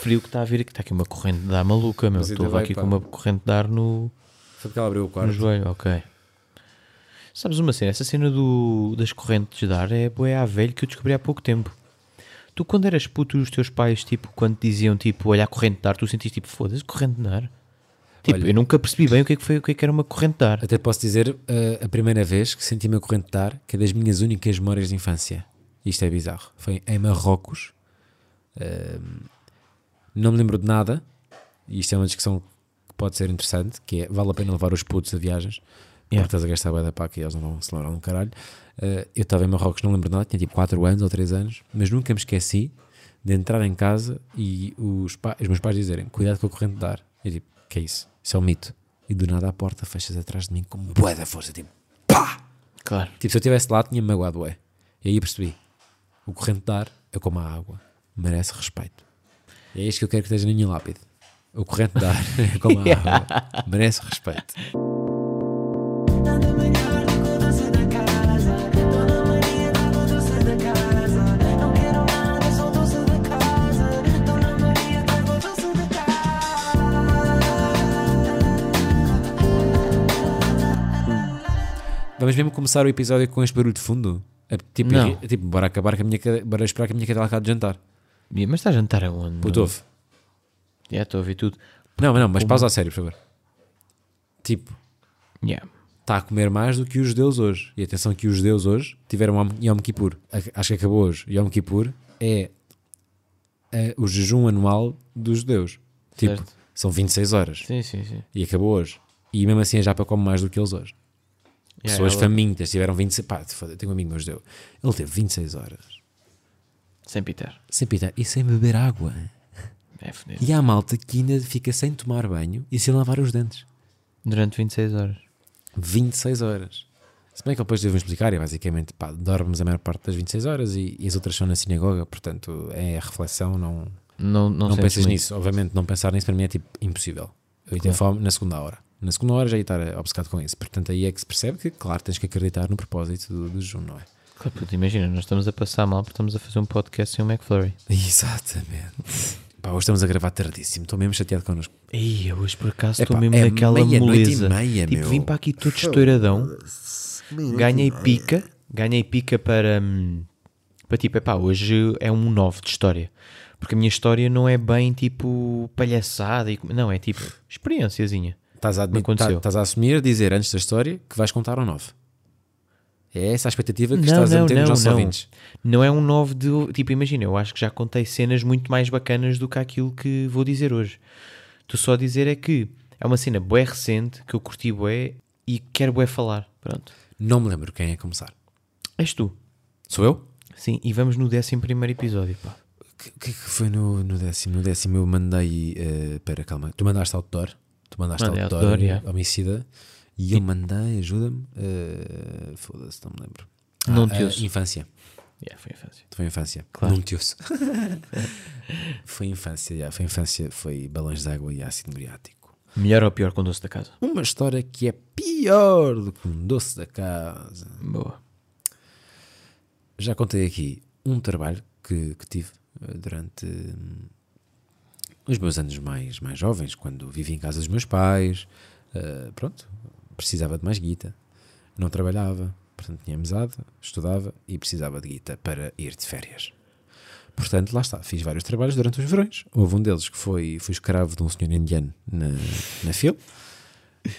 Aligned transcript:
frio 0.00 0.20
que 0.20 0.26
está 0.28 0.42
a 0.42 0.44
vir 0.44 0.60
aqui. 0.60 0.70
Está 0.72 0.80
aqui 0.80 0.92
uma 0.92 1.04
corrente 1.04 1.38
de 1.40 1.54
ar 1.54 1.64
maluca, 1.64 2.10
meu. 2.10 2.20
Mas 2.20 2.30
ainda 2.30 2.44
Estou 2.44 2.58
aqui 2.58 2.74
pá. 2.74 2.80
com 2.80 2.86
uma 2.86 3.00
corrente 3.00 3.42
de 3.44 3.52
ar 3.52 3.68
no, 3.68 4.10
Foi 4.58 4.68
porque 4.70 4.78
ela 4.78 4.88
abriu 4.88 5.02
o 5.02 5.06
no 5.06 5.10
quarto. 5.10 5.32
joelho. 5.32 5.68
Ok. 5.68 6.02
Sabes 7.32 7.58
uma 7.58 7.72
cena? 7.72 7.90
Essa 7.90 8.04
cena 8.04 8.30
do, 8.30 8.94
das 8.98 9.12
correntes 9.12 9.66
de 9.68 9.72
ar 9.74 9.92
é 9.92 10.08
boé 10.10 10.36
à 10.36 10.44
velho 10.44 10.72
que 10.72 10.84
eu 10.84 10.86
descobri 10.88 11.12
há 11.12 11.18
pouco 11.18 11.40
tempo. 11.40 11.74
Tu, 12.54 12.64
quando 12.64 12.84
eras 12.86 13.06
puto, 13.06 13.38
os 13.38 13.48
teus 13.50 13.70
pais, 13.70 14.02
tipo, 14.02 14.28
quando 14.34 14.56
te 14.56 14.68
diziam, 14.68 14.96
tipo, 14.96 15.30
olha 15.30 15.44
a 15.44 15.46
corrente 15.46 15.80
de 15.80 15.88
ar, 15.88 15.96
tu 15.96 16.06
sentiste, 16.06 16.34
tipo, 16.34 16.48
foda-se, 16.48 16.82
corrente 16.84 17.20
de 17.20 17.28
ar? 17.28 17.50
Tipo, 18.22 18.38
Olha- 18.38 18.48
eu 18.48 18.54
nunca 18.54 18.78
percebi 18.78 19.08
bem 19.08 19.22
o 19.22 19.24
que 19.24 19.32
é 19.32 19.36
que 19.36 19.42
foi, 19.44 19.56
o 19.58 19.62
que 19.62 19.70
é 19.70 19.74
que 19.74 19.84
era 19.84 19.92
uma 19.92 20.04
corrente 20.04 20.38
de 20.38 20.44
ar. 20.44 20.62
Até 20.62 20.76
posso 20.76 21.00
dizer 21.00 21.28
uh, 21.30 21.36
a 21.84 21.88
primeira 21.88 22.22
vez 22.24 22.54
que 22.54 22.62
senti 22.64 22.88
uma 22.88 23.00
corrente 23.00 23.30
de 23.30 23.38
ar, 23.38 23.58
que 23.66 23.76
é 23.76 23.78
das 23.78 23.92
minhas 23.92 24.20
únicas 24.20 24.58
memórias 24.58 24.88
de 24.88 24.94
infância. 24.96 25.44
Isto 25.86 26.04
é 26.04 26.10
bizarro. 26.10 26.50
Foi 26.56 26.82
em 26.86 26.98
Marrocos. 26.98 27.72
Um, 28.60 29.20
não 30.20 30.32
me 30.32 30.38
lembro 30.38 30.58
de 30.58 30.66
nada. 30.66 31.02
E 31.68 31.80
isto 31.80 31.94
é 31.94 31.98
uma 31.98 32.06
discussão 32.06 32.40
que 32.88 32.94
pode 32.96 33.16
ser 33.16 33.30
interessante, 33.30 33.80
que 33.86 34.02
é, 34.02 34.08
vale 34.08 34.30
a 34.30 34.34
pena 34.34 34.52
levar 34.52 34.72
os 34.72 34.82
putos 34.82 35.14
a 35.14 35.18
viagens. 35.18 35.60
Yeah. 36.12 36.26
Porque 36.26 36.36
estás 36.36 36.44
a 36.44 36.48
gastar 36.48 36.72
bué 36.72 36.82
da 36.82 36.92
paca 36.92 37.20
e 37.20 37.22
eles 37.22 37.34
não 37.34 37.42
vão 37.42 37.62
se 37.62 37.74
lembrar 37.74 37.90
um 37.90 38.00
caralho. 38.00 38.30
Uh, 38.78 39.08
eu 39.14 39.22
estava 39.22 39.44
em 39.44 39.46
Marrocos, 39.46 39.82
não 39.82 39.92
lembro 39.92 40.08
de 40.08 40.12
nada, 40.12 40.24
tinha 40.24 40.38
tipo 40.38 40.52
4 40.54 40.84
anos 40.84 41.02
ou 41.02 41.08
3 41.08 41.32
anos, 41.32 41.62
mas 41.72 41.90
nunca 41.90 42.12
me 42.12 42.18
esqueci 42.18 42.72
de 43.24 43.34
entrar 43.34 43.64
em 43.64 43.74
casa 43.74 44.20
e 44.36 44.74
os, 44.76 45.16
os 45.40 45.48
meus 45.48 45.60
pais 45.60 45.76
dizerem 45.76 46.06
cuidado 46.06 46.38
com 46.38 46.46
a 46.46 46.50
corrente 46.50 46.76
de 46.76 46.84
ar. 46.84 47.00
Eu 47.24 47.30
tipo, 47.30 47.46
que 47.68 47.78
é 47.78 47.82
isso? 47.82 48.08
Isso 48.22 48.36
é 48.36 48.40
um 48.40 48.42
mito. 48.42 48.74
E 49.08 49.14
do 49.14 49.26
nada 49.26 49.48
a 49.48 49.52
porta 49.52 49.86
fechas 49.86 50.16
atrás 50.16 50.48
de 50.48 50.54
mim 50.54 50.64
com 50.64 50.78
bué 50.78 51.14
da 51.14 51.26
força, 51.26 51.52
tipo, 51.52 51.68
pá! 52.06 52.40
Claro. 52.82 53.10
Tipo, 53.18 53.30
se 53.30 53.36
eu 53.36 53.40
estivesse 53.40 53.68
lá, 53.70 53.82
tinha-me 53.82 54.08
magoado, 54.08 54.40
ué. 54.40 54.56
E 55.04 55.10
aí 55.10 55.20
percebi, 55.20 55.54
o 56.26 56.32
corrente 56.32 56.62
de 56.64 56.72
ar 56.72 56.88
é 57.12 57.18
como 57.18 57.38
a 57.38 57.44
água, 57.44 57.80
merece 58.16 58.52
respeito. 58.52 59.09
É 59.74 59.82
isto 59.82 59.98
que 60.00 60.04
eu 60.04 60.08
quero 60.08 60.22
que 60.22 60.26
esteja 60.28 60.46
na 60.46 60.54
minha 60.54 60.68
lápide. 60.68 61.00
O 61.54 61.64
corrente 61.64 61.98
de 61.98 62.04
ar 62.04 62.16
é 62.38 62.58
como 62.58 62.78
a 62.78 62.82
água, 62.92 63.66
merece 63.66 64.00
respeito. 64.02 64.54
Vamos 82.18 82.36
mesmo 82.36 82.50
começar 82.50 82.84
o 82.84 82.88
episódio 82.88 83.26
com 83.28 83.42
este 83.42 83.54
barulho 83.54 83.72
de 83.72 83.80
fundo? 83.80 84.22
É, 84.48 84.56
tipo, 84.74 84.92
Não. 84.92 85.08
irri- 85.08 85.28
tipo, 85.28 85.46
bora 85.46 85.66
acabar 85.66 85.96
com 85.96 86.02
a 86.02 86.04
minha 86.04 86.18
bora 86.44 86.64
esperar 86.64 86.86
que 86.86 86.92
a 86.92 86.96
minha 86.96 87.06
cadela 87.06 87.26
acabe 87.26 87.44
de 87.46 87.52
jantar. 87.52 87.78
Mas 88.32 88.60
está 88.60 88.70
a 88.70 88.72
jantar 88.72 89.04
aonde? 89.04 89.38
Puto, 89.40 89.60
ouve. 89.60 89.80
Já 90.90 91.02
estou 91.02 91.18
a 91.18 91.20
ouvir 91.22 91.34
tudo. 91.34 91.58
Não, 92.00 92.12
mas 92.12 92.22
não, 92.22 92.28
mas 92.28 92.44
pausa 92.44 92.66
a 92.66 92.70
sério, 92.70 92.90
por 92.90 92.96
favor. 92.96 93.14
Tipo, 94.42 94.72
Yeah. 95.44 95.66
está 96.00 96.16
a 96.18 96.20
comer 96.22 96.50
mais 96.50 96.78
do 96.78 96.84
que 96.86 96.98
os 96.98 97.08
judeus 97.08 97.38
hoje. 97.38 97.72
E 97.76 97.82
atenção 97.82 98.14
que 98.14 98.26
os 98.26 98.36
judeus 98.36 98.66
hoje 98.66 98.96
tiveram 99.08 99.34
Yom- 99.34 99.54
Yom 99.72 99.76
Kippur. 99.78 100.16
A- 100.32 100.60
Acho 100.60 100.68
que 100.68 100.74
acabou 100.74 101.02
hoje. 101.04 101.24
Yom 101.28 101.48
Kippur 101.48 101.92
é, 102.20 102.50
é 103.72 103.94
o 103.96 104.06
jejum 104.06 104.48
anual 104.48 104.96
dos 105.14 105.40
judeus. 105.40 105.78
Tipo, 106.16 106.36
Certo. 106.36 106.52
são 106.74 106.90
26 106.90 107.32
horas. 107.32 107.62
Sim, 107.66 107.82
sim, 107.82 108.04
sim. 108.04 108.22
E 108.34 108.42
acabou 108.44 108.70
hoje. 108.74 109.00
E 109.32 109.46
mesmo 109.46 109.60
assim 109.60 109.78
a 109.78 109.82
Japa 109.82 110.04
come 110.04 110.24
mais 110.24 110.40
do 110.40 110.50
que 110.50 110.58
eles 110.58 110.72
hoje. 110.72 110.94
Yeah, 111.82 111.96
Pessoas 111.96 112.12
ela- 112.14 112.22
famintas 112.22 112.70
tiveram 112.70 112.94
26... 112.94 113.26
Pá, 113.26 113.44
foda, 113.46 113.76
tenho 113.76 113.90
um 113.90 113.92
amigo 113.92 114.10
meu 114.10 114.18
judeu. 114.18 114.42
Ele 114.82 114.92
teve 114.92 115.10
26 115.10 115.54
horas. 115.54 115.99
Sem 117.10 117.24
Peter. 117.24 117.52
Sem 117.68 117.88
pitar 117.88 118.12
e 118.16 118.24
sem 118.24 118.44
beber 118.44 118.76
água. 118.76 119.12
É 120.00 120.12
fodido. 120.12 120.44
E 120.44 120.52
há 120.52 120.62
malta 120.62 120.96
que 120.96 121.18
ainda 121.18 121.40
fica 121.40 121.72
sem 121.72 121.92
tomar 121.92 122.28
banho 122.28 122.64
e 122.70 122.78
sem 122.78 122.94
lavar 122.94 123.18
os 123.18 123.32
dentes. 123.32 123.66
Durante 124.24 124.56
26 124.58 124.94
horas. 124.94 125.16
26 125.76 126.40
horas. 126.40 126.86
Se 127.34 127.42
bem 127.44 127.56
que 127.56 127.62
depois 127.62 127.80
devo 127.80 127.96
explicar, 127.96 128.32
e 128.32 128.38
basicamente 128.38 128.92
pá, 128.92 129.10
dormes 129.10 129.60
a 129.60 129.64
maior 129.64 129.80
parte 129.80 130.06
das 130.06 130.14
26 130.14 130.46
horas 130.46 130.76
e, 130.76 130.94
e 131.00 131.08
as 131.08 131.16
outras 131.16 131.34
são 131.34 131.48
na 131.48 131.56
sinagoga, 131.56 132.06
portanto 132.06 132.70
é 132.72 132.96
a 132.96 133.00
reflexão, 133.00 133.58
não, 133.58 133.88
Não, 134.16 134.48
não, 134.48 134.68
não, 134.68 134.76
pensas 134.76 134.98
muito. 134.98 135.08
nisso. 135.08 135.34
Obviamente, 135.34 135.74
não 135.74 135.84
pensar 135.84 136.12
nisso 136.12 136.26
para 136.26 136.34
mim 136.36 136.44
é 136.44 136.48
tipo 136.48 136.68
impossível. 136.80 137.28
Eu 137.68 137.76
ia 137.76 137.82
ter 137.82 137.92
fome 137.92 138.20
na 138.20 138.30
segunda 138.30 138.60
hora. 138.60 138.78
Na 139.00 139.10
segunda 139.10 139.32
hora 139.32 139.48
já 139.48 139.56
ia 139.56 139.62
estar 139.62 139.98
obcecado 139.98 140.28
com 140.28 140.40
isso. 140.40 140.56
Portanto, 140.56 140.92
aí 140.92 141.06
é 141.06 141.10
que 141.10 141.18
se 141.18 141.26
percebe 141.26 141.58
que, 141.58 141.72
claro, 141.72 142.04
tens 142.04 142.18
que 142.18 142.26
acreditar 142.26 142.70
no 142.70 142.76
propósito 142.76 143.32
do, 143.32 143.48
do 143.50 143.80
não 143.80 143.98
é? 143.98 144.04
Claro, 144.40 144.58
puto, 144.58 144.74
imagina, 144.74 145.06
nós 145.06 145.20
estamos 145.20 145.46
a 145.46 145.52
passar 145.52 145.86
mal 145.86 146.02
porque 146.02 146.12
estamos 146.14 146.34
a 146.34 146.38
fazer 146.38 146.58
um 146.58 146.64
podcast 146.64 147.14
sem 147.14 147.22
o 147.24 147.28
McFlurry. 147.30 147.74
Exatamente. 147.88 149.38
Pá, 149.60 149.70
hoje 149.72 149.80
estamos 149.80 150.02
a 150.02 150.06
gravar 150.06 150.30
tardíssimo, 150.30 150.84
estou 150.84 150.98
mesmo 150.98 151.12
chateado 151.12 151.44
connosco. 151.44 151.74
Ei, 151.92 152.32
hoje 152.32 152.56
por 152.56 152.70
acaso 152.70 153.02
estou 153.02 153.18
mesmo 153.18 153.36
é 153.36 153.44
naquela 153.50 153.78
e 153.80 154.00
moleza. 154.00 154.48
meia, 154.48 154.86
tipo, 154.86 155.00
meu. 155.02 155.10
vim 155.10 155.20
para 155.20 155.34
aqui 155.34 155.52
todo 155.52 155.74
estouradão. 155.76 156.56
Ganhei 157.56 157.90
pica. 157.90 158.42
Ganhei 158.72 159.04
pica 159.04 159.38
para. 159.38 159.78
hum, 159.82 160.24
Para 160.88 160.96
tipo, 160.96 161.18
epá, 161.18 161.34
hoje 161.34 161.92
é 162.00 162.10
um 162.10 162.30
9 162.30 162.62
de 162.62 162.70
história. 162.70 163.10
Porque 163.58 163.74
a 163.74 163.78
minha 163.78 163.88
história 163.88 164.30
não 164.30 164.48
é 164.48 164.56
bem 164.56 164.92
tipo 164.94 165.70
palhaçada. 165.76 166.50
E, 166.50 166.58
não, 166.64 166.90
é 166.90 166.98
tipo 166.98 167.20
experienciazinha. 167.46 168.36
Estás 168.54 168.78
a, 168.78 168.84
admi- 168.84 169.00
aconteceu. 169.00 169.32
tá- 169.32 169.36
estás 169.38 169.56
a 169.56 169.60
assumir, 169.60 170.00
dizer 170.00 170.32
antes 170.32 170.50
da 170.50 170.56
história 170.58 170.98
que 171.08 171.16
vais 171.18 171.30
contar 171.30 171.58
um 171.58 171.64
9. 171.66 171.84
É 173.14 173.32
essa 173.32 173.48
a 173.48 173.50
expectativa 173.50 173.96
que 173.96 174.02
Não, 174.02 174.06
estás 174.06 174.32
a 174.32 174.36
não, 174.36 174.42
meter 174.42 174.54
nos 174.54 174.62
não, 174.62 174.68
nossos 174.70 174.84
não. 174.84 174.92
ouvintes. 174.92 175.28
Não 175.64 175.84
é 175.84 175.90
um 175.90 176.00
9 176.00 176.34
de. 176.34 176.72
Tipo, 176.72 176.92
imagina, 176.92 177.24
eu 177.24 177.36
acho 177.36 177.52
que 177.52 177.60
já 177.60 177.68
contei 177.70 178.04
cenas 178.04 178.42
muito 178.42 178.70
mais 178.70 178.88
bacanas 178.88 179.36
do 179.38 179.48
que 179.48 179.58
aquilo 179.58 179.90
que 179.92 180.28
vou 180.28 180.44
dizer 180.44 180.72
hoje. 180.72 181.00
Estou 181.62 181.78
só 181.78 181.94
a 181.94 181.96
dizer 181.96 182.26
é 182.26 182.36
que 182.36 182.68
é 183.00 183.06
uma 183.06 183.16
cena 183.16 183.40
bué 183.40 183.64
recente 183.64 184.22
que 184.24 184.34
eu 184.34 184.40
curti 184.40 184.70
bué 184.70 185.14
e 185.46 185.58
quero 185.72 185.92
bué 185.92 186.06
falar. 186.06 186.48
Pronto. 186.60 186.92
Não 187.18 187.40
me 187.40 187.48
lembro 187.48 187.72
quem 187.72 187.90
é 187.90 187.96
começar. 187.96 188.32
És 188.96 189.12
tu. 189.12 189.32
Sou 189.88 190.04
eu? 190.04 190.24
Sim, 190.54 190.78
e 190.84 190.92
vamos 190.92 191.16
no 191.16 191.26
11 191.26 191.56
primeiro 191.56 191.92
episódio, 191.92 192.36
pá. 192.42 192.54
O 192.80 193.02
que, 193.02 193.10
que, 193.12 193.32
foi 193.32 193.70
no, 193.70 194.04
no 194.04 194.18
décimo? 194.18 194.56
No 194.56 194.62
décimo 194.62 194.98
eu 194.98 195.06
mandei. 195.06 195.74
eh, 195.76 196.14
Espera, 196.16 196.44
calma. 196.44 196.70
Tu 196.76 196.84
mandaste 196.84 197.16
outdoor. 197.16 197.48
Tu 197.88 197.98
mandaste 197.98 198.26
Mandei 198.26 198.42
outdoor, 198.42 198.62
outdoor, 198.62 198.80
yeah. 198.80 199.08
homicida. 199.10 199.66
E 200.22 200.34
eu 200.34 200.40
mandei, 200.42 200.98
ajuda-me. 200.98 201.46
eh, 201.56 202.52
Foda-se, 202.54 203.00
não 203.02 203.10
me 203.12 203.22
lembro. 203.22 203.46
Não 203.88 204.04
ah, 204.04 204.08
te 204.14 204.22
ah, 204.22 204.26
ouço. 204.26 204.44
Infância. 204.44 204.86
Yeah, 205.42 205.58
foi 205.58 205.72
infância. 205.72 206.04
Foi 206.10 206.26
infância. 206.26 206.66
Claro. 206.70 206.94
Não 206.94 207.02
te 207.02 207.14
ouço. 207.14 207.36
foi 209.06 209.28
infância, 209.28 209.72
yeah, 209.72 209.90
foi 209.90 210.04
infância. 210.04 210.50
Foi 210.50 210.86
balões 210.88 211.22
de 211.22 211.30
água 211.30 211.54
e 211.54 211.62
ácido 211.62 211.92
muriático. 211.92 212.54
Melhor 212.76 213.02
ou 213.02 213.10
pior 213.10 213.32
com 213.32 213.40
o 213.40 213.44
doce 213.44 213.62
da 213.62 213.68
casa? 213.70 213.92
Uma 213.98 214.20
história 214.20 214.62
que 214.62 214.88
é 214.88 214.92
pior 215.16 215.94
do 215.94 216.12
que 216.12 216.28
um 216.28 216.46
doce 216.46 216.76
da 216.76 216.84
casa. 216.84 217.66
Boa. 217.80 218.20
Já 219.98 220.14
contei 220.14 220.44
aqui 220.44 220.82
um 221.02 221.18
trabalho 221.18 221.62
que, 221.82 222.14
que 222.14 222.26
tive 222.26 222.50
eh, 222.82 222.92
durante 222.94 223.46
hum, 223.46 224.04
os 225.26 225.38
meus 225.38 225.58
anos 225.58 225.78
mais, 225.78 226.20
mais 226.20 226.38
jovens, 226.38 226.74
quando 226.74 227.08
vivi 227.08 227.32
em 227.32 227.38
casa 227.38 227.58
dos 227.58 227.68
meus 227.68 227.86
pais. 227.86 228.46
eh, 228.94 229.30
pronto, 229.34 229.66
precisava 230.20 230.58
de 230.58 230.64
mais 230.64 230.78
guita. 230.78 231.14
Não 231.78 231.88
trabalhava, 231.88 232.54
portanto 232.76 233.00
tinha 233.04 233.16
mesada, 233.16 233.54
estudava 233.80 234.34
e 234.46 234.58
precisava 234.58 235.00
de 235.00 235.08
guita 235.08 235.38
para 235.42 235.72
ir 235.78 235.96
de 235.96 236.06
férias. 236.06 236.52
Portanto, 237.34 237.72
lá 237.72 237.80
está, 237.80 238.02
fiz 238.02 238.20
vários 238.20 238.44
trabalhos 238.44 238.74
durante 238.74 239.00
os 239.00 239.10
verões. 239.10 239.44
Houve 239.52 239.76
um 239.76 239.82
deles 239.82 240.10
que 240.10 240.16
foi, 240.16 240.58
fui 240.60 240.72
escravo 240.72 241.16
de 241.16 241.22
um 241.22 241.28
senhor 241.28 241.50
indiano 241.50 241.94
na, 242.10 242.28
na 242.84 242.92
fila. 242.92 243.16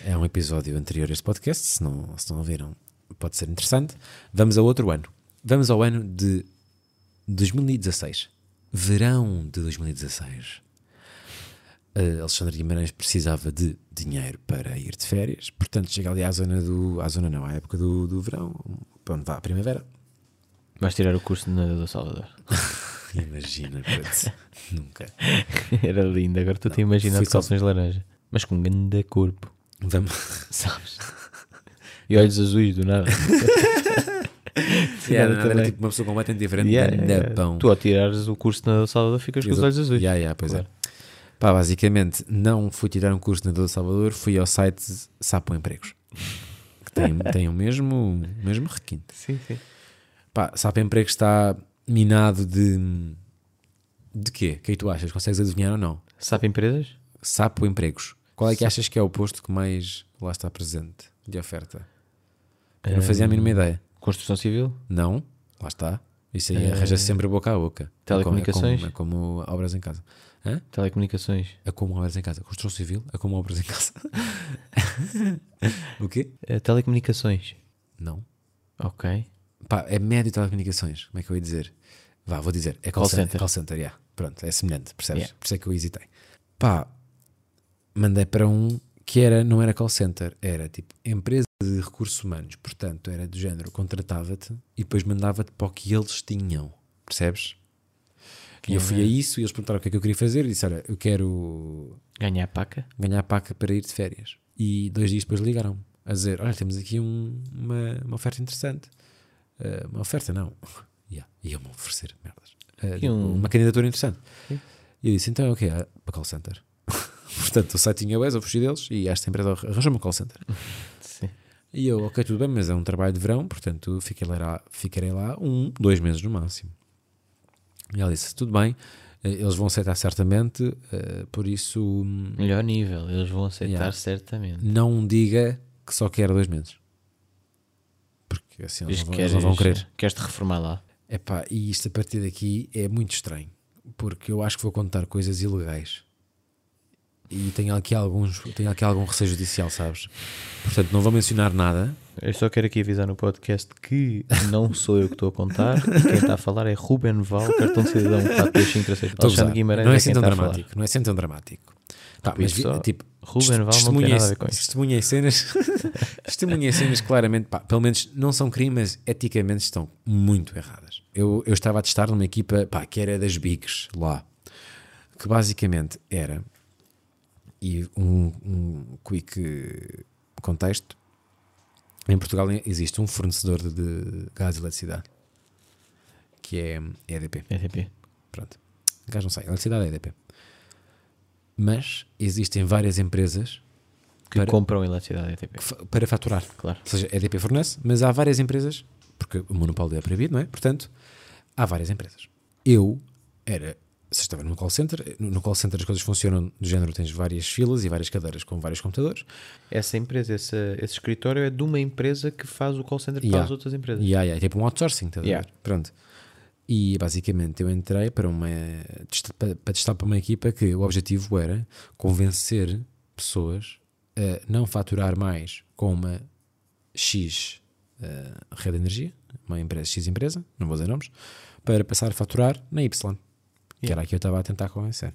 É 0.03 0.17
um 0.17 0.25
episódio 0.25 0.75
anterior 0.75 1.07
a 1.09 1.13
este 1.13 1.23
podcast, 1.23 1.63
se 1.63 1.83
não, 1.83 2.17
se 2.17 2.31
não 2.31 2.39
ouviram, 2.39 2.75
pode 3.19 3.37
ser 3.37 3.47
interessante. 3.47 3.95
Vamos 4.33 4.57
a 4.57 4.61
outro 4.63 4.89
ano. 4.89 5.03
Vamos 5.43 5.69
ao 5.69 5.83
ano 5.83 6.03
de 6.03 6.43
2016. 7.27 8.29
Verão 8.73 9.43
de 9.43 9.61
2016. 9.61 10.61
Uh, 11.93 12.19
Alexandre 12.21 12.55
Guimarães 12.55 12.91
precisava 12.91 13.51
de 13.51 13.75
dinheiro 13.93 14.39
para 14.47 14.77
ir 14.77 14.95
de 14.95 15.05
férias, 15.05 15.49
portanto 15.49 15.91
chega 15.91 16.09
ali 16.09 16.23
à 16.23 16.31
zona 16.31 16.61
do. 16.61 17.01
à 17.01 17.09
zona 17.09 17.29
não, 17.29 17.45
à 17.45 17.51
época 17.53 17.77
do, 17.77 18.07
do 18.07 18.21
verão, 18.21 18.53
para 19.03 19.15
onde 19.15 19.25
vá 19.25 19.35
a 19.35 19.41
primavera. 19.41 19.85
Vais 20.79 20.95
tirar 20.95 21.13
o 21.13 21.19
curso 21.19 21.45
de 21.45 21.51
nadador 21.51 21.87
Salvador. 21.87 22.25
Imagina, 23.13 23.81
nunca. 24.71 25.05
Era 25.83 26.03
lindo, 26.03 26.39
agora 26.39 26.55
estou-te 26.57 26.79
a 26.79 26.81
imaginar 26.81 27.19
de 27.19 27.25
só- 27.25 27.31
calções 27.33 27.61
laranja. 27.61 28.05
Mas 28.31 28.45
com 28.45 28.55
um 28.55 28.61
grande 28.61 29.03
corpo, 29.03 29.51
Vamos. 29.81 30.11
sabes? 30.49 30.97
E 32.09 32.15
olhos 32.15 32.39
azuis 32.39 32.75
do 32.77 32.85
nada. 32.85 33.09
Yeah, 35.09 35.29
nada 35.33 35.41
era 35.45 35.49
também. 35.49 35.65
tipo 35.65 35.79
uma 35.83 35.89
pessoa 35.89 36.05
completamente 36.05 36.39
diferente. 36.39 36.69
Yeah, 36.69 36.95
yeah. 37.03 37.57
Tu 37.59 37.69
ao 37.69 37.75
tirares 37.75 38.27
o 38.27 38.35
curso 38.35 38.63
nadador 38.65 38.87
Salvador 38.87 39.19
ficas 39.19 39.45
com 39.45 39.51
os 39.51 39.59
olhos 39.59 39.77
azuis. 39.79 40.01
Yeah, 40.01 40.17
yeah, 40.17 40.35
pois 40.35 40.51
Claro. 40.51 40.67
é. 40.67 40.80
Pá, 41.41 41.51
basicamente, 41.51 42.23
não 42.29 42.69
fui 42.69 42.87
tirar 42.87 43.11
um 43.15 43.17
curso 43.17 43.43
na 43.47 43.51
Dor 43.51 43.67
Salvador, 43.67 44.11
fui 44.11 44.37
ao 44.37 44.45
site 44.45 44.83
Sapo 45.19 45.55
Empregos. 45.55 45.95
Que 46.85 46.91
tem, 46.91 47.17
tem 47.33 47.49
o 47.49 47.51
mesmo, 47.51 47.95
o 47.95 48.45
mesmo 48.45 48.67
requinte. 48.67 49.05
Sim, 49.11 49.39
sim. 49.47 49.57
Pá, 50.31 50.51
Sapo 50.53 50.79
Empregos 50.79 51.13
está 51.13 51.57
minado 51.87 52.45
de, 52.45 52.77
De 54.13 54.31
quê? 54.31 54.57
O 54.59 54.61
que 54.61 54.71
é 54.71 54.75
que 54.75 54.77
tu 54.77 54.87
achas? 54.87 55.11
Consegues 55.11 55.39
adivinhar 55.39 55.71
ou 55.71 55.79
não? 55.79 55.99
Sabe 56.19 56.45
empresas? 56.45 56.95
Sapo 57.23 57.65
empregos. 57.65 58.15
Qual 58.35 58.51
é 58.51 58.55
que 58.55 58.63
achas 58.63 58.87
que 58.87 58.99
é 58.99 59.01
o 59.01 59.09
posto 59.09 59.41
que 59.41 59.51
mais 59.51 60.05
lá 60.21 60.31
está 60.31 60.47
presente 60.47 61.09
de 61.27 61.39
oferta? 61.39 61.87
Eu 62.83 62.97
não 62.97 63.01
fazia 63.01 63.25
a 63.25 63.27
mínima 63.27 63.49
ideia. 63.49 63.81
Construção 63.99 64.35
civil? 64.35 64.71
Não, 64.87 65.23
lá 65.59 65.69
está. 65.69 65.99
Isso 66.33 66.51
aí 66.53 66.71
arranja 66.71 66.97
sempre 66.97 67.27
boca 67.27 67.53
a 67.53 67.57
boca. 67.57 67.83
É 67.83 67.87
como- 67.87 68.01
Telecomunicações? 68.05 68.83
É 68.83 68.89
como, 68.89 69.41
é 69.41 69.45
como 69.45 69.53
obras 69.53 69.73
em 69.73 69.79
casa. 69.79 70.03
Hã? 70.45 70.61
Telecomunicações? 70.71 71.47
É 71.65 71.71
como 71.71 71.95
obras 71.95 72.15
em 72.15 72.21
casa. 72.21 72.41
Construção 72.41 72.75
civil 72.77 73.03
é 73.13 73.17
como 73.17 73.35
obras 73.35 73.59
em 73.59 73.63
casa. 73.63 73.91
o 75.99 76.09
quê? 76.09 76.31
Eh, 76.47 76.59
telecomunicações. 76.59 77.55
Não. 77.99 78.23
Ok. 78.79 79.25
Pá, 79.67 79.85
é 79.87 79.99
médio 79.99 80.31
telecomunicações. 80.31 81.05
Como 81.05 81.19
é 81.19 81.23
que 81.23 81.29
eu 81.29 81.35
ia 81.35 81.41
dizer? 81.41 81.73
Vá, 82.25 82.39
vou 82.41 82.51
dizer. 82.51 82.79
É 82.81 82.91
call, 82.91 83.03
Call 83.03 83.09
center. 83.09 83.23
center. 83.25 83.39
Call 83.39 83.47
center, 83.47 83.77
yeah. 83.77 83.97
Pronto, 84.15 84.43
é 84.45 84.51
semelhante, 84.51 84.93
percebes? 84.95 85.21
Yeah. 85.23 85.37
Por 85.39 85.45
isso 85.45 85.55
é 85.55 85.57
que 85.57 85.67
eu 85.67 85.73
hesitei. 85.73 86.03
Pá, 86.57 86.87
mandei 87.93 88.25
para 88.25 88.47
um 88.47 88.79
que 89.11 89.19
era, 89.19 89.43
não 89.43 89.61
era 89.61 89.73
call 89.73 89.89
center, 89.89 90.37
era 90.41 90.69
tipo 90.69 90.93
empresa 91.03 91.43
de 91.61 91.81
recursos 91.81 92.23
humanos. 92.23 92.55
Portanto, 92.55 93.11
era 93.11 93.27
do 93.27 93.37
género, 93.37 93.69
contratava-te 93.69 94.53
e 94.77 94.83
depois 94.83 95.03
mandava-te 95.03 95.51
para 95.51 95.67
o 95.67 95.69
que 95.69 95.93
eles 95.93 96.21
tinham. 96.21 96.73
Percebes? 97.05 97.55
E 98.69 98.73
eu 98.75 98.79
fui 98.79 99.01
a 99.01 99.03
isso 99.03 99.39
e 99.39 99.43
eles 99.43 99.51
perguntaram 99.51 99.79
o 99.79 99.81
que 99.81 99.87
é 99.89 99.91
que 99.91 99.97
eu 99.97 100.01
queria 100.01 100.15
fazer 100.15 100.45
e 100.45 100.49
disse: 100.49 100.65
Olha, 100.65 100.81
eu 100.87 100.95
quero 100.95 101.99
Ganhar 102.19 102.47
paca? 102.47 102.85
ganhar 102.97 103.19
a 103.19 103.23
paca 103.23 103.53
para 103.53 103.73
ir 103.73 103.81
de 103.81 103.91
férias. 103.91 104.37
E 104.57 104.89
dois 104.91 105.09
dias 105.09 105.23
depois 105.23 105.41
ligaram 105.41 105.77
a 106.05 106.13
dizer: 106.13 106.39
Olha, 106.39 106.53
temos 106.53 106.77
aqui 106.77 106.97
um- 106.99 107.43
uma, 107.51 107.99
uma 108.05 108.15
oferta 108.15 108.41
interessante. 108.41 108.89
Eh, 109.59 109.85
uma 109.91 110.01
oferta, 110.01 110.31
não. 110.31 110.53
Yeah, 111.11 111.27
Iam-me 111.43 111.67
oferecer 111.67 112.15
merdas. 112.23 112.55
E 113.03 113.09
um- 113.09 113.33
Uma 113.35 113.49
candidatura 113.49 113.85
interessante. 113.87 114.17
E 114.49 115.09
eu 115.09 115.13
disse: 115.13 115.29
Então 115.29 115.45
é 115.47 115.51
o 115.51 115.55
quê? 115.57 115.67
Ah, 115.69 115.85
Para 116.05 116.13
call 116.13 116.23
center. 116.23 116.63
Portanto, 117.41 117.73
o 117.73 117.77
site 117.77 118.05
tinha 118.05 118.17
webs, 118.19 118.35
eu 118.35 118.41
fugi 118.41 118.59
deles 118.59 118.87
e 118.91 119.07
esta 119.07 119.29
empresa 119.29 119.51
arranjou-me 119.51 119.97
um 119.97 119.99
call 119.99 120.13
center. 120.13 120.37
Sim. 121.01 121.29
E 121.73 121.87
eu, 121.87 122.03
ok, 122.05 122.23
tudo 122.23 122.39
bem, 122.39 122.47
mas 122.47 122.69
é 122.69 122.75
um 122.75 122.83
trabalho 122.83 123.13
de 123.13 123.19
verão, 123.19 123.47
portanto 123.47 123.99
fiquei 124.01 124.27
lá, 124.27 124.61
ficarei 124.69 125.11
lá 125.11 125.37
um, 125.39 125.71
dois 125.79 125.99
meses 125.99 126.21
no 126.21 126.29
máximo. 126.29 126.71
E 127.95 128.01
ela 128.01 128.11
disse: 128.11 128.33
Tudo 128.35 128.51
bem, 128.51 128.75
eh, 129.23 129.29
eles 129.29 129.55
vão 129.55 129.67
aceitar 129.67 129.95
certamente, 129.95 130.73
eh, 130.91 131.25
por 131.31 131.47
isso 131.47 131.81
hum, 131.81 132.33
Melhor 132.37 132.63
nível. 132.63 133.09
Eles 133.09 133.29
vão 133.29 133.45
aceitar 133.45 133.71
Yeah. 133.73 133.91
certamente. 133.91 134.63
não 134.65 135.05
diga 135.07 135.59
que 135.85 135.93
só 135.95 136.07
quer 136.09 136.27
dois 136.29 136.47
meses. 136.47 136.75
Porque 138.27 138.63
assim 138.63 138.85
eles 138.85 138.99
não, 139.03 139.11
que 139.11 139.17
vão, 139.17 139.19
eles 139.19 139.33
não 139.33 139.41
vão 139.41 139.55
queres- 139.55 139.79
querer. 139.79 139.91
Queres-te 139.97 140.21
reformar 140.21 140.59
lá? 140.59 140.83
Epá, 141.09 141.45
e 141.51 141.69
isto 141.69 141.87
a 141.87 141.91
partir 141.91 142.21
daqui 142.21 142.69
é 142.73 142.87
muito 142.87 143.11
estranho. 143.11 143.49
Porque 143.97 144.31
eu 144.31 144.41
acho 144.41 144.57
que 144.57 144.63
vou 144.63 144.71
contar 144.71 145.05
coisas 145.05 145.41
ilegais. 145.41 146.03
E 147.31 147.51
tenho 147.55 147.73
aqui, 147.73 147.95
alguns, 147.95 148.39
tenho 148.55 148.69
aqui 148.69 148.83
algum 148.83 149.05
receio 149.05 149.29
judicial, 149.29 149.69
sabes? 149.69 150.07
Portanto, 150.63 150.89
não 150.91 151.01
vou 151.01 151.11
mencionar 151.11 151.53
nada. 151.53 151.95
Eu 152.21 152.33
só 152.33 152.49
quero 152.49 152.67
aqui 152.67 152.81
avisar 152.81 153.07
no 153.07 153.15
podcast 153.15 153.69
que 153.81 154.25
não 154.49 154.73
sou 154.73 154.99
eu 154.99 155.07
que 155.07 155.13
estou 155.13 155.29
a 155.29 155.31
contar. 155.31 155.81
Quem 155.81 156.15
está 156.15 156.33
a 156.33 156.37
falar 156.37 156.67
é 156.67 156.73
Ruben 156.73 157.21
Val, 157.21 157.47
cartão 157.53 157.83
de 157.83 157.89
cidadão 157.89 158.21
4253. 158.21 159.13
Estou 159.13 159.23
a 159.23 159.27
Alexandre. 159.27 159.53
Guimarães 159.53 159.85
não 159.85 159.91
é 159.91 159.95
é 159.95 159.97
assim 159.97 160.13
tão 160.13 160.21
dramático. 160.21 160.69
Não 160.75 160.81
é 160.81 160.85
assim 160.85 161.01
tão 161.01 161.15
dramático. 161.15 161.73
Pá, 162.21 162.31
Por 162.31 162.41
mas 162.41 162.51
só, 162.51 162.77
tipo, 162.79 163.03
Ruben 163.23 163.63
Val 163.63 163.81
não 163.85 164.01
tem 164.01 164.09
nada 164.09 164.25
a 164.25 164.27
ver 164.27 164.35
com 164.35 164.45
isso. 164.45 164.57
Testemunhei 164.57 165.01
cenas, 165.01 165.53
testemunhei 166.23 166.71
cenas 166.71 167.01
claramente, 167.01 167.47
pá, 167.47 167.59
pelo 167.59 167.81
menos 167.81 168.09
não 168.13 168.31
são 168.31 168.49
crimes, 168.49 168.99
eticamente 169.07 169.63
estão 169.63 169.89
muito 170.05 170.55
erradas. 170.55 171.01
Eu, 171.13 171.43
eu 171.47 171.53
estava 171.53 171.79
a 171.79 171.81
testar 171.81 172.09
numa 172.09 172.25
equipa 172.25 172.67
pá, 172.67 172.85
que 172.85 172.99
era 172.99 173.17
das 173.17 173.37
Bigs 173.37 173.87
lá, 173.95 174.23
que 175.17 175.27
basicamente 175.27 175.97
era, 176.09 176.43
e 177.61 177.87
um, 177.95 178.31
um 178.43 178.97
quick 179.03 180.05
contexto, 180.41 180.97
em 182.09 182.17
Portugal 182.17 182.49
existe 182.65 182.99
um 182.99 183.05
fornecedor 183.07 183.61
de, 183.61 184.27
gás 184.35 184.55
e 184.55 184.59
eletricidade, 184.59 185.03
que 186.41 186.59
é 186.59 186.81
EDP. 187.07 187.43
EDP. 187.49 187.91
Pronto. 188.31 188.59
Gás 189.07 189.23
não 189.23 189.29
sei, 189.29 189.43
eletricidade 189.43 189.85
é 189.85 189.87
EDP. 189.89 190.13
Mas 191.55 192.05
existem 192.19 192.63
várias 192.63 192.97
empresas 192.97 193.61
Que 194.29 194.39
Para- 194.39 194.49
compram 194.49 194.83
eletricidade 194.83 195.33
EDP. 195.33 195.59
para 195.91 196.07
faturar. 196.07 196.43
Claro. 196.57 196.79
Ou 196.79 196.85
seja, 196.89 197.07
EDP 197.11 197.37
fornece, 197.37 197.77
mas 197.83 198.01
há 198.01 198.11
várias 198.11 198.39
empresas, 198.39 198.83
porque 199.19 199.43
o 199.49 199.53
monopólio 199.53 199.97
é 199.97 200.01
proibido, 200.01 200.33
não 200.33 200.39
é? 200.39 200.45
Portanto, 200.45 200.89
há 201.55 201.65
várias 201.65 201.89
empresas. 201.89 202.27
Eu 202.65 202.97
era, 203.45 203.77
se 204.11 204.21
estava 204.23 204.43
no 204.43 204.55
call 204.55 204.69
center, 204.69 205.15
no 205.19 205.41
call 205.41 205.55
center 205.55 205.79
as 205.79 205.85
coisas 205.85 206.03
funcionam 206.03 206.51
do 206.59 206.67
género, 206.67 206.91
tens 206.91 207.09
várias 207.11 207.47
filas 207.47 207.85
e 207.85 207.89
várias 207.89 208.09
cadeiras 208.09 208.43
com 208.43 208.59
vários 208.59 208.81
computadores. 208.81 209.23
Essa 209.69 209.97
empresa, 209.97 210.33
esse, 210.35 210.55
esse 210.79 210.93
escritório 210.93 211.43
é 211.43 211.49
de 211.49 211.63
uma 211.63 211.79
empresa 211.79 212.29
que 212.29 212.45
faz 212.45 212.77
o 212.77 212.83
call 212.83 212.99
center 212.99 213.21
para 213.21 213.27
Yeah. 213.27 213.45
as 213.45 213.51
outras 213.51 213.73
empresas. 213.73 214.03
E 214.05 214.13
há, 214.15 214.25
e 214.25 214.33
há, 214.33 214.39
tipo 214.39 214.59
um 214.59 214.65
outsourcing, 214.65 215.07
estás 215.07 215.25
Yeah. 215.25 215.47
Pronto. 215.63 215.93
E 216.67 216.97
basicamente 216.97 217.63
eu 217.63 217.69
entrei 217.69 218.11
para 218.11 218.27
uma 218.27 218.47
para, 219.37 219.55
para 219.55 219.73
testar 219.73 219.95
para 219.95 220.05
uma 220.05 220.17
equipa 220.17 220.51
que 220.51 220.75
o 220.75 220.81
objetivo 220.81 221.37
era 221.39 221.65
convencer 221.97 222.79
pessoas 223.15 223.77
a 224.17 224.41
não 224.51 224.65
faturar 224.65 225.17
mais 225.17 225.63
com 225.75 225.93
uma 225.93 226.21
X 226.93 227.61
eh, 228.01 228.33
rede 228.57 228.77
de 228.77 228.83
energia, 228.83 229.13
uma 229.47 229.59
empresa 229.59 229.85
X 229.85 230.07
empresa, 230.07 230.43
não 230.59 230.67
vou 230.67 230.75
dizer 230.75 230.87
nomes, 230.87 231.09
para 231.63 231.83
passar 231.83 232.09
a 232.09 232.13
faturar 232.13 232.61
na 232.71 232.83
Y, 232.83 233.17
que 233.81 233.91
era 233.91 234.01
a 234.01 234.05
que 234.05 234.15
eu 234.15 234.17
estava 234.17 234.39
a 234.39 234.43
tentar 234.43 234.69
convencer. 234.69 235.13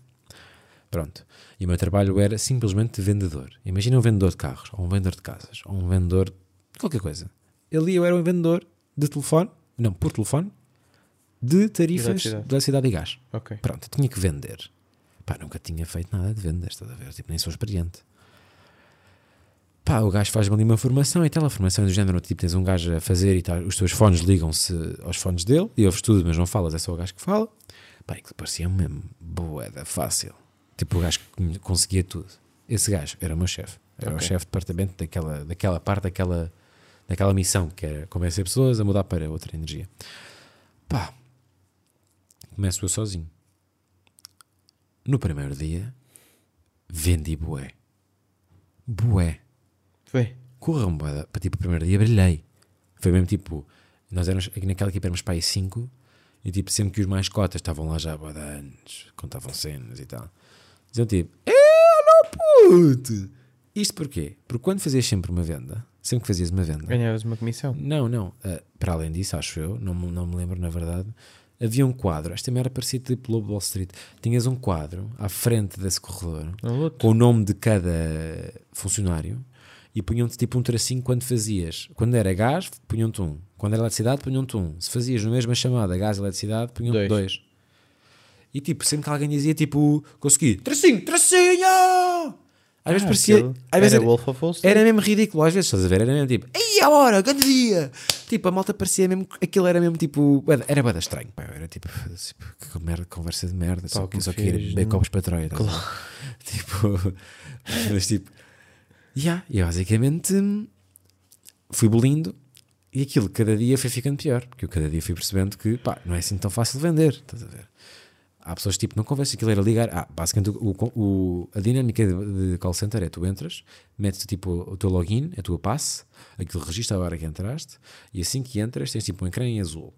Pronto. 0.90 1.26
E 1.58 1.64
o 1.64 1.68
meu 1.68 1.76
trabalho 1.76 2.18
era 2.20 2.38
simplesmente 2.38 2.96
de 2.96 3.02
vendedor. 3.02 3.50
Imagina 3.64 3.98
um 3.98 4.00
vendedor 4.00 4.30
de 4.30 4.36
carros, 4.36 4.70
ou 4.72 4.84
um 4.84 4.88
vendedor 4.88 5.14
de 5.14 5.22
casas, 5.22 5.62
ou 5.66 5.74
um 5.74 5.88
vendedor 5.88 6.26
de 6.30 6.78
qualquer 6.78 7.00
coisa. 7.00 7.30
Ali 7.74 7.94
eu 7.94 8.04
era 8.04 8.14
um 8.14 8.22
vendedor 8.22 8.66
de 8.96 9.08
telefone, 9.08 9.50
não, 9.76 9.92
por 9.92 10.12
telefone, 10.12 10.50
de 11.42 11.68
tarifas 11.68 12.06
Eletricidade. 12.06 12.44
de 12.46 12.54
eletricidade 12.54 12.88
e 12.88 12.90
gás. 12.90 13.18
Pronto, 13.56 13.88
tinha 13.90 14.08
que 14.08 14.18
vender. 14.18 14.70
Pá, 15.24 15.36
nunca 15.40 15.58
tinha 15.58 15.84
feito 15.84 16.16
nada 16.16 16.32
de 16.32 16.40
vender, 16.40 16.68
estás 16.70 16.90
a 16.90 16.94
ver? 16.94 17.12
Tipo, 17.12 17.30
nem 17.30 17.38
sou 17.38 17.50
experiente. 17.50 18.00
Pá, 19.84 20.00
o 20.00 20.10
gajo 20.10 20.30
faz-me 20.32 20.54
ali 20.54 20.64
uma 20.64 20.76
formação 20.76 21.24
e 21.24 21.30
tal, 21.30 21.44
a 21.44 21.50
formação 21.50 21.84
é 21.84 21.86
do 21.88 21.92
género, 21.92 22.20
tipo, 22.20 22.40
tens 22.40 22.54
um 22.54 22.62
gajo 22.64 22.94
a 22.96 23.00
fazer 23.00 23.36
e 23.36 23.66
os 23.66 23.76
teus 23.76 23.92
fones 23.92 24.20
ligam-se 24.20 24.72
aos 25.02 25.16
fones 25.16 25.44
dele 25.44 25.70
e 25.76 25.84
ouves 25.84 26.00
tudo, 26.02 26.24
mas 26.26 26.36
não 26.36 26.46
falas, 26.46 26.74
é 26.74 26.78
só 26.78 26.92
o 26.92 26.96
gajo 26.96 27.14
que 27.14 27.20
fala. 27.20 27.48
Pá, 28.06 28.16
e 28.16 28.22
que 28.22 28.32
parecia 28.34 28.68
mesmo 28.68 29.02
boeda 29.20 29.84
fácil. 29.84 30.34
Tipo, 30.76 30.98
o 30.98 31.00
gajo 31.00 31.18
que 31.36 31.58
conseguia 31.58 32.04
tudo. 32.04 32.28
Esse 32.68 32.90
gajo 32.90 33.16
era 33.20 33.34
o 33.34 33.36
meu 33.36 33.46
chefe. 33.46 33.78
Era 33.98 34.12
o 34.12 34.14
Ok. 34.16 34.26
chefe 34.28 34.44
de 34.44 34.46
departamento 34.46 34.94
daquela, 34.96 35.44
daquela 35.44 35.80
parte, 35.80 36.04
daquela, 36.04 36.52
daquela 37.08 37.32
missão, 37.34 37.68
que 37.70 37.86
era 37.86 38.06
convencer 38.06 38.44
pessoas 38.44 38.78
a 38.78 38.84
mudar 38.84 39.04
para 39.04 39.28
outra 39.30 39.56
energia. 39.56 39.88
Pá, 40.88 41.12
começo 42.54 42.84
eu 42.84 42.88
sozinho. 42.88 43.28
No 45.04 45.18
primeiro 45.18 45.54
dia, 45.54 45.94
vendi 46.88 47.36
bué. 47.36 47.70
Bué. 48.86 49.40
Foi. 50.04 50.36
Corram. 50.58 50.96
Para 50.98 51.26
tipo, 51.40 51.56
o 51.56 51.58
primeiro 51.58 51.86
dia 51.86 51.98
brilhei. 51.98 52.44
Foi 52.96 53.12
mesmo 53.12 53.26
tipo, 53.26 53.66
nós 54.10 54.28
éramos, 54.28 54.48
aqui 54.48 54.66
naquela 54.66 54.90
equipa 54.90 55.06
éramos 55.06 55.22
aí 55.26 55.40
cinco, 55.42 55.88
e 56.46 56.52
tipo, 56.52 56.70
sempre 56.70 56.92
que 56.94 57.00
os 57.00 57.06
mais 57.08 57.28
cotas 57.28 57.56
estavam 57.58 57.88
lá 57.88 57.98
já 57.98 58.14
há 58.14 58.32
de 58.32 58.38
anos, 58.38 59.06
contavam 59.16 59.52
cenas 59.52 59.98
e 59.98 60.06
tal. 60.06 60.30
Diziam 60.92 61.04
tipo, 61.06 61.36
é, 61.44 61.50
não 61.50 62.30
puto! 62.70 63.28
Isto 63.74 63.94
porquê? 63.94 64.36
Porque 64.46 64.62
quando 64.62 64.78
fazias 64.78 65.04
sempre 65.04 65.32
uma 65.32 65.42
venda, 65.42 65.84
sempre 66.00 66.22
que 66.22 66.28
fazias 66.28 66.50
uma 66.50 66.62
venda, 66.62 66.86
Ganhavas 66.86 67.24
uma 67.24 67.36
comissão. 67.36 67.74
não, 67.74 68.08
não. 68.08 68.28
Uh, 68.44 68.62
para 68.78 68.92
além 68.92 69.10
disso, 69.10 69.36
acho 69.36 69.58
eu, 69.58 69.76
não, 69.80 69.92
me- 69.92 70.10
não 70.12 70.24
me 70.24 70.36
lembro 70.36 70.58
na 70.60 70.68
verdade, 70.70 71.08
havia 71.60 71.84
um 71.84 71.92
quadro. 71.92 72.32
Esta 72.32 72.50
era 72.56 72.70
parecia 72.70 73.00
tipo 73.00 73.32
Lobo 73.32 73.50
Wall 73.50 73.58
Street. 73.58 73.90
Tinhas 74.22 74.46
um 74.46 74.54
quadro 74.54 75.10
à 75.18 75.28
frente 75.28 75.80
desse 75.80 76.00
corredor 76.00 76.54
com 76.98 77.08
o 77.08 77.14
nome 77.14 77.44
de 77.44 77.54
cada 77.54 77.90
funcionário 78.72 79.44
e 79.96 80.02
punham-te 80.02 80.36
tipo 80.36 80.58
um 80.58 80.62
tracinho 80.62 81.00
quando 81.02 81.22
fazias. 81.24 81.88
Quando 81.94 82.14
era 82.14 82.32
gás, 82.34 82.70
punham-te 82.86 83.22
um. 83.22 83.38
Quando 83.56 83.72
era 83.72 83.82
eletricidade, 83.82 84.20
punham-te 84.22 84.54
um. 84.54 84.76
Se 84.78 84.90
fazias 84.90 85.24
na 85.24 85.30
mesma 85.30 85.54
chamada 85.54 85.96
gás 85.96 86.18
e 86.18 86.20
eletricidade, 86.20 86.70
punham-te 86.72 86.98
Dois. 86.98 87.08
dois. 87.08 87.40
E 88.52 88.60
tipo, 88.60 88.84
sempre 88.84 89.04
que 89.04 89.10
alguém 89.10 89.28
dizia 89.30 89.54
tipo, 89.54 90.04
consegui, 90.20 90.56
tracinho, 90.56 91.02
tracinho! 91.02 91.64
Às 92.84 92.92
vezes 92.92 93.02
Ah, 93.02 93.06
parecia. 93.08 93.34
aquilo 93.36 93.54
Às 93.72 93.80
vezes 93.80 93.94
era 93.94 94.04
Wolf 94.04 94.28
of 94.28 94.38
Wall 94.44 94.52
Street. 94.52 94.70
era 94.76 94.84
mesmo 94.84 95.00
ridículo, 95.00 95.42
às 95.42 95.52
vezes, 95.54 95.66
estás 95.66 95.84
a 95.84 95.88
ver? 95.88 96.02
Era 96.02 96.12
mesmo 96.12 96.28
tipo, 96.28 96.46
ei, 96.54 96.80
a 96.80 96.88
hora, 96.90 97.20
grande 97.22 97.42
dia! 97.42 97.90
Tipo, 98.28 98.48
a 98.48 98.50
malta 98.52 98.72
parecia 98.74 99.08
mesmo, 99.08 99.26
aquilo 99.42 99.66
era 99.66 99.80
mesmo 99.80 99.96
tipo, 99.96 100.44
era 100.68 100.82
bada 100.82 100.98
estranho, 100.98 101.28
pá, 101.34 101.42
era 101.42 101.66
tipo, 101.66 101.88
tipo, 101.88 102.44
que 102.72 102.84
merda, 102.84 103.04
conversa 103.06 103.46
de 103.48 103.54
merda, 103.54 103.88
só, 103.88 104.02
Pá, 104.02 104.08
que 104.08 104.18
que 104.18 104.22
só 104.24 104.32
queria 104.32 104.52
beber 104.52 104.86
copos 104.86 105.08
para 105.08 105.22
Troia, 105.22 105.48
ver? 105.48 105.56
tipo, 106.44 107.12
mas 107.92 108.06
tipo, 108.06 108.30
yeah, 109.16 109.44
e 109.48 109.62
basicamente 109.62 110.34
hum, 110.34 110.66
fui 111.70 111.88
bolindo 111.88 112.34
e 112.92 113.02
aquilo 113.02 113.28
cada 113.28 113.56
dia 113.56 113.76
foi 113.76 113.90
ficando 113.90 114.16
pior, 114.16 114.46
porque 114.46 114.64
eu 114.64 114.68
cada 114.68 114.88
dia 114.88 115.02
fui 115.02 115.14
percebendo 115.14 115.56
que, 115.58 115.76
pá, 115.78 115.98
não 116.04 116.14
é 116.14 116.18
assim 116.18 116.38
tão 116.38 116.50
fácil 116.50 116.78
de 116.78 116.86
vender, 116.86 117.12
estás 117.12 117.42
a 117.42 117.46
ver? 117.46 117.68
Há 118.40 118.54
pessoas 118.54 118.76
que 118.76 118.86
tipo, 118.86 118.96
não 118.96 119.02
conversa 119.02 119.34
aquilo 119.34 119.50
era 119.50 119.60
ligar. 119.60 119.88
Ah, 119.92 120.06
basicamente 120.08 120.50
o, 120.50 120.70
o- 120.94 121.48
a 121.52 121.58
dinâmica 121.60 122.06
de, 122.06 122.52
de 122.52 122.58
call 122.58 122.72
center 122.72 123.02
é 123.02 123.08
tu 123.08 123.26
entras, 123.26 123.64
metes 123.98 124.24
tipo 124.24 124.50
o 124.52 124.76
teu 124.76 124.88
login, 124.88 125.32
a 125.36 125.42
tua 125.42 125.58
passe, 125.58 126.04
aquilo 126.38 126.62
registra 126.62 126.96
a 126.96 127.00
hora 127.00 127.18
que 127.18 127.24
entraste, 127.24 127.76
e 128.14 128.20
assim 128.20 128.44
que 128.44 128.60
entras 128.60 128.92
tens 128.92 129.04
tipo 129.04 129.24
um 129.24 129.28
ecrã 129.28 129.44
em 129.44 129.60
azul. 129.60 129.92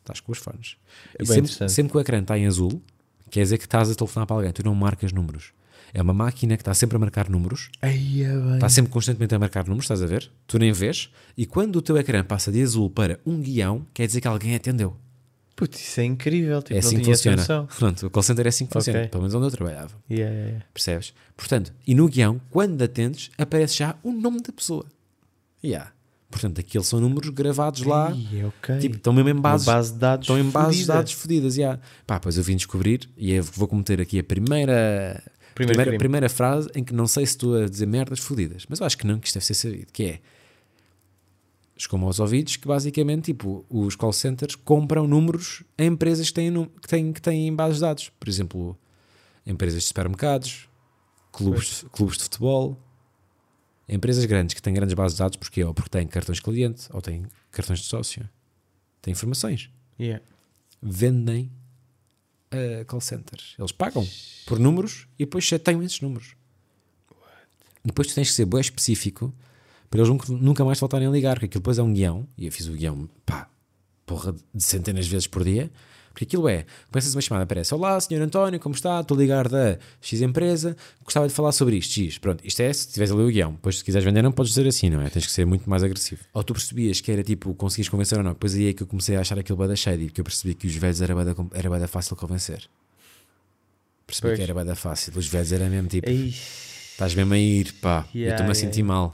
Estás 0.00 0.20
com 0.20 0.30
os 0.30 0.38
fones. 0.38 0.76
É 1.18 1.22
e 1.22 1.26
sempre, 1.26 1.50
sempre 1.70 1.90
que 1.92 1.96
o 1.96 2.00
ecrã 2.00 2.20
está 2.20 2.38
em 2.38 2.46
azul, 2.46 2.82
quer 3.30 3.40
dizer 3.42 3.56
que 3.56 3.64
estás 3.64 3.90
a 3.90 3.94
telefonar 3.94 4.26
para 4.26 4.36
alguém, 4.36 4.52
tu 4.52 4.62
não 4.62 4.74
marcas 4.74 5.10
números. 5.10 5.52
É 5.92 6.02
uma 6.02 6.12
máquina 6.12 6.56
que 6.56 6.62
está 6.62 6.74
sempre 6.74 6.96
a 6.96 6.98
marcar 6.98 7.28
números 7.28 7.70
Aí 7.80 8.22
é. 8.22 8.54
Está 8.54 8.68
sempre 8.68 8.90
constantemente 8.90 9.34
a 9.34 9.38
marcar 9.38 9.64
números, 9.64 9.84
estás 9.84 10.02
a 10.02 10.06
ver? 10.06 10.30
Tu 10.46 10.58
nem 10.58 10.72
vês. 10.72 11.10
E 11.36 11.46
quando 11.46 11.76
o 11.76 11.82
teu 11.82 11.96
ecrã 11.96 12.22
passa 12.24 12.52
de 12.52 12.62
azul 12.62 12.90
para 12.90 13.18
um 13.24 13.40
guião, 13.40 13.86
quer 13.94 14.06
dizer 14.06 14.20
que 14.20 14.28
alguém 14.28 14.54
atendeu. 14.54 14.96
Putz, 15.58 15.80
isso 15.80 16.00
é 16.00 16.04
incrível. 16.04 16.62
Tipo, 16.62 16.76
é 16.76 16.78
assim 16.78 16.98
que 16.98 17.04
funciona. 17.04 17.36
noção. 17.36 17.66
Pronto, 17.78 18.06
o 18.06 18.10
call 18.10 18.22
center 18.22 18.46
é 18.46 18.48
assim 18.48 18.64
que 18.64 18.72
funciona. 18.72 19.00
Ok. 19.00 19.08
Pelo 19.08 19.22
menos 19.22 19.34
onde 19.34 19.46
eu 19.46 19.50
trabalhava. 19.50 19.90
Yeah, 20.08 20.32
yeah, 20.32 20.48
yeah. 20.50 20.66
Percebes? 20.72 21.14
Portanto, 21.36 21.72
e 21.84 21.96
no 21.96 22.08
guião, 22.08 22.40
quando 22.50 22.80
atendes, 22.80 23.30
aparece 23.36 23.78
já 23.78 23.96
o 24.04 24.12
nome 24.12 24.40
da 24.40 24.52
pessoa. 24.52 24.86
Yeah. 25.64 25.90
Portanto, 26.30 26.60
aqueles 26.60 26.86
são 26.86 27.00
números 27.00 27.30
gravados 27.30 27.82
lá. 27.82 28.12
Ih, 28.12 28.44
ok. 28.44 28.78
Tipo, 28.78 28.96
estão 28.96 29.12
mesmo 29.12 29.30
em 29.30 29.34
bases, 29.34 29.66
base 29.66 29.92
de 29.94 29.98
dados. 29.98 30.24
estão 30.24 30.38
em 30.38 30.48
bases 30.48 30.80
de 30.80 30.86
dados 30.86 31.12
fodidas. 31.12 31.56
Yeah. 31.56 31.80
Pá, 32.06 32.20
pois 32.20 32.36
eu 32.36 32.44
vim 32.44 32.54
descobrir 32.54 33.08
e 33.16 33.40
vou 33.40 33.66
cometer 33.66 34.00
aqui 34.00 34.18
a 34.18 34.22
primeira, 34.24 35.20
Primeiro 35.58 35.82
primeira, 35.82 35.98
primeira 35.98 36.28
frase 36.28 36.68
em 36.74 36.84
que 36.84 36.94
não 36.94 37.06
sei 37.06 37.26
se 37.26 37.32
estou 37.32 37.62
a 37.62 37.68
dizer 37.68 37.86
merdas 37.86 38.20
fodidas, 38.20 38.64
mas 38.68 38.80
eu 38.80 38.86
acho 38.86 38.96
que 38.96 39.06
não, 39.06 39.18
que 39.18 39.26
isto 39.26 39.34
deve 39.34 39.46
ser 39.46 39.54
sabido, 39.54 39.92
que 39.92 40.04
é 40.04 40.20
chegou-me 41.76 42.04
aos 42.04 42.18
ouvidos 42.18 42.56
que 42.56 42.66
basicamente 42.66 43.26
tipo, 43.26 43.64
os 43.70 43.94
call 43.94 44.12
centers 44.12 44.56
compram 44.56 45.06
números 45.06 45.62
a 45.78 45.84
empresas 45.84 46.28
que 46.28 46.34
têm, 46.34 46.64
que 46.82 46.88
têm, 46.88 47.12
que 47.12 47.22
têm 47.22 47.54
bases 47.54 47.76
de 47.76 47.82
dados. 47.82 48.08
Por 48.18 48.28
exemplo, 48.28 48.76
empresas 49.46 49.82
de 49.82 49.88
supermercados, 49.88 50.68
clubes, 51.30 51.84
clubes 51.92 52.16
de 52.16 52.24
futebol, 52.24 52.76
empresas 53.88 54.24
grandes 54.24 54.54
que 54.54 54.60
têm 54.60 54.74
grandes 54.74 54.94
bases 54.94 55.16
de 55.16 55.22
dados, 55.22 55.36
porque 55.36 55.62
ou 55.62 55.72
porque 55.72 55.90
têm 55.90 56.06
cartões 56.06 56.38
de 56.38 56.42
cliente 56.42 56.88
ou 56.92 57.00
têm 57.00 57.24
cartões 57.50 57.80
de 57.80 57.86
sócio, 57.86 58.28
têm 59.00 59.12
informações, 59.12 59.70
Yeah. 60.00 60.24
vendem 60.80 61.50
a 62.50 62.84
call 62.84 63.00
centers. 63.00 63.54
Eles 63.58 63.72
pagam 63.72 64.06
por 64.46 64.58
números 64.58 65.06
e 65.18 65.24
depois 65.24 65.44
chateiam 65.44 65.82
esses 65.82 66.00
números. 66.00 66.34
E 67.84 67.88
depois 67.88 68.08
tu 68.08 68.14
tens 68.14 68.28
que 68.28 68.34
ser 68.34 68.44
bem 68.44 68.60
específico 68.60 69.32
para 69.90 70.00
eles 70.00 70.08
nunca, 70.08 70.32
nunca 70.32 70.64
mais 70.64 70.78
voltarem 70.78 71.08
a 71.08 71.10
ligar, 71.10 71.34
porque 71.34 71.46
aquilo 71.46 71.60
depois 71.60 71.78
é 71.78 71.82
um 71.82 71.92
guião, 71.92 72.28
e 72.36 72.46
eu 72.46 72.52
fiz 72.52 72.66
o 72.66 72.72
guião, 72.72 73.08
pá, 73.24 73.48
porra, 74.04 74.34
de 74.54 74.62
centenas 74.62 75.06
de 75.06 75.10
vezes 75.10 75.26
por 75.26 75.42
dia, 75.44 75.70
porque 76.18 76.24
aquilo 76.24 76.48
é, 76.48 76.66
começas 76.90 77.14
uma 77.14 77.20
chamada, 77.20 77.44
aparece, 77.44 77.72
olá, 77.72 78.00
senhor 78.00 78.20
António, 78.20 78.58
como 78.58 78.74
está? 78.74 79.00
Estou 79.00 79.16
a 79.16 79.20
ligar 79.20 79.48
da 79.48 79.78
X 80.00 80.20
empresa, 80.20 80.76
gostava 81.04 81.28
de 81.28 81.32
falar 81.32 81.52
sobre 81.52 81.76
isto, 81.76 81.92
X, 81.92 82.18
pronto, 82.18 82.44
isto 82.44 82.60
é, 82.60 82.72
se 82.72 82.88
tiveres 82.88 83.12
ali 83.12 83.22
o 83.22 83.28
guião, 83.28 83.52
depois 83.52 83.78
se 83.78 83.84
quiseres 83.84 84.04
vender 84.04 84.20
não 84.20 84.32
podes 84.32 84.50
dizer 84.50 84.66
assim, 84.66 84.90
não 84.90 85.00
é? 85.00 85.08
Tens 85.10 85.26
que 85.26 85.30
ser 85.30 85.46
muito 85.46 85.70
mais 85.70 85.84
agressivo. 85.84 86.22
Ou 86.34 86.42
tu 86.42 86.54
percebias 86.54 87.00
que 87.00 87.12
era 87.12 87.22
tipo, 87.22 87.54
conseguias 87.54 87.88
convencer 87.88 88.18
ou 88.18 88.24
não, 88.24 88.32
depois 88.32 88.52
aí 88.56 88.70
é 88.70 88.72
que 88.72 88.82
eu 88.82 88.86
comecei 88.88 89.14
a 89.14 89.20
achar 89.20 89.38
aquilo 89.38 89.56
bada 89.56 89.76
shady, 89.76 90.06
porque 90.06 90.20
eu 90.20 90.24
percebi 90.24 90.54
que 90.54 90.66
os 90.66 90.74
velhos 90.74 91.00
era 91.00 91.14
bada, 91.14 91.36
era 91.54 91.70
bada 91.70 91.86
fácil 91.86 92.16
de 92.16 92.20
convencer. 92.20 92.68
Percebi 94.04 94.28
Pois. 94.30 94.38
que 94.38 94.42
era 94.42 94.54
bada 94.54 94.74
fácil, 94.74 95.12
os 95.16 95.28
velhos 95.28 95.52
era 95.52 95.68
mesmo 95.68 95.86
tipo, 95.86 96.10
Ei, 96.10 96.30
estás 96.30 97.14
mesmo 97.14 97.32
a 97.32 97.38
ir, 97.38 97.74
pá, 97.74 98.08
eu 98.12 98.22
yeah, 98.22 98.34
estou-me 98.34 98.50
a 98.50 98.54
yeah, 98.54 98.54
sentir 98.54 98.80
yeah. 98.80 98.92
mal. 98.92 99.12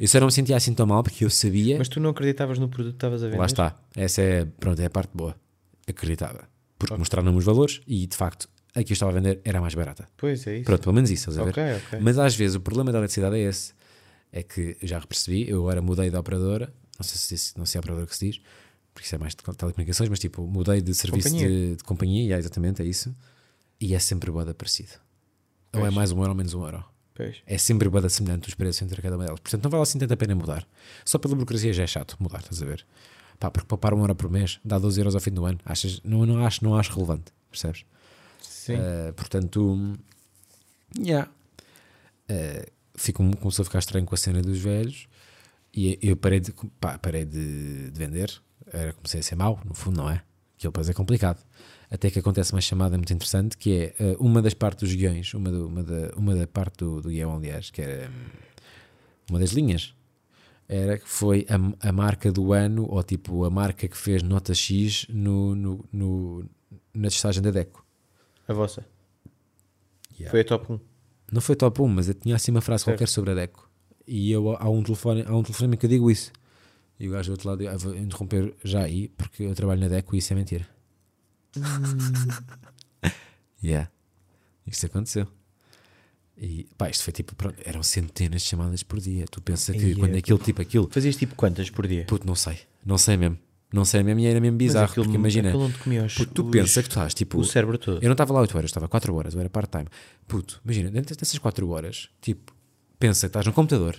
Eu 0.00 0.08
só 0.08 0.18
não 0.18 0.28
me 0.28 0.32
sentia 0.32 0.56
assim 0.56 0.72
tão 0.72 0.86
mal 0.86 1.02
porque 1.02 1.26
eu 1.26 1.28
sabia. 1.28 1.76
Mas 1.76 1.90
tu 1.90 2.00
não 2.00 2.08
acreditavas 2.08 2.58
no 2.58 2.70
produto 2.70 2.92
que 2.92 2.96
estavas 2.96 3.22
a 3.22 3.28
ver? 3.28 3.36
lá 3.36 3.44
está. 3.44 3.76
Essa 3.94 4.22
é, 4.22 4.44
pronto, 4.46 4.80
é 4.80 4.86
a 4.86 4.90
parte 4.90 5.10
boa. 5.14 5.36
Acreditava. 5.86 6.48
Porque 6.78 6.96
mostraram-me 6.96 7.38
os 7.38 7.44
valores 7.44 7.80
e 7.86 8.06
de 8.06 8.16
facto 8.16 8.48
a 8.74 8.82
que 8.82 8.92
eu 8.92 8.94
estava 8.94 9.12
a 9.12 9.14
vender 9.14 9.40
era 9.44 9.60
mais 9.60 9.74
barata. 9.74 10.08
Pois 10.16 10.46
é 10.46 10.56
isso. 10.56 10.64
Pronto, 10.64 10.82
pelo 10.82 10.94
menos 10.94 11.10
isso, 11.10 11.30
estás 11.30 11.38
a 11.38 11.44
ver? 11.44 11.50
Ok, 11.50 11.86
ok. 11.86 12.00
Mas 12.00 12.18
às 12.18 12.34
vezes 12.34 12.56
o 12.56 12.60
problema 12.60 12.90
da 12.90 12.98
eletricidade 12.98 13.36
é 13.36 13.40
esse. 13.40 13.72
É 14.32 14.42
que 14.42 14.76
já 14.82 15.00
percebi, 15.00 15.48
eu 15.48 15.60
agora 15.60 15.80
mudei 15.80 16.10
de 16.10 16.16
operadora, 16.16 16.74
não 16.98 17.04
sei 17.04 17.38
se, 17.38 17.56
não 17.56 17.64
sei 17.64 17.78
a 17.78 17.80
operadora 17.80 18.06
que 18.06 18.16
se 18.16 18.26
diz, 18.26 18.40
porque 18.92 19.06
isso 19.06 19.14
é 19.14 19.18
mais 19.18 19.32
de 19.34 19.42
telecomunicações, 19.42 20.08
mas 20.08 20.18
tipo, 20.18 20.44
mudei 20.46 20.80
de 20.80 20.92
serviço 20.92 21.28
Companhia. 21.28 21.48
De, 21.48 21.76
de 21.76 21.84
companhia, 21.84 22.22
e 22.24 22.32
é 22.32 22.38
exatamente, 22.38 22.82
é 22.82 22.84
isso. 22.84 23.14
E 23.80 23.94
é 23.94 23.98
sempre 24.00 24.30
boa 24.32 24.52
parecido. 24.52 24.92
Ou 25.72 25.80
é 25.80 25.82
Pois. 25.84 25.94
mais 25.94 26.10
um 26.12 26.18
euro 26.18 26.30
ou 26.30 26.36
menos 26.36 26.52
um 26.54 26.64
euro. 26.64 26.84
Pois. 27.14 27.36
É 27.46 27.58
sempre 27.58 27.88
bada 27.88 28.08
semelhante 28.08 28.48
os 28.48 28.54
preços 28.54 28.82
entre 28.82 29.00
cada 29.00 29.14
uma 29.16 29.24
delas. 29.24 29.38
Portanto, 29.38 29.62
não 29.62 29.70
vale 29.70 29.82
assim 29.84 29.98
tanto 29.98 30.12
a 30.12 30.16
pena 30.16 30.34
mudar. 30.34 30.66
Só 31.04 31.16
pela 31.18 31.34
burocracia 31.34 31.72
já 31.72 31.84
é 31.84 31.86
chato 31.86 32.16
mudar, 32.18 32.40
estás 32.40 32.60
a 32.60 32.66
ver? 32.66 32.84
Pá, 33.38 33.50
porque 33.50 33.66
poupar 33.66 33.92
uma 33.94 34.02
hora 34.04 34.14
por 34.14 34.30
mês 34.30 34.58
dá 34.64 34.78
12 34.78 35.00
euros 35.00 35.14
ao 35.14 35.20
fim 35.20 35.30
do 35.32 35.44
ano. 35.44 35.58
Achas, 35.64 36.00
não, 36.04 36.24
não, 36.24 36.44
acho, 36.46 36.64
não 36.64 36.76
acho 36.76 36.92
relevante, 36.94 37.32
percebes? 37.50 37.84
Sim. 38.40 38.74
Eh, 38.74 39.12
portanto, 39.12 39.96
yeah. 40.98 41.28
Eh, 42.28 42.66
fico, 42.94 43.22
começou 43.36 43.62
a 43.62 43.66
ficar 43.66 43.78
estranho 43.80 44.06
com 44.06 44.14
a 44.14 44.18
cena 44.18 44.40
dos 44.40 44.58
velhos 44.58 45.06
e 45.74 45.98
eu 46.02 46.16
parei 46.16 46.40
de, 46.40 46.52
pá, 46.80 46.98
parei 46.98 47.24
de, 47.24 47.90
de 47.90 47.98
vender. 47.98 48.32
Era, 48.72 48.92
comecei 48.94 49.20
a 49.20 49.22
ser 49.22 49.34
mau, 49.34 49.60
no 49.64 49.74
fundo, 49.74 49.98
não 49.98 50.08
é? 50.10 50.22
Aquilo 50.56 50.72
depois 50.72 50.88
é 50.88 50.94
complicado. 50.94 51.38
Até 51.90 52.10
que 52.10 52.18
acontece 52.18 52.52
uma 52.52 52.60
chamada 52.60 52.96
muito 52.96 53.12
interessante 53.12 53.56
que 53.58 53.72
é 53.72 53.94
eh, 53.98 54.16
uma 54.18 54.40
das 54.40 54.54
partes 54.54 54.88
dos 54.88 54.96
guiões, 54.96 55.34
uma, 55.34 55.50
do- 55.50 55.66
uma, 55.68 55.82
da, 55.82 56.10
uma 56.16 56.34
da 56.34 56.46
parte 56.46 56.78
do, 56.78 57.00
do 57.02 57.08
guião, 57.10 57.36
aliás, 57.36 57.70
que 57.70 57.82
era 57.82 58.08
hum, 58.08 58.12
uma 59.30 59.38
das 59.38 59.50
linhas, 59.50 59.94
era 60.68 60.98
que 60.98 61.08
foi 61.08 61.46
a, 61.48 61.88
a 61.88 61.92
marca 61.92 62.32
do 62.32 62.52
ano, 62.52 62.86
ou 62.88 63.02
tipo 63.02 63.44
a 63.44 63.50
marca 63.50 63.86
que 63.86 63.96
fez 63.96 64.22
nota 64.22 64.54
X 64.54 65.06
no, 65.08 65.54
no, 65.54 65.84
no- 65.92 66.44
na 66.94 67.08
testagem 67.08 67.42
da 67.42 67.50
Deco. 67.50 67.84
A 68.48 68.52
vossa. 68.52 68.84
Yeah. 70.12 70.30
Foi 70.30 70.40
a 70.40 70.44
top 70.44 70.72
1. 70.72 70.80
Não 71.32 71.40
foi 71.40 71.56
top 71.56 71.82
1, 71.82 71.88
mas 71.88 72.08
eu 72.08 72.14
tinha 72.14 72.36
assim 72.36 72.50
uma 72.50 72.60
frase 72.60 72.84
Certo. 72.84 72.94
qualquer 72.96 73.08
sobre 73.08 73.30
a 73.32 73.34
Deco. 73.34 73.68
E 74.06 74.30
eu, 74.30 74.50
há 74.56 74.68
um 74.68 74.82
telefone, 74.82 75.24
há 75.26 75.34
um 75.34 75.42
telefone 75.42 75.76
que 75.76 75.86
eu 75.86 75.90
digo 75.90 76.10
isso. 76.10 76.30
E 77.00 77.08
o 77.08 77.12
gajo 77.12 77.30
do 77.30 77.32
outro 77.32 77.48
lado, 77.48 77.68
ah, 77.68 77.76
vou 77.76 77.96
interromper 77.96 78.54
já 78.62 78.82
aí, 78.82 79.08
porque 79.08 79.42
eu 79.42 79.54
trabalho 79.54 79.80
na 79.80 79.88
Deco 79.88 80.14
e 80.14 80.18
isso 80.18 80.32
é 80.32 80.36
mentira. 80.36 80.66
yeah. 83.62 83.90
Isto 84.66 84.86
aconteceu. 84.86 85.26
E 86.36 86.66
pá, 86.76 86.90
isto 86.90 87.04
foi 87.04 87.12
tipo, 87.12 87.34
pronto, 87.36 87.56
eram 87.64 87.82
centenas 87.82 88.42
de 88.42 88.48
chamadas 88.48 88.82
por 88.82 88.98
dia. 89.00 89.24
Tu 89.30 89.40
pensas 89.40 89.74
que 89.76 89.86
Ia, 89.88 89.96
quando 89.96 90.14
é 90.14 90.18
aquilo 90.18 90.38
tipo 90.38 90.60
aquilo, 90.60 90.88
Fazias 90.90 91.14
tipo 91.16 91.34
quantas 91.36 91.70
por 91.70 91.86
dia? 91.86 92.04
puto, 92.06 92.26
não 92.26 92.34
sei, 92.34 92.58
não 92.84 92.98
sei 92.98 93.16
mesmo. 93.16 93.38
Não 93.72 93.84
sei 93.84 94.02
mesmo 94.04 94.20
e 94.20 94.26
era 94.26 94.40
mesmo 94.40 94.56
bizarro. 94.56 94.86
aquilo- 94.90 95.04
porque 95.06 95.16
imagina, 95.16 95.52
os- 95.56 96.14
puto, 96.14 96.32
tu 96.32 96.44
os- 96.44 96.50
pensas 96.50 96.82
que 96.84 96.88
tu 96.88 96.92
estás 96.92 97.12
tipo, 97.14 97.38
O 97.40 97.44
cérebro 97.44 97.76
todo. 97.78 97.96
eu 98.00 98.08
não 98.08 98.12
estava 98.12 98.32
lá 98.32 98.40
8 98.40 98.56
horas, 98.56 98.68
estava 98.70 98.86
4 98.88 99.12
horas, 99.14 99.34
eu 99.34 99.40
era 99.40 99.50
part-time. 99.50 99.86
Puto, 100.28 100.60
imagina, 100.64 100.90
dentro 100.90 101.16
dessas 101.16 101.38
4 101.38 101.68
horas, 101.70 102.08
tipo, 102.20 102.54
pensa 103.00 103.22
que 103.22 103.30
estás 103.30 103.46
no 103.46 103.52
computador 103.52 103.96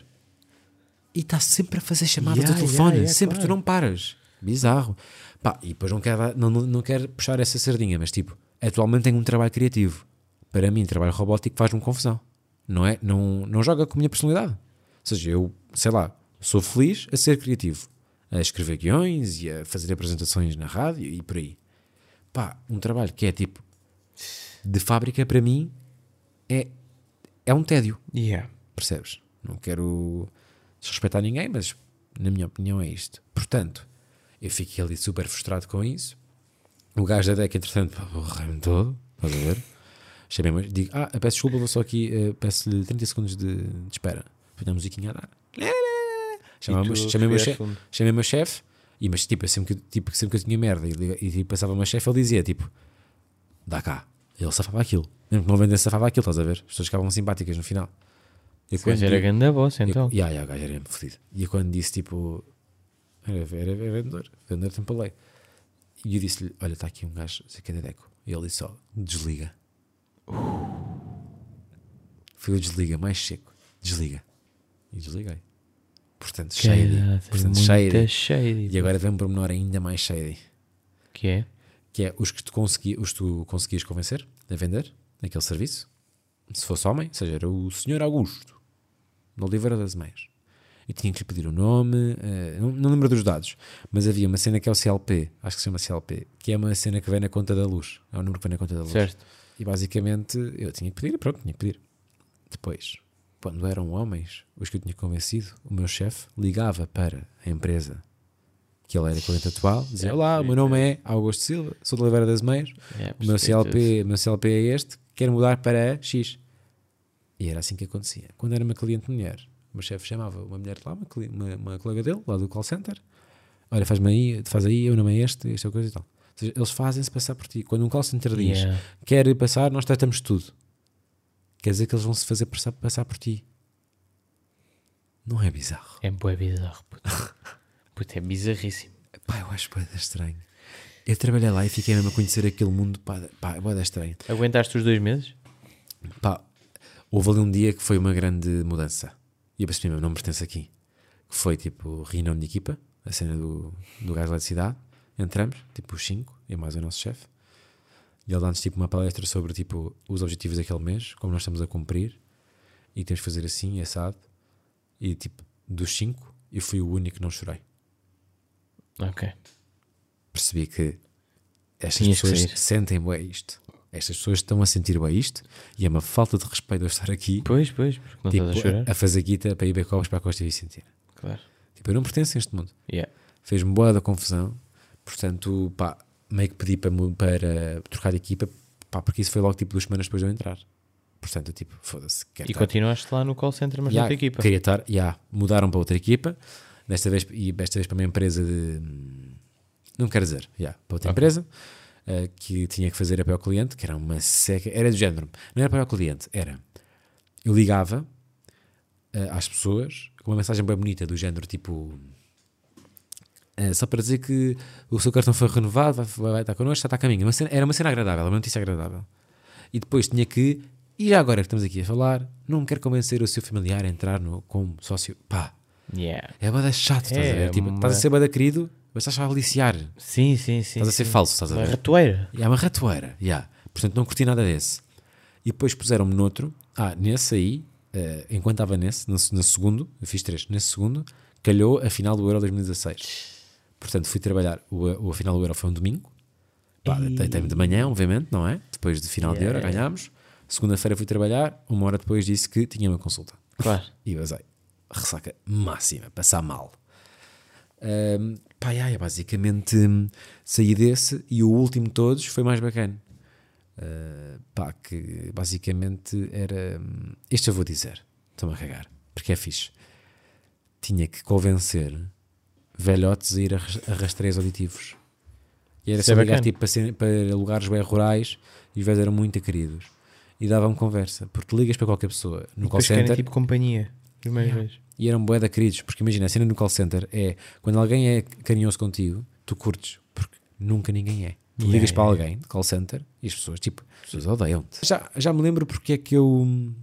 e 1.13 1.20
estás 1.22 1.44
sempre 1.46 1.80
a 1.80 1.82
fazer 1.82 2.06
chamadas 2.08 2.39
Yeah, 2.44 2.54
do 2.56 2.60
telefone, 2.65 2.84
yeah, 2.89 2.96
yeah, 3.04 3.13
sempre, 3.13 3.36
claro. 3.36 3.48
tu 3.48 3.56
não 3.56 3.62
paras. 3.62 4.15
Bizarro. 4.42 4.96
Pá, 5.42 5.60
e 5.62 5.70
depois 5.70 5.92
não 5.92 6.00
quero, 6.01 6.38
não, 6.38 6.50
não, 6.50 6.62
não 6.62 6.82
quero 6.82 7.08
puxar 7.10 7.39
essa 7.39 7.58
sardinha, 7.60 7.98
mas 8.00 8.12
tipo, 8.12 8.38
atualmente 8.62 9.04
tenho 9.04 9.18
um 9.18 9.24
trabalho 9.24 9.51
criativo. 9.51 10.06
Para 10.55 10.71
mim, 10.71 10.85
trabalho 10.85 11.12
robótico 11.12 11.57
faz-me 11.57 11.81
confusão. 11.81 12.17
Não 12.65 12.85
é? 12.85 12.97
Não, 13.01 13.45
não 13.45 13.62
joga 13.62 13.85
com 13.85 13.95
a 13.95 14.00
minha 14.00 14.09
personalidade. 14.09 14.53
Ou 14.53 14.57
seja, 15.03 15.31
eu, 15.31 15.53
sei 15.74 15.91
lá, 15.91 16.17
sou 16.39 16.62
feliz 16.62 17.07
a 17.12 17.17
ser 17.17 17.38
criativo, 17.38 17.89
a 18.31 18.39
escrever 18.39 18.77
guiões 18.77 19.41
e 19.41 19.50
a 19.50 19.65
fazer 19.65 19.91
apresentações 19.91 20.55
na 20.55 20.65
rádio 20.65 21.03
e 21.03 21.21
por 21.21 21.35
aí. 21.35 21.57
Pá, 22.31 22.57
um 22.69 22.79
trabalho 22.79 23.12
que 23.12 23.25
é 23.25 23.33
tipo 23.33 23.62
de 24.63 24.79
fábrica 24.79 25.25
para 25.25 25.41
mim 25.41 25.69
é, 26.47 26.67
é 27.45 27.53
um 27.53 27.62
tédio, 27.62 28.00
Yeah. 28.15 28.50
percebes? 28.74 29.19
Não 29.43 29.57
quero 29.57 30.29
desrespeitar 30.79 31.21
ninguém, 31.21 31.50
mas 31.50 31.75
na 32.17 32.31
minha 32.31 32.47
opinião 32.47 32.79
é 32.79 32.88
isto. 32.88 33.21
Portanto, 33.33 33.85
eu 34.41 34.50
fiquei 34.50 34.81
ali 34.81 34.95
super 34.95 35.27
frustrado 35.27 35.67
com 35.67 35.83
isso. 35.83 36.17
O 36.95 37.03
gajo 37.03 37.35
da 37.35 37.41
DEC, 37.41 37.55
entretanto, 37.57 38.01
borrei-me 38.13 38.62
todo, 38.62 38.97
estás 39.17 39.33
a 39.33 39.38
ver? 39.38 39.75
Chamei-me, 40.29 40.67
digo, 40.67 40.89
ah, 40.94 41.08
peço 41.20 41.36
desculpa, 41.36 41.58
vou 41.58 41.67
só 41.67 41.79
aqui, 41.82 42.12
eh, 42.13 42.34
peço-lhe 42.39 42.84
30 42.86 43.05
segundos 43.05 43.36
de, 43.36 43.55
de 43.55 43.91
espera. 43.91 44.25
Põe 44.55 44.72
a 44.72 44.74
musiquinha 44.74 45.13
dar. 45.13 45.29
Chamei 46.60 46.82
o 46.82 46.86
meu- 46.86 46.94
tu 46.94 47.10
chamei 47.12 47.27
meu 47.27 47.38
chefe, 47.39 47.58
chamei 47.91 48.12
meu 48.12 48.24
chefe, 48.24 48.62
e 49.00 49.10
mas 49.10 49.27
tipo, 49.27 49.48
sempre 49.48 49.75
que, 49.75 49.82
tipo, 49.89 50.15
sempre 50.15 50.38
que 50.38 50.44
eu 50.44 50.46
tinha 50.48 50.58
merda 50.58 50.88
e, 50.88 50.91
liga- 50.91 51.17
e, 51.22 51.29
tipo, 51.32 51.46
passava 51.50 51.74
o 51.74 51.75
meu 51.75 51.86
chefe, 51.86 52.10
ele 52.10 52.22
dizia 52.22 52.41
tipo, 52.44 52.70
dá 53.67 53.82
cá. 53.82 54.08
Ele 54.39 54.51
safava 54.51 54.82
aquilo. 54.82 55.05
Mesmo 55.32 55.46
que 55.46 55.51
não 55.51 55.58
vendesse, 55.58 55.84
safava 55.84 56.08
aquilo, 56.08 56.22
estás 56.22 56.39
a 56.39 56.44
ver? 56.44 56.53
As 56.53 56.62
pessoas 56.62 56.88
ficavam 56.88 57.10
simpáticas 57.12 57.55
no 57.55 57.63
final. 57.63 57.89
E 58.72 58.77
Pois 58.79 59.01
era 59.01 59.20
grande 59.20 59.46
a 59.46 59.51
voz, 59.51 59.79
então. 59.79 60.10
e, 60.12 60.15
yeah, 60.17 60.32
yeah, 60.32 60.44
o 60.44 60.48
gajo 60.48 60.63
era 60.63 60.74
mesmo 60.74 60.89
fodido. 60.89 61.17
E 61.34 61.46
quando 61.48 61.72
disse 61.72 61.91
tipo. 61.94 62.44
Era, 63.27 63.38
era, 63.39 63.72
era 63.72 63.91
vendedor, 63.91 64.29
vendedor 64.50 64.72
tempo 64.72 64.94
lei. 65.01 65.13
E 66.03 66.15
eu 66.15 66.22
disse-lhe: 66.22 66.55
Olha, 66.62 66.74
está 66.74 66.88
aqui 66.88 67.05
um 67.05 67.12
gajo, 67.13 67.44
sei 67.48 67.62
que 67.62 67.72
é 67.72 67.75
Deco. 67.75 68.10
E 68.25 68.34
ele 68.34 68.41
disse 68.44 68.58
só: 68.58 68.75
Desliga. 68.96 69.53
Foi 72.36 72.55
o 72.55 72.60
desliga 72.60 72.98
mais 72.98 73.17
seco. 73.25 73.53
Desliga. 73.82 74.24
E 74.94 75.00
desliguei. 75.00 75.38
Portanto, 76.20 76.53
shady. 76.55 76.98
Caraca, 76.98 77.29
Portanto, 77.29 77.60
shady. 77.60 78.08
shady. 78.08 78.70
E 78.72 78.79
agora 78.79 78.98
vem 78.98 79.12
um 79.12 79.17
pormenor 79.17 79.51
ainda 79.51 79.79
mais 79.79 80.00
shady. 80.00 80.38
Que 81.13 81.27
é? 81.27 81.46
que 81.96 82.03
é 82.03 82.13
os 82.20 82.29
que 82.29 82.44
tu, 82.44 82.51
consegui, 82.51 82.98
os 83.00 83.13
tu 83.13 83.46
conseguias 83.48 83.82
convencer 83.82 84.27
a 84.50 84.55
vender 84.58 84.94
aquele 85.24 85.41
serviço. 85.41 85.89
Se 86.53 86.65
fosse 86.65 86.86
homem, 86.89 87.08
ou 87.08 87.13
seja, 87.13 87.32
era 87.32 87.48
o 87.48 87.72
Senhor 87.72 88.01
Augusto, 88.01 88.53
no 89.34 89.46
Oliveira 89.46 89.77
das 89.77 89.96
Meias. 89.96 90.27
E 90.89 90.94
tinha 90.94 91.13
que 91.13 91.20
lhe 91.20 91.25
pedir 91.25 91.48
o 91.48 91.53
nome, 91.53 92.17
eh, 92.22 92.58
não, 92.60 92.70
não 92.74 92.89
lembro 92.89 93.08
dos 93.08 93.24
dados, 93.24 93.55
mas 93.89 94.10
havia 94.10 94.27
uma 94.27 94.36
cena 94.36 94.60
que 94.60 94.67
é 94.67 94.72
o 94.74 94.75
CLP, 94.75 95.32
acho 95.41 95.55
que 95.55 95.62
se 95.62 95.63
chama 95.63 95.79
CLP, 95.79 96.27
que 96.38 96.51
é 96.51 96.58
uma 96.58 96.75
cena 96.75 97.00
que 97.00 97.10
vem 97.10 97.22
na 97.22 97.29
conta 97.29 97.55
da 97.55 97.65
luz. 97.65 98.01
É 98.12 98.17
o 98.17 98.22
número 98.22 98.39
que 98.41 98.44
vem 98.50 98.51
na 98.51 98.58
conta 98.58 98.75
da 98.75 98.82
luz. 98.82 98.91
Certo. 98.91 99.25
E 99.59 99.65
basicamente 99.65 100.38
eu 100.57 100.71
tinha 100.71 100.91
que 100.91 101.01
pedir, 101.01 101.17
pronto, 101.17 101.41
tinha 101.41 101.53
que 101.53 101.59
pedir. 101.59 101.79
Depois, 102.50 102.97
quando 103.41 103.65
eram 103.67 103.91
homens, 103.91 104.43
os 104.57 104.69
que 104.69 104.77
eu 104.77 104.81
tinha 104.81 104.93
convencido, 104.93 105.47
o 105.63 105.74
meu 105.74 105.88
chefe 105.88 106.27
ligava 106.38 106.88
para 106.88 107.27
a 107.45 107.50
empresa 107.50 108.01
que 108.88 108.97
ele 108.97 109.12
era 109.12 109.21
cliente 109.21 109.47
atual, 109.47 109.83
dizia: 109.89 110.13
Olá, 110.13 110.39
o 110.41 110.43
meu 110.43 110.55
nome 110.55 110.79
é 110.79 111.00
Augusto 111.03 111.43
Silva, 111.43 111.75
sou 111.81 111.97
de 111.97 112.03
Oliveira 112.03 112.25
das 112.25 112.41
Meias, 112.41 112.71
É, 113.00 113.15
o 113.19 113.25
meu 113.25 113.38
CLP, 113.39 114.03
meu 114.03 114.17
CLP 114.17 114.47
é 114.47 114.62
este, 114.75 114.97
quero 115.15 115.31
mudar 115.31 115.57
para 115.57 116.01
X. 116.01 116.39
E 117.39 117.50
era 117.50 117.59
assim 117.59 117.75
que 117.75 117.83
acontecia. 117.83 118.29
Quando 118.38 118.53
era 118.53 118.63
uma 118.63 118.74
cliente 118.74 119.09
mulher, 119.12 119.39
o 119.74 119.77
meu 119.77 119.81
chefe 119.81 120.07
chamava 120.07 120.41
uma 120.43 120.57
mulher 120.57 120.77
de 120.77 120.83
lá, 120.85 120.93
uma, 120.93 121.07
uma, 121.29 121.55
uma 121.55 121.79
colega 121.79 122.01
dele, 122.03 122.21
lá 122.25 122.38
do 122.38 122.47
call 122.47 122.63
center, 122.63 122.95
olha, 123.69 123.85
faz-me 123.85 124.09
aí, 124.09 124.43
faz 124.45 124.65
aí, 124.65 124.89
o 124.89 124.95
nome 124.95 125.19
é 125.19 125.24
este, 125.24 125.51
esta 125.51 125.69
coisa 125.69 125.89
e 125.89 125.91
tal. 125.91 126.05
Seja, 126.36 126.54
eles 126.56 126.72
fazem-se 126.72 127.10
passar 127.10 127.36
por 127.36 127.48
ti. 127.48 127.63
Quando 127.63 127.86
um 127.86 127.89
call 127.89 128.04
center 128.04 128.36
diz 128.36 128.60
Yeah. 128.60 128.82
quer 129.06 129.36
passar, 129.36 129.72
nós 129.72 129.86
tratamos 129.86 130.20
tudo. 130.20 130.54
Quer 131.62 131.72
dizer 131.72 131.88
que 131.88 131.96
eles 131.96 132.04
vão 132.06 132.13
se 132.13 132.25
fazer 132.25 132.46
passar, 132.46 132.72
passar 132.74 133.06
por 133.06 133.18
ti. 133.18 133.44
Não 135.25 135.42
é 135.42 135.50
bizarro. 135.50 135.98
É 136.04 136.12
bué 136.12 136.36
bizarro, 136.36 136.84
puto. 136.89 137.10
Puto, 137.96 138.18
é 138.18 138.20
bizarríssimo. 138.20 138.94
Pá, 139.25 139.39
eu 139.39 139.48
acho 139.48 139.70
bué 139.70 139.88
estranho. 139.96 140.36
Eu 141.08 141.15
trabalhei 141.15 141.50
lá 141.50 141.65
e 141.65 141.70
fiquei 141.70 141.96
mesmo 141.96 142.10
a 142.10 142.12
conhecer 142.12 142.46
aquele 142.46 142.70
mundo, 142.70 143.00
pá, 143.00 143.22
pá 143.39 143.56
é 143.56 143.62
bué 143.62 143.82
estranho. 143.82 144.15
Aguentaste 144.27 144.77
os 144.77 144.84
dois 144.84 145.00
meses? 145.00 145.34
Pá, 146.22 146.42
houve 147.10 147.30
ali 147.30 147.39
um 147.39 147.50
dia 147.50 147.74
que 147.74 147.82
foi 147.82 147.98
uma 147.98 148.13
grande 148.13 148.50
mudança. 148.65 149.13
E 149.58 149.63
eu 149.63 149.68
percebi 149.68 149.89
mesmo, 149.89 150.01
não 150.01 150.10
me 150.10 150.15
pertence 150.15 150.44
aqui. 150.44 150.70
Que 151.30 151.36
foi 151.36 151.56
tipo 151.56 152.04
reunião 152.04 152.38
de 152.38 152.46
equipa, 152.46 152.77
a 153.06 153.12
cena 153.12 153.36
do, 153.36 153.74
do 154.01 154.13
gás 154.13 154.27
de 154.27 154.34
eletricidade. 154.34 154.75
Entramos, 155.17 155.55
tipo 155.74 155.95
os 155.95 156.05
cinco, 156.05 156.38
e 156.50 156.55
mais 156.55 156.75
o 156.75 156.81
nosso 156.81 157.00
chefe. 157.00 157.25
E 158.27 158.34
ele 158.34 158.41
dá-nos 158.41 158.60
tipo 158.60 158.75
uma 158.77 158.88
palestra 158.88 159.25
sobre 159.25 159.53
tipo 159.53 159.95
os 160.10 160.22
objetivos 160.22 160.57
daquele 160.57 160.79
mês, 160.79 161.13
como 161.15 161.31
nós 161.31 161.41
estamos 161.41 161.62
a 161.62 161.67
cumprir. 161.67 162.19
E 162.95 163.03
temos 163.03 163.19
que 163.19 163.25
fazer 163.25 163.45
assim, 163.45 163.79
assado. 163.81 164.17
E 165.00 165.15
tipo, 165.15 165.43
dos 165.67 165.95
cinco, 165.95 166.34
eu 166.51 166.62
fui 166.62 166.81
o 166.81 166.89
único 166.89 167.17
que 167.17 167.22
não 167.22 167.29
chorei. 167.29 167.62
Ok. 169.00 169.31
Percebi 170.31 170.67
que 170.67 170.98
estas 171.79 172.03
Tinhas 172.03 172.19
que 172.22 172.27
pessoas 172.27 172.50
sair. 172.50 172.57
sentem 172.57 173.00
bem 173.00 173.29
isto. 173.29 173.62
Estas 173.91 174.17
pessoas 174.17 174.39
estão 174.39 174.62
a 174.62 174.65
sentir 174.65 175.00
bem 175.00 175.17
isto. 175.17 175.43
E 175.77 175.86
é 175.86 175.89
uma 175.89 176.01
falta 176.01 176.38
de 176.38 176.45
respeito 176.45 176.84
eu 176.84 176.88
estar 176.88 177.10
aqui 177.12 177.41
Pois, 177.43 177.72
pois, 177.72 177.98
porque 177.98 178.19
não 178.24 178.31
tipo, 178.31 178.45
estás 178.45 178.57
a 178.57 178.62
chorar. 178.69 178.91
a, 178.91 178.93
fazer 178.93 179.22
guita 179.22 179.55
para 179.55 179.67
ir 179.67 179.74
beber 179.74 179.88
copos 179.88 180.07
para 180.07 180.17
a 180.17 180.22
Costa 180.22 180.43
Vicentina. 180.43 180.88
Claro. 181.15 181.39
Tipo, 181.75 181.91
eu 181.91 181.93
não 181.93 182.03
pertenço 182.03 182.38
a 182.38 182.39
este 182.39 182.55
mundo. 182.55 182.72
Yeah. 182.91 183.12
Fez-me 183.43 183.74
boa 183.74 183.93
da 183.93 184.01
confusão. 184.01 184.57
Portanto, 185.05 185.71
pá, 185.77 185.97
meio 186.29 186.50
que 186.50 186.55
pedi 186.55 186.75
para, 186.77 186.91
para 187.15 187.81
trocar 187.89 188.09
de 188.09 188.17
equipa, 188.17 188.50
pá, 188.91 189.01
porque 189.01 189.21
isso 189.21 189.31
foi 189.31 189.41
logo 189.41 189.53
tipo 189.53 189.71
duas 189.71 189.83
semanas 189.83 190.07
depois 190.07 190.21
de 190.21 190.27
eu 190.27 190.31
entrar. 190.33 190.57
Portanto, 191.21 191.50
eu, 191.50 191.53
tipo, 191.53 191.75
foda-se. 191.81 192.25
E 192.39 192.41
estar- 192.43 192.59
continuaste 192.59 193.07
lá 193.13 193.24
no 193.24 193.33
call 193.35 193.51
center, 193.51 193.81
mas 193.81 193.93
Ya, 193.93 194.01
noutra 194.01 194.13
equipa. 194.15 194.41
Queria 194.41 194.57
estar, 194.57 194.83
ya, 194.89 195.17
mudaram 195.31 195.69
para 195.71 195.79
outra 195.79 195.95
equipa, 195.95 196.35
desta 196.88 197.09
vez, 197.09 197.25
e 197.31 197.51
desta 197.51 197.79
vez 197.79 197.88
para 197.88 197.95
uma 197.95 198.03
empresa 198.03 198.43
de. 198.43 198.81
Não 199.97 200.07
quero 200.09 200.25
dizer, 200.25 200.50
ya, 200.59 200.74
para 200.88 200.95
outra 200.95 201.09
Ok. 201.09 201.12
empresa, 201.12 201.45
eh, 202.05 202.29
que 202.35 202.67
tinha 202.67 202.91
que 202.91 202.97
fazer 202.97 203.21
apoio 203.21 203.35
ao 203.35 203.39
cliente, 203.41 203.75
que 203.77 203.85
era 203.85 203.95
uma 203.95 204.19
seca. 204.19 204.69
Era 204.74 204.89
do 204.91 204.97
género, 204.97 205.29
não 205.55 205.62
era 205.62 205.67
apoio 205.67 205.81
ao 205.81 205.88
cliente, 205.88 206.27
era. 206.33 206.59
Eu 207.43 207.53
ligava 207.55 208.05
eh, 209.13 209.30
às 209.32 209.47
pessoas 209.47 210.10
com 210.23 210.32
uma 210.32 210.38
mensagem 210.38 210.63
bem 210.65 210.75
bonita, 210.75 211.06
do 211.08 211.15
género 211.15 211.45
tipo. 211.47 211.97
Eh, 213.58 213.74
só 213.74 213.86
para 213.86 214.02
dizer 214.02 214.18
que 214.20 214.58
o 214.89 215.00
seu 215.00 215.12
cartão 215.12 215.34
foi 215.34 215.48
renovado, 215.48 216.04
vai, 216.04 216.32
vai 216.32 216.41
estar 216.41 216.56
connosco, 216.56 216.82
já 216.84 216.88
está 216.88 216.96
a 216.96 217.00
caminho. 217.00 217.26
Uma 217.26 217.32
cena- 217.32 217.50
era 217.52 217.65
uma 217.65 217.74
cena 217.74 217.89
agradável, 217.89 218.24
uma 218.26 218.32
notícia 218.32 218.62
agradável. 218.62 219.04
E 219.74 219.80
depois 219.80 220.08
tinha 220.08 220.26
que, 220.26 220.62
e 220.98 221.10
já 221.10 221.20
agora 221.20 221.41
que 221.41 221.48
estamos 221.48 221.63
aqui 221.65 221.82
a 221.82 221.86
falar, 221.86 222.28
não 222.48 222.65
quero 222.65 222.80
convencer 222.82 223.22
o 223.22 223.28
seu 223.28 223.41
familiar 223.44 223.84
a 223.86 223.88
entrar 223.88 224.20
no, 224.20 224.41
como 224.44 224.76
sócio. 224.82 225.15
Pá, 225.30 225.54
Yeah. 225.96 226.34
é 226.41 226.50
bada 226.50 226.72
chato, 226.72 227.06
estás 227.06 227.26
É, 227.26 227.32
a 227.32 227.36
ver? 227.36 227.50
Tipo, 227.52 227.68
uma- 227.70 227.76
estás 227.78 227.96
a 227.98 228.00
ser 228.00 228.10
bada 228.10 228.28
querido, 228.28 228.70
mas 228.91 229.04
estás 229.06 229.20
a 229.20 229.32
aliciar. 229.32 229.76
Sim, 229.98 230.36
sim, 230.36 230.63
sim. 230.63 230.80
Estás 230.80 230.88
a 230.88 230.91
ser 230.91 231.06
sim. 231.06 231.12
falso, 231.12 231.34
estás 231.34 231.52
a 231.52 231.56
Uma 231.56 231.63
ver? 231.63 231.72
ratoeira. 231.72 232.30
E 232.34 232.41
é 232.41 232.48
uma 232.48 232.56
ratoeira, 232.56 233.15
yeah. 233.22 233.48
portanto 233.72 233.96
não 233.96 234.04
curti 234.04 234.26
nada 234.26 234.44
desse. 234.44 234.80
E 235.46 235.52
depois 235.52 235.76
puseram-me 235.76 236.15
noutro, 236.15 236.52
ah, 236.76 236.96
nesse 236.98 237.36
aí, 237.36 237.63
eh, 237.94 238.26
enquanto 238.32 238.56
estava 238.56 238.76
nesse, 238.76 239.08
no, 239.08 239.13
no 239.13 239.44
segundo, 239.44 239.88
eu 240.02 240.08
fiz 240.08 240.24
três, 240.24 240.48
nesse 240.50 240.70
segundo, 240.70 241.06
calhou 241.44 241.78
a 241.78 241.89
final 241.91 242.15
do 242.18 242.28
Euro 242.28 242.39
2016. 242.39 243.35
Portanto, 243.79 244.07
fui 244.07 244.19
trabalhar, 244.19 244.59
o, 244.69 245.09
o 245.09 245.13
final 245.13 245.35
do 245.38 245.43
Euro 245.43 245.53
foi 245.53 245.69
um 245.69 245.73
domingo, 245.73 246.11
pá, 246.83 246.99
deitei-me 246.99 247.47
de 247.47 247.55
manhã, 247.55 247.88
obviamente, 247.88 248.27
não 248.31 248.47
é? 248.47 248.61
Depois 248.71 249.01
de 249.01 249.07
final 249.07 249.33
de 249.33 249.39
Yeah. 249.39 249.59
Euro, 249.59 249.71
ganhámos. 249.71 250.11
Segunda-feira 250.47 250.95
fui 250.95 251.05
trabalhar, 251.05 251.63
uma 251.69 251.85
hora 251.88 251.97
depois 251.97 252.25
disse 252.25 252.47
que 252.47 252.65
tinha 252.67 252.89
uma 252.89 252.99
consulta. 252.99 253.33
Claro. 253.57 253.83
E 254.05 254.15
basei. 254.15 254.39
Ressaca 254.91 255.33
máxima, 255.45 256.09
passar 256.11 256.41
mal. 256.41 256.71
Ahm, 257.81 258.35
pá, 258.59 258.69
ai, 258.69 258.79
ai, 258.79 258.97
basicamente 258.97 259.75
hum, 259.75 260.07
saí 260.43 260.73
desse 260.75 261.23
e 261.29 261.43
o 261.43 261.49
último 261.49 261.85
de 261.88 261.91
todos 261.91 262.25
foi 262.25 262.43
mais 262.43 262.59
bacana. 262.59 263.01
Ah, 263.77 264.38
pá, 264.53 264.71
que 264.73 265.31
basicamente 265.33 266.29
era. 266.31 266.79
hum, 266.79 267.13
Este 267.29 267.49
eu 267.49 267.53
vou 267.53 267.63
dizer, 267.65 268.05
estou-me 268.31 268.55
a 268.55 268.57
cagar, 268.57 268.89
porque 269.13 269.33
é 269.33 269.35
fixe. 269.35 269.71
Tinha 270.81 271.07
que 271.07 271.23
convencer 271.23 271.99
velhotes 272.77 273.35
a 273.35 273.41
ir 273.41 273.53
a 273.53 273.57
ras- 273.57 273.81
a 273.89 273.93
rastreios 273.93 274.38
auditivos. 274.38 274.95
E 275.85 275.91
era 275.91 276.01
Isso 276.01 276.13
só 276.13 276.19
é 276.19 276.23
ligar 276.23 276.39
tipo, 276.41 276.59
para, 276.59 276.93
para 276.93 277.35
lugares 277.35 277.67
bem 277.67 277.81
rurais 277.81 278.38
e 278.75 278.79
os 278.79 278.85
velhos 278.85 278.99
eram 279.01 279.11
muito 279.11 279.39
queridos. 279.39 279.85
E 280.39 280.47
dava-me 280.47 280.75
conversa, 280.75 281.27
porque 281.31 281.55
ligas 281.55 281.77
para 281.77 281.85
qualquer 281.88 282.07
pessoa 282.07 282.39
no 282.57 282.67
call 282.67 282.79
Depois 282.79 282.88
querem 282.88 283.03
center 283.03 283.15
tipo 283.17 283.31
companhia. 283.31 283.89
Primeira 284.19 284.49
Yeah. 284.49 284.61
vez. 284.67 284.79
e 284.97 285.07
eram 285.09 285.23
bué 285.23 285.39
da 285.39 285.47
queridos, 285.49 285.81
porque 285.83 286.01
imagina, 286.01 286.25
a 286.25 286.29
cena 286.29 286.45
no 286.45 286.55
call 286.55 286.69
center 286.69 287.07
é 287.13 287.35
quando 287.61 287.77
alguém 287.79 288.07
é 288.09 288.21
carinhoso 288.21 288.79
contigo, 288.79 289.23
tu 289.45 289.55
curtes, 289.55 289.99
porque 290.13 290.35
nunca 290.59 290.91
ninguém 290.91 291.25
é. 291.25 291.29
Tu 291.57 291.63
Yeah, 291.65 291.73
ligas 291.73 291.91
para 291.91 292.03
yeah, 292.05 292.23
alguém 292.23 292.38
de 292.39 292.47
call 292.47 292.63
center 292.63 293.01
e 293.21 293.27
as 293.27 293.35
pessoas, 293.35 293.59
tipo, 293.59 293.83
as 294.03 294.05
pessoas 294.11 294.25
odeiam-te. 294.27 294.79
Já, 294.85 295.09
já 295.15 295.31
me 295.31 295.41
lembro 295.41 295.65
porque 295.65 295.93
é 295.93 295.97
que 295.97 296.15
eu 296.15 296.25
hum, 296.27 296.73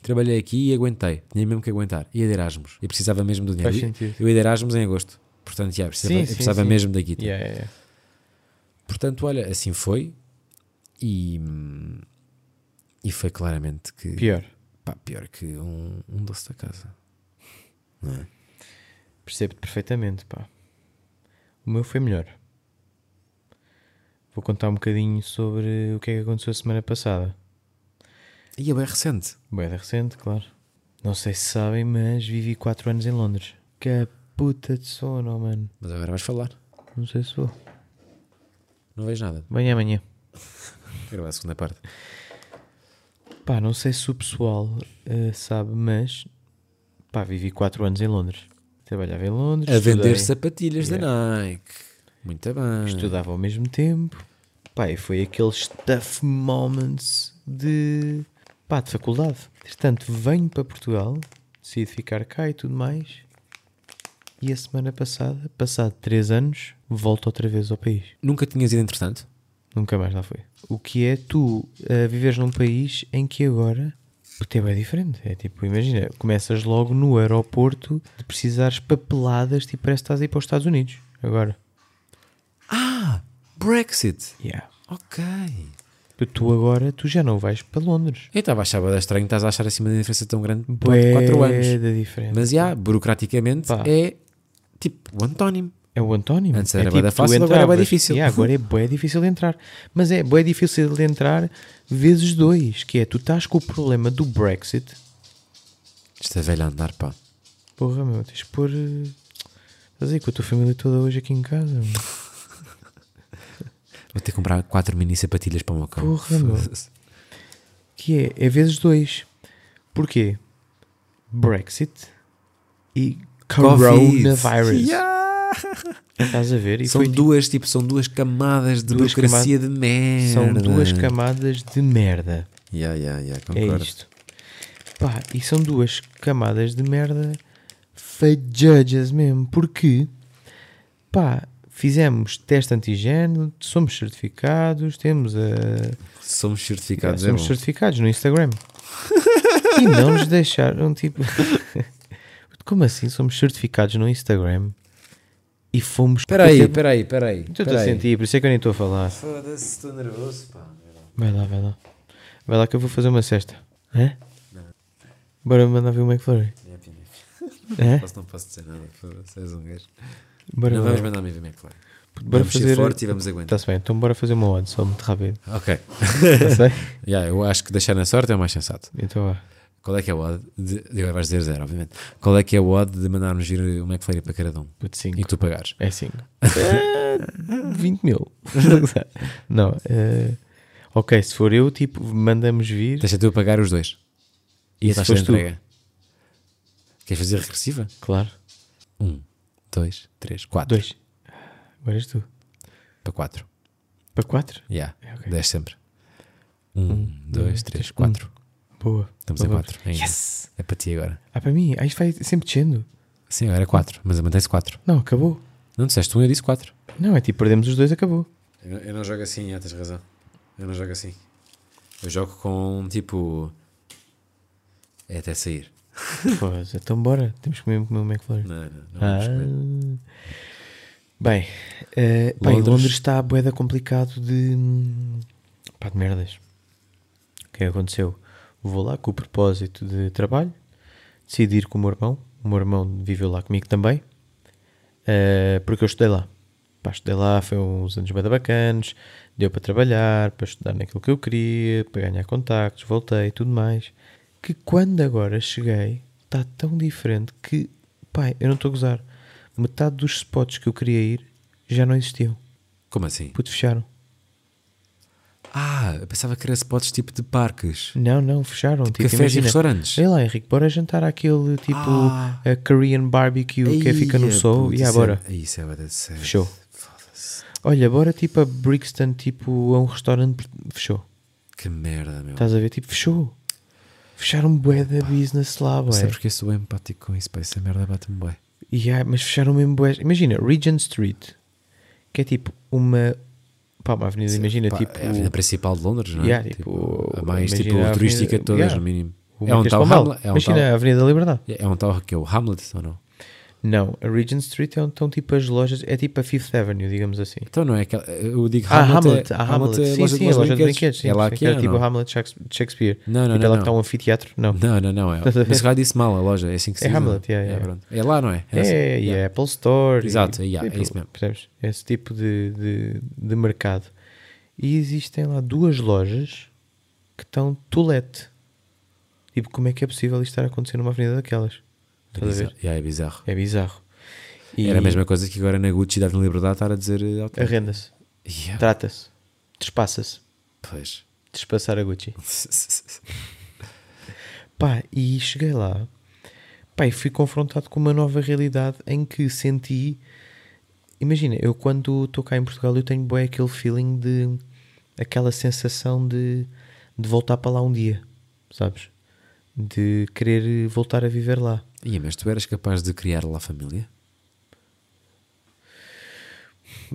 trabalhei 0.00 0.38
aqui 0.38 0.70
e 0.70 0.74
aguentei, 0.74 1.22
tinha 1.32 1.44
mesmo 1.46 1.60
que 1.60 1.68
aguentar. 1.70 2.06
Ia 2.14 2.26
de 2.26 2.32
Erasmus, 2.32 2.78
e 2.80 2.86
precisava 2.86 3.24
mesmo 3.24 3.44
do 3.46 3.54
dinheiro. 3.56 3.72
Faz 3.72 3.82
Eu- 3.82 3.88
sentido. 3.88 4.14
Eu 4.20 4.28
ia 4.28 4.34
de 4.34 4.40
Erasmus 4.40 4.74
em 4.74 4.84
agosto, 4.84 5.20
portanto, 5.44 5.74
já, 5.74 5.86
precisava, 5.88 6.20
Sim, 6.20 6.26
sim, 6.26 6.34
precisava 6.34 6.62
sim. 6.62 6.68
mesmo 6.68 6.92
da 6.92 7.00
guita. 7.00 7.24
Yeah, 7.24 7.46
yeah. 7.46 7.70
Portanto, 8.86 9.26
olha, 9.26 9.48
assim 9.48 9.72
foi 9.72 10.14
e, 11.00 11.40
e 13.02 13.10
foi 13.10 13.30
claramente 13.30 13.92
que 13.94 14.12
Pior. 14.12 14.44
pá, 14.84 14.94
pior 15.04 15.28
que 15.28 15.56
um, 15.56 16.00
um 16.08 16.24
doce 16.24 16.48
da 16.48 16.54
casa. 16.54 16.94
Não 18.00 18.12
é? 18.14 18.26
Percebo-te 19.24 19.60
perfeitamente, 19.60 20.24
pá. 20.26 20.46
O 21.64 21.70
meu 21.70 21.84
foi 21.84 22.00
melhor. 22.00 22.26
Vou 24.34 24.42
contar 24.42 24.68
um 24.68 24.74
bocadinho 24.74 25.22
sobre 25.22 25.94
o 25.94 26.00
que 26.00 26.10
é 26.10 26.14
que 26.16 26.20
aconteceu 26.22 26.50
a 26.50 26.54
semana 26.54 26.82
passada. 26.82 27.36
E 28.58 28.70
é 28.70 28.74
bem 28.74 28.84
recente. 28.84 29.36
Bem 29.50 29.68
recente, 29.68 30.16
claro. 30.16 30.44
Não 31.02 31.14
sei 31.14 31.34
se 31.34 31.44
sabem, 31.52 31.84
mas 31.84 32.26
vivi 32.26 32.54
4 32.54 32.90
anos 32.90 33.06
em 33.06 33.10
Londres. 33.10 33.54
Que 33.78 33.88
puta 34.36 34.76
de 34.76 34.86
sono, 34.86 35.38
mano. 35.38 35.68
Mas 35.80 35.90
agora 35.92 36.10
vais 36.10 36.22
falar. 36.22 36.50
Não 36.96 37.06
sei 37.06 37.22
se 37.22 37.34
vou. 37.36 37.50
Não 38.96 39.06
vejo 39.06 39.24
nada. 39.24 39.44
Bem 39.50 39.70
amanhã. 39.70 40.00
Quero 41.08 41.24
a 41.26 41.32
segunda 41.32 41.54
parte. 41.54 41.80
Pá, 43.44 43.60
não 43.60 43.72
sei 43.74 43.92
se 43.92 44.10
o 44.10 44.14
pessoal 44.14 44.68
eh, 45.06 45.32
sabe, 45.32 45.72
mas 45.74 46.26
pá, 47.10 47.24
vivi 47.24 47.50
4 47.50 47.84
anos 47.84 48.00
em 48.00 48.06
Londres. 48.06 48.40
Trabalhava 48.84 49.24
em 49.26 49.30
Londres. 49.30 49.74
A 49.74 49.78
vender 49.78 50.12
estudei- 50.12 50.18
sapatilhas 50.18 50.88
da 50.88 50.98
Nike. 50.98 51.72
Muito 52.24 52.52
bem. 52.54 52.86
estudava 52.86 53.30
ao 53.30 53.38
mesmo 53.38 53.68
tempo. 53.68 54.16
Pá, 54.74 54.90
e 54.90 54.96
foi 54.96 55.22
aqueles 55.22 55.68
tough 55.68 56.22
moments 56.22 57.34
de, 57.46 58.22
pá, 58.68 58.80
de 58.80 58.90
faculdade. 58.90 59.38
Portanto, 59.60 60.10
venho 60.12 60.48
para 60.48 60.64
Portugal, 60.64 61.18
decido 61.60 61.90
ficar 61.90 62.24
cá 62.24 62.48
e 62.48 62.54
tudo 62.54 62.74
mais. 62.74 63.08
E 64.42 64.52
a 64.52 64.56
semana 64.56 64.90
passada, 64.92 65.48
passado 65.56 65.94
3 66.00 66.32
anos, 66.32 66.74
volto 66.88 67.26
outra 67.26 67.48
vez 67.48 67.70
ao 67.70 67.76
país. 67.76 68.02
Nunca 68.20 68.44
tinhas 68.44 68.72
ido 68.72 68.82
entretanto? 68.82 69.24
Nunca 69.72 69.96
mais 69.96 70.12
lá 70.12 70.20
foi. 70.24 70.40
O 70.68 70.80
que 70.80 71.04
é 71.06 71.16
tu 71.16 71.64
a 71.88 72.08
viveres 72.08 72.38
num 72.38 72.50
país 72.50 73.04
em 73.12 73.24
que 73.24 73.44
agora 73.44 73.94
o 74.40 74.44
teu 74.44 74.66
é 74.66 74.74
diferente. 74.74 75.20
É 75.24 75.36
tipo, 75.36 75.64
imagina, 75.64 76.10
começas 76.18 76.64
logo 76.64 76.92
no 76.92 77.18
aeroporto 77.18 78.02
de 78.18 78.24
precisares 78.24 78.80
papeladas, 78.80 79.64
tipo, 79.64 79.84
parece 79.84 80.02
que 80.02 80.06
estás 80.06 80.20
a 80.20 80.24
ir 80.24 80.28
para 80.28 80.38
os 80.38 80.44
Estados 80.44 80.66
Unidos. 80.66 80.96
Agora. 81.22 81.56
Brexit. 83.56 84.34
Yeah. 84.44 84.68
Ok. 84.88 85.22
Tu 86.32 86.52
agora, 86.52 86.92
tu 86.92 87.08
já 87.08 87.22
não 87.22 87.38
vais 87.38 87.62
para 87.62 87.82
Londres. 87.82 88.28
Eu 88.34 88.40
estava 88.40 88.60
a 88.60 88.62
achar 88.62 88.80
bué 88.80 88.96
estranho, 88.96 89.24
estás 89.24 89.42
a 89.44 89.48
achar 89.48 89.66
assim 89.66 89.82
uma 89.82 89.92
diferença 89.92 90.26
tão 90.26 90.40
grande 90.40 90.64
por 90.64 90.90
Bué 90.90 91.12
4 91.12 91.42
anos. 91.42 91.66
da 91.80 91.90
diferença. 91.92 92.32
Mas 92.34 92.50
já, 92.50 92.74
burocraticamente, 92.74 93.66
Pá. 93.68 93.82
é 93.86 94.14
tipo 94.90 95.10
o 95.20 95.24
antónimo. 95.24 95.70
É 95.94 96.00
o 96.00 96.12
antónimo. 96.14 96.56
Antes 96.58 96.74
é 96.74 96.80
era 96.80 96.90
da 96.90 97.10
tu 97.10 97.16
fácil, 97.16 97.36
agora 97.36 97.52
é 97.60 97.62
entravas- 97.64 97.78
difícil. 97.80 98.16
Yeah, 98.16 98.32
agora 98.34 98.52
é 98.54 98.58
bué 98.58 98.86
difícil 98.86 99.20
de 99.20 99.26
entrar. 99.26 99.56
Mas 99.92 100.10
é 100.10 100.22
bué 100.22 100.42
difícil 100.42 100.88
de 100.94 101.02
entrar 101.04 101.50
vezes 101.86 102.34
dois. 102.34 102.82
Que 102.84 103.00
é, 103.00 103.04
tu 103.04 103.18
estás 103.18 103.46
com 103.46 103.58
o 103.58 103.60
problema 103.60 104.10
do 104.10 104.24
Brexit. 104.24 104.86
Isto 106.20 106.38
é 106.38 106.42
velho 106.42 106.62
a 106.64 106.66
andar, 106.68 106.92
pá. 106.94 107.14
Porra, 107.76 108.04
meu, 108.04 108.24
tens 108.24 108.42
que 108.42 108.48
pôr... 108.50 108.70
eh, 108.70 109.08
Estás 109.94 110.12
aí 110.12 110.20
com 110.20 110.30
a 110.30 110.32
tua 110.32 110.44
família 110.44 110.74
toda 110.74 110.96
hoje 110.98 111.18
aqui 111.18 111.32
em 111.34 111.42
casa. 111.42 111.80
Vou 114.12 114.20
ter 114.20 114.30
que 114.30 114.32
comprar 114.32 114.62
4 114.62 114.96
mini 114.96 115.16
sapatilhas 115.16 115.62
para 115.62 115.74
o 115.74 115.78
meu 115.78 115.88
cão. 115.88 116.04
Porra, 116.04 116.38
meu. 116.38 116.56
Que 117.96 118.18
é, 118.18 118.32
é 118.46 118.48
vezes 118.48 118.78
dois. 118.78 119.24
Porquê? 119.94 120.36
Brexit 121.30 121.92
e 122.96 123.16
coronavirus. 123.54 124.88
Yeah. 124.88 125.52
Estás 126.18 126.52
a 126.52 126.56
ver? 126.56 126.80
E 126.80 126.88
São 126.88 127.00
foi, 127.00 127.06
tipo, 127.06 127.16
duas, 127.16 127.48
tipo, 127.48 127.66
são 127.66 127.82
duas 127.82 128.06
camadas 128.08 128.82
de 128.82 128.94
Duas 128.94 129.12
burocracia 129.14 129.58
de 129.58 129.68
merda. 129.68 130.32
são 130.32 130.52
duas 130.52 130.92
camadas 130.92 131.62
de 131.62 131.82
merda. 131.82 132.46
Yeah, 132.72 132.96
yeah, 132.96 133.20
yeah, 133.20 133.42
É 133.54 133.60
concordo. 133.60 133.84
isto. 133.84 134.06
Pá, 134.98 135.20
e 135.34 135.40
são 135.40 135.58
duas 135.60 136.00
camadas 136.20 136.74
de 136.74 136.82
merda 136.82 137.32
fajudges 137.94 139.10
mesmo. 139.10 139.46
Porque, 139.48 140.06
pá, 141.10 141.42
fizemos 141.70 142.36
teste 142.38 142.72
antigênio, 142.72 143.52
somos 143.58 143.96
certificados, 143.96 144.96
temos 144.96 145.34
a. 145.34 145.90
Somos 146.20 146.64
certificados, 146.64 147.24
é 147.24 147.26
somos 147.26 147.42
bom. 147.42 147.48
certificados 147.48 147.98
no 147.98 148.08
Instagram. 148.08 148.50
e 149.80 149.86
não 149.86 150.12
nos 150.12 150.26
deixaram, 150.28 150.94
tipo. 150.94 151.20
Como 152.64 152.84
assim? 152.84 153.08
Somos 153.08 153.38
certificados 153.38 153.94
no 153.96 154.08
Instagram 154.08 154.70
e 155.72 155.80
fomos. 155.80 156.22
Espera 156.22 156.44
aí, 156.44 156.60
espera 156.60 156.90
aí, 156.90 157.00
espera 157.00 157.26
aí. 157.26 157.40
Estou 157.48 157.74
a 157.76 157.84
sentir, 157.84 158.16
por 158.16 158.24
isso 158.24 158.36
é 158.36 158.40
que 158.40 158.46
eu 158.46 158.50
nem 158.50 158.56
estou 158.56 158.70
a 158.70 158.74
falar. 158.74 159.10
Foda-se, 159.10 159.64
estou 159.64 159.92
nervoso, 159.92 160.46
pá. 160.52 160.66
Vai 161.16 161.32
lá, 161.32 161.44
vai 161.44 161.60
lá. 161.60 161.76
Vai 162.46 162.58
lá 162.58 162.66
que 162.66 162.76
eu 162.76 162.80
vou 162.80 162.88
fazer 162.88 163.08
uma 163.08 163.22
cesta. 163.22 163.54
Hã? 163.94 164.12
Bora 165.44 165.66
mandar 165.66 165.90
ver 165.90 166.00
o 166.00 166.10
McFlurry. 166.10 166.52
Hã? 167.80 167.98
Posso, 167.98 168.16
não 168.16 168.24
posso 168.24 168.48
dizer 168.48 168.64
nada, 168.66 168.80
foda-se, 169.00 169.40
és 169.40 169.52
um 169.52 169.62
gajo. 169.64 169.84
Bora, 170.54 170.74
Não 170.76 170.82
vamos 170.84 171.00
mandar 171.00 171.18
a 171.18 171.22
mim 171.22 171.30
ver 171.30 171.38
McFly. 171.40 171.70
bora 172.22 172.38
Vamos 172.44 172.52
ser 172.52 172.60
fazer. 172.60 172.76
fortes 172.76 173.02
e 173.02 173.06
vamos 173.06 173.26
aguentar. 173.26 173.44
Está-se 173.56 173.66
bem, 173.66 173.76
então 173.76 173.98
bora 173.98 174.14
fazer 174.14 174.34
uma 174.34 174.48
odd, 174.48 174.68
só 174.68 174.84
muito 174.84 175.00
rápido. 175.02 175.38
Ok. 175.48 175.74
Está 175.74 176.68
bem? 176.68 176.72
Yeah, 177.06 177.28
eu 177.28 177.42
acho 177.44 177.64
que 177.64 177.72
deixar 177.72 177.94
na 177.94 178.04
sorte 178.04 178.30
é 178.30 178.36
o 178.36 178.38
mais 178.38 178.52
sensato. 178.52 178.88
Então 178.96 179.24
vá. 179.32 179.40
Qual 179.82 179.96
é 179.96 180.02
que 180.02 180.10
é 180.10 180.14
o 180.14 180.18
odd? 180.20 180.44
De, 180.56 180.78
agora 181.00 181.12
vais 181.14 181.26
dizer 181.26 181.40
zero, 181.42 181.64
obviamente. 181.64 181.90
Qual 182.20 182.36
é 182.38 182.42
que 182.44 182.54
é 182.56 182.60
o 182.60 182.68
odd 182.68 182.96
de 182.96 183.08
mandarmos 183.08 183.48
vir 183.48 183.60
o 183.60 183.84
McFlurry 183.84 184.20
para 184.22 184.32
cada 184.32 184.60
um? 184.60 184.64
Puto 184.78 184.96
5. 184.96 185.18
E 185.18 185.24
tu 185.24 185.36
pagares? 185.36 185.74
É 185.80 185.90
5. 185.90 186.16
20 187.76 188.02
mil. 188.04 188.30
Não. 189.48 189.76
eh, 189.88 190.34
ok, 190.94 191.22
se 191.22 191.34
for 191.34 191.52
eu, 191.52 191.70
tipo, 191.70 192.02
mandamos 192.04 192.68
vir. 192.68 192.98
Deixa 193.00 193.18
tu 193.18 193.32
pagar 193.32 193.58
os 193.60 193.70
dois. 193.70 193.98
E, 194.80 194.88
E 194.88 194.90
a 194.92 194.94
taxa 194.94 195.14
de 195.14 195.20
fores 195.20 195.22
tu? 195.24 195.32
entrega? 195.32 195.60
Queres 197.04 197.18
fazer 197.18 197.40
regressiva? 197.40 197.88
Claro. 198.00 198.28
Um, 199.00 199.20
dois, 199.74 200.08
três, 200.20 200.44
quatro. 200.44 200.76
Dois. 200.76 200.94
Agora 201.82 201.96
és 201.96 202.06
tu. 202.06 202.22
Para 203.02 203.12
quatro. 203.12 203.46
Para 204.14 204.24
4? 204.24 204.62
Yeah, 204.70 204.94
É, 205.02 205.14
ok. 205.14 205.30
dez 205.30 205.48
sempre. 205.48 205.74
Um, 206.76 207.06
dois, 207.06 207.16
dois, 207.26 207.62
três, 207.62 207.62
três, 207.64 207.90
quatro. 207.90 208.30
Boa. 208.82 209.08
Estamos 209.20 209.40
em 209.40 209.46
vamos. 209.46 209.66
quatro 209.66 209.80
ainda. 209.86 210.02
Yes! 210.02 210.50
É 210.58 210.62
para 210.62 210.76
ti 210.76 210.94
agora. 210.94 211.20
Ah, 211.32 211.40
para 211.40 211.52
mim. 211.52 211.74
Ah, 211.78 211.86
isto 211.86 211.98
vai 211.98 212.12
sempre 212.12 212.46
descendo. 212.46 212.84
Sim, 213.28 213.46
agora 213.48 213.62
é 213.62 213.66
quatro, 213.66 214.00
mas 214.02 214.20
mantém-se 214.20 214.48
quatro. 214.48 214.78
Não, 214.86 214.98
acabou. 214.98 215.40
Não 215.78 215.86
disseste 215.86 216.16
um, 216.18 216.22
eu 216.22 216.28
disse 216.28 216.42
quatro. 216.42 216.74
Não, 216.98 217.16
é 217.16 217.20
tipo, 217.20 217.38
perdemos 217.38 217.66
os 217.68 217.76
dois, 217.76 217.90
acabou. 217.92 218.26
Eu, 218.62 218.78
eu 218.78 218.94
não 218.94 219.04
jogo 219.04 219.22
assim, 219.22 219.50
já 219.50 219.60
tens 219.60 219.72
razão. 219.72 220.00
Eu 220.58 220.66
não 220.66 220.74
jogo 220.74 220.92
assim. 220.92 221.14
Eu 222.02 222.10
jogo 222.10 222.34
com 222.34 222.86
tipo. 222.90 223.52
É 225.08 225.18
até 225.18 225.34
sair. 225.34 225.70
Pois, 226.40 226.74
então 226.74 227.00
bora. 227.00 227.34
Temos 227.42 227.60
que 227.60 227.64
comer 227.64 227.78
o 227.78 228.02
McFlurry. 228.04 228.44
Não, 228.44 228.64
não, 228.64 228.70
não. 228.70 229.00
Ah. 229.00 229.18
comer. 229.26 229.98
Bem, 231.20 231.46
eh, 231.96 232.34
pá, 232.42 232.50
em 232.50 232.54
Londres. 232.56 232.68
Londres 232.68 232.92
está 232.92 233.18
a 233.18 233.22
boeda 233.22 233.52
complicado 233.52 234.20
de. 234.20 234.56
pá, 235.78 235.88
de 235.88 235.96
merdas. 235.96 236.40
O 237.46 237.50
que 237.52 237.64
é 237.64 237.66
que 237.66 237.70
aconteceu? 237.70 238.18
Vou 238.62 238.84
lá 238.84 238.96
com 238.96 239.10
o 239.10 239.14
propósito 239.14 239.84
de 239.84 240.10
trabalho, 240.10 240.52
decidi 241.26 241.58
ir 241.58 241.66
com 241.66 241.78
o 241.78 241.80
meu 241.80 241.90
irmão. 241.90 242.18
O 242.44 242.48
meu 242.48 242.58
irmão 242.58 242.98
viveu 243.02 243.30
lá 243.30 243.42
comigo 243.42 243.68
também, 243.68 244.02
eh, 245.06 245.60
porque 245.64 245.84
eu 245.84 245.86
estudei 245.86 246.08
lá. 246.08 246.28
Pá, 246.82 246.90
estudei 246.90 247.14
lá, 247.14 247.40
foi 247.40 247.58
uns 247.58 247.96
anos 247.96 248.10
bem 248.10 248.22
bacanas, 248.22 248.96
deu 249.36 249.50
para 249.50 249.60
trabalhar, 249.60 250.32
para 250.32 250.44
estudar 250.44 250.74
naquilo 250.74 251.00
que 251.00 251.10
eu 251.10 251.18
queria, 251.18 251.84
para 251.84 252.02
ganhar 252.02 252.24
contactos, 252.24 252.82
voltei 252.82 253.28
e 253.28 253.30
tudo 253.30 253.50
mais. 253.50 253.92
Que 254.42 254.54
quando 254.54 255.00
agora 255.00 255.40
cheguei, 255.40 256.02
está 256.24 256.44
tão 256.56 256.76
diferente 256.76 257.32
que, 257.40 257.70
pá, 258.12 258.34
eu 258.40 258.48
não 258.48 258.56
estou 258.56 258.68
a 258.70 258.72
gozar. 258.72 259.04
Metade 259.56 259.96
dos 259.96 260.16
spots 260.16 260.58
que 260.58 260.68
eu 260.68 260.72
queria 260.72 261.00
ir 261.00 261.26
já 261.68 261.86
não 261.86 261.94
existiam. 261.94 262.36
Como 262.90 263.06
assim? 263.06 263.28
Puto, 263.28 263.50
fecharam. 263.50 263.84
Ah, 265.54 265.96
eu 266.00 266.06
pensava 266.06 266.34
que 266.34 266.46
era 266.46 266.54
spots 266.54 266.90
tipo 266.90 267.12
de 267.12 267.22
parques. 267.22 267.90
Não, 267.94 268.22
não, 268.22 268.42
fecharam. 268.42 268.84
Tipo, 268.84 269.02
Cafés 269.02 269.12
e 269.12 269.16
imagina, 269.22 269.42
restaurantes. 269.44 269.94
Sei 269.94 270.08
lá, 270.08 270.22
Henrique, 270.22 270.48
bora 270.48 270.66
jantar 270.68 271.04
àquele 271.04 271.56
tipo 271.58 271.76
Ah. 271.78 272.40
a 272.44 272.56
Korean 272.56 273.06
barbecue 273.08 273.78
que 273.80 273.92
fica 273.92 274.18
no 274.18 274.26
Eia, 274.28 274.32
sol. 274.32 274.72
E 274.72 274.76
yeah, 274.78 274.90
isso 274.90 275.10
é-. 275.30 275.32
Isso 275.34 275.60
é 275.60 275.64
bué 275.64 275.76
de 275.76 275.92
sério. 275.92 276.22
Fechou. 276.22 276.48
Olha, 277.64 277.88
bora 277.90 278.12
tipo 278.12 278.40
a 278.40 278.44
Brixton, 278.44 279.12
tipo 279.12 279.74
a 279.74 279.80
um 279.80 279.84
restaurante. 279.84 280.46
Fechou. 280.72 281.04
Que 281.56 281.68
merda, 281.68 282.22
meu. 282.22 282.32
Estás 282.32 282.54
a 282.54 282.58
ver? 282.58 282.70
Tipo, 282.70 282.88
fechou. 282.88 283.32
Fecharam 284.16 284.56
bué 284.56 284.84
da 284.84 285.04
business 285.04 285.58
lá, 285.58 285.82
Não 285.82 285.92
sei 285.92 286.04
bué. 286.04 286.10
porque 286.12 286.30
sou 286.30 286.52
empático 286.52 287.06
com 287.06 287.16
isso, 287.16 287.28
pá. 287.30 287.40
Essa 287.40 287.60
merda 287.60 287.86
bate-me 287.86 288.16
bué. 288.16 288.36
E 288.70 288.78
yeah, 288.78 289.04
mas 289.08 289.20
fecharam 289.22 289.52
mesmo 289.54 289.74
bué. 289.76 289.94
Imagina, 290.00 290.38
Regent 290.42 290.80
Street, 290.80 291.32
que 292.12 292.20
é 292.22 292.24
tipo 292.24 292.52
uma. 292.70 293.14
Pá, 293.82 293.94
uma 293.94 294.06
avenida, 294.06 294.34
imagina, 294.34 294.68
Pá, 294.68 294.78
tipo. 294.78 294.98
É 294.98 295.06
a 295.06 295.08
avenida 295.10 295.30
principal 295.30 295.76
de 295.76 295.82
Londres, 295.82 296.14
não 296.14 296.24
é? 296.24 296.26
Yeah, 296.26 296.48
tipo, 296.50 297.12
a 297.16 297.22
mais 297.22 297.52
tipo, 297.52 297.80
a 297.80 297.90
turística 297.90 298.38
de 298.38 298.44
todas, 298.44 298.60
yeah. 298.60 298.76
no 298.76 298.82
mínimo. 298.82 299.14
É 299.46 299.56
um 299.56 299.64
tal. 299.64 299.82
Hamlet? 299.82 300.20
É 300.22 300.28
um 300.28 300.30
Imagina 300.32 300.56
tal, 300.56 300.64
a 300.64 300.74
Avenida 300.74 301.00
da 301.00 301.06
Liberdade. 301.06 301.40
é 301.48 301.68
um 301.68 301.76
tal 301.76 302.00
que 302.00 302.14
é 302.14 302.18
o 302.18 302.24
Hamlet 302.24 302.62
ou 302.74 302.82
não? 302.82 303.01
Não, 303.62 303.96
a 304.00 304.08
Regent 304.08 304.40
Street 304.40 304.76
é 304.76 304.80
onde 304.82 304.90
estão 304.90 305.08
tipo 305.08 305.36
as 305.36 305.48
lojas, 305.48 305.84
é 305.86 305.96
tipo 305.96 306.18
a 306.18 306.22
Fifth 306.24 306.52
Avenue, 306.52 306.88
digamos 306.88 307.20
assim. 307.20 307.38
Então 307.42 307.64
não 307.64 307.76
é 307.76 307.82
aquela. 307.82 308.02
Eu 308.04 308.48
digo 308.48 308.66
Ah, 308.68 308.80
Hamlet. 308.82 308.96
Hamlet, 309.06 309.32
é, 309.32 309.36
a 309.36 309.42
Hamlet. 309.42 309.80
é 309.82 309.84
sim, 309.94 310.00
loja 310.00 310.16
sim, 310.16 310.24
de 310.26 310.32
a 310.32 310.36
loja 310.36 310.56
de 310.56 310.62
brinquedos. 310.64 310.98
Sim, 311.00 311.08
é 311.08 311.14
lá 311.14 311.28
sim, 311.28 311.36
que 311.36 311.46
era 311.46 311.54
é, 311.56 311.60
tipo 311.60 311.72
não? 311.74 311.84
Hamlet 311.84 312.10
Shakes- 312.10 312.34
Shakespeare. 312.50 312.98
Não, 313.06 313.28
não, 313.28 313.34
tipo 313.34 313.38
não. 313.38 313.44
ela 313.46 313.48
não. 313.48 313.56
que 313.56 313.62
está 313.62 313.72
um 313.72 313.78
anfiteatro. 313.78 314.34
Não. 314.36 314.52
Não, 314.52 314.80
não, 314.80 314.92
não. 314.92 315.14
É, 315.14 315.20
mas 315.48 315.60
calhar 315.62 315.76
disse 315.76 315.96
mal 315.96 316.16
a 316.16 316.20
loja, 316.20 316.50
é 316.50 316.54
assim 316.54 316.72
que 316.72 316.80
se 316.80 316.86
É 316.86 316.88
diz. 316.88 316.96
Hamlet, 316.96 317.28
não? 317.28 317.34
yeah, 317.36 317.46
yeah. 317.46 317.64
pronto. 317.64 317.86
É 317.88 318.02
lá, 318.02 318.20
não 318.20 318.30
é? 318.30 318.44
É, 318.52 318.60
assim. 318.60 318.72
e 318.72 318.74
Yeah. 319.06 319.22
a 319.22 319.26
Apple 319.26 319.44
Store. 319.44 320.04
Exato, 320.06 320.42
e, 320.42 320.46
yeah, 320.46 320.68
é 320.68 320.82
isso 320.82 320.94
mesmo. 320.94 321.08
Percebes? 321.12 321.48
Esse 321.62 321.84
tipo 321.84 322.12
de, 322.14 322.50
de, 322.56 323.00
de 323.16 323.36
mercado. 323.36 323.84
E 324.58 324.76
existem 324.76 325.24
lá 325.24 325.40
duas 325.40 325.78
lojas 325.78 326.48
que 327.16 327.22
estão 327.22 327.56
tulete. 327.70 328.28
Tipo, 329.32 329.50
como 329.50 329.68
é 329.68 329.72
que 329.72 329.84
é 329.84 329.86
possível 329.86 330.20
isto 330.20 330.32
estar 330.32 330.42
a 330.42 330.46
acontecer 330.46 330.76
numa 330.78 330.90
avenida 330.90 331.14
daquelas? 331.14 331.60
É 332.14 332.20
bizarro. 332.20 332.52
Yeah, 332.62 332.78
é 332.78 332.82
bizarro. 332.82 333.22
É 333.26 333.34
bizarro. 333.34 333.82
E 334.56 334.68
Era 334.68 334.78
a 334.80 334.82
mesma 334.82 335.04
coisa 335.04 335.28
que 335.28 335.38
agora 335.38 335.58
na 335.58 335.70
Gucci 335.70 335.98
deve 335.98 336.14
na 336.16 336.22
Liberdade 336.22 336.54
estar 336.54 336.70
a 336.70 336.76
dizer. 336.76 337.00
eh, 337.02 337.24
ok. 337.24 337.42
Arrenda-se, 337.42 337.90
Yeah. 338.26 338.58
trata-se, 338.58 339.06
despassa-se. 339.58 340.20
Pois. 340.60 341.04
Despassar 341.32 341.78
a 341.78 341.82
Gucci. 341.84 342.14
Pá, 344.58 344.82
e 344.92 345.18
cheguei 345.18 345.52
lá, 345.52 345.88
pá, 346.76 346.86
e 346.86 346.92
fui 346.92 347.10
confrontado 347.10 347.68
com 347.68 347.80
uma 347.80 347.92
nova 347.92 348.20
realidade 348.20 348.76
em 348.86 349.04
que 349.04 349.28
senti. 349.28 349.98
Imagina, 351.00 351.36
eu 351.40 351.52
quando 351.54 352.04
estou 352.04 352.22
cá 352.22 352.36
em 352.36 352.44
Portugal, 352.44 352.76
eu 352.76 352.82
tenho 352.84 353.02
bem 353.04 353.24
aquele 353.24 353.48
feeling 353.48 353.98
de. 353.98 354.38
aquela 354.98 355.32
sensação 355.32 356.06
de, 356.06 356.46
de 356.96 357.08
voltar 357.08 357.36
para 357.38 357.50
lá 357.50 357.62
um 357.62 357.72
dia, 357.72 358.02
sabes? 358.52 358.88
De 359.56 360.06
querer 360.14 360.68
voltar 360.68 361.04
a 361.04 361.08
viver 361.08 361.40
lá. 361.40 361.64
Ia, 361.84 362.00
mas 362.00 362.14
tu 362.16 362.28
eras 362.30 362.46
capaz 362.46 362.82
de 362.82 362.94
criar 362.94 363.24
lá 363.24 363.40
família? 363.40 363.88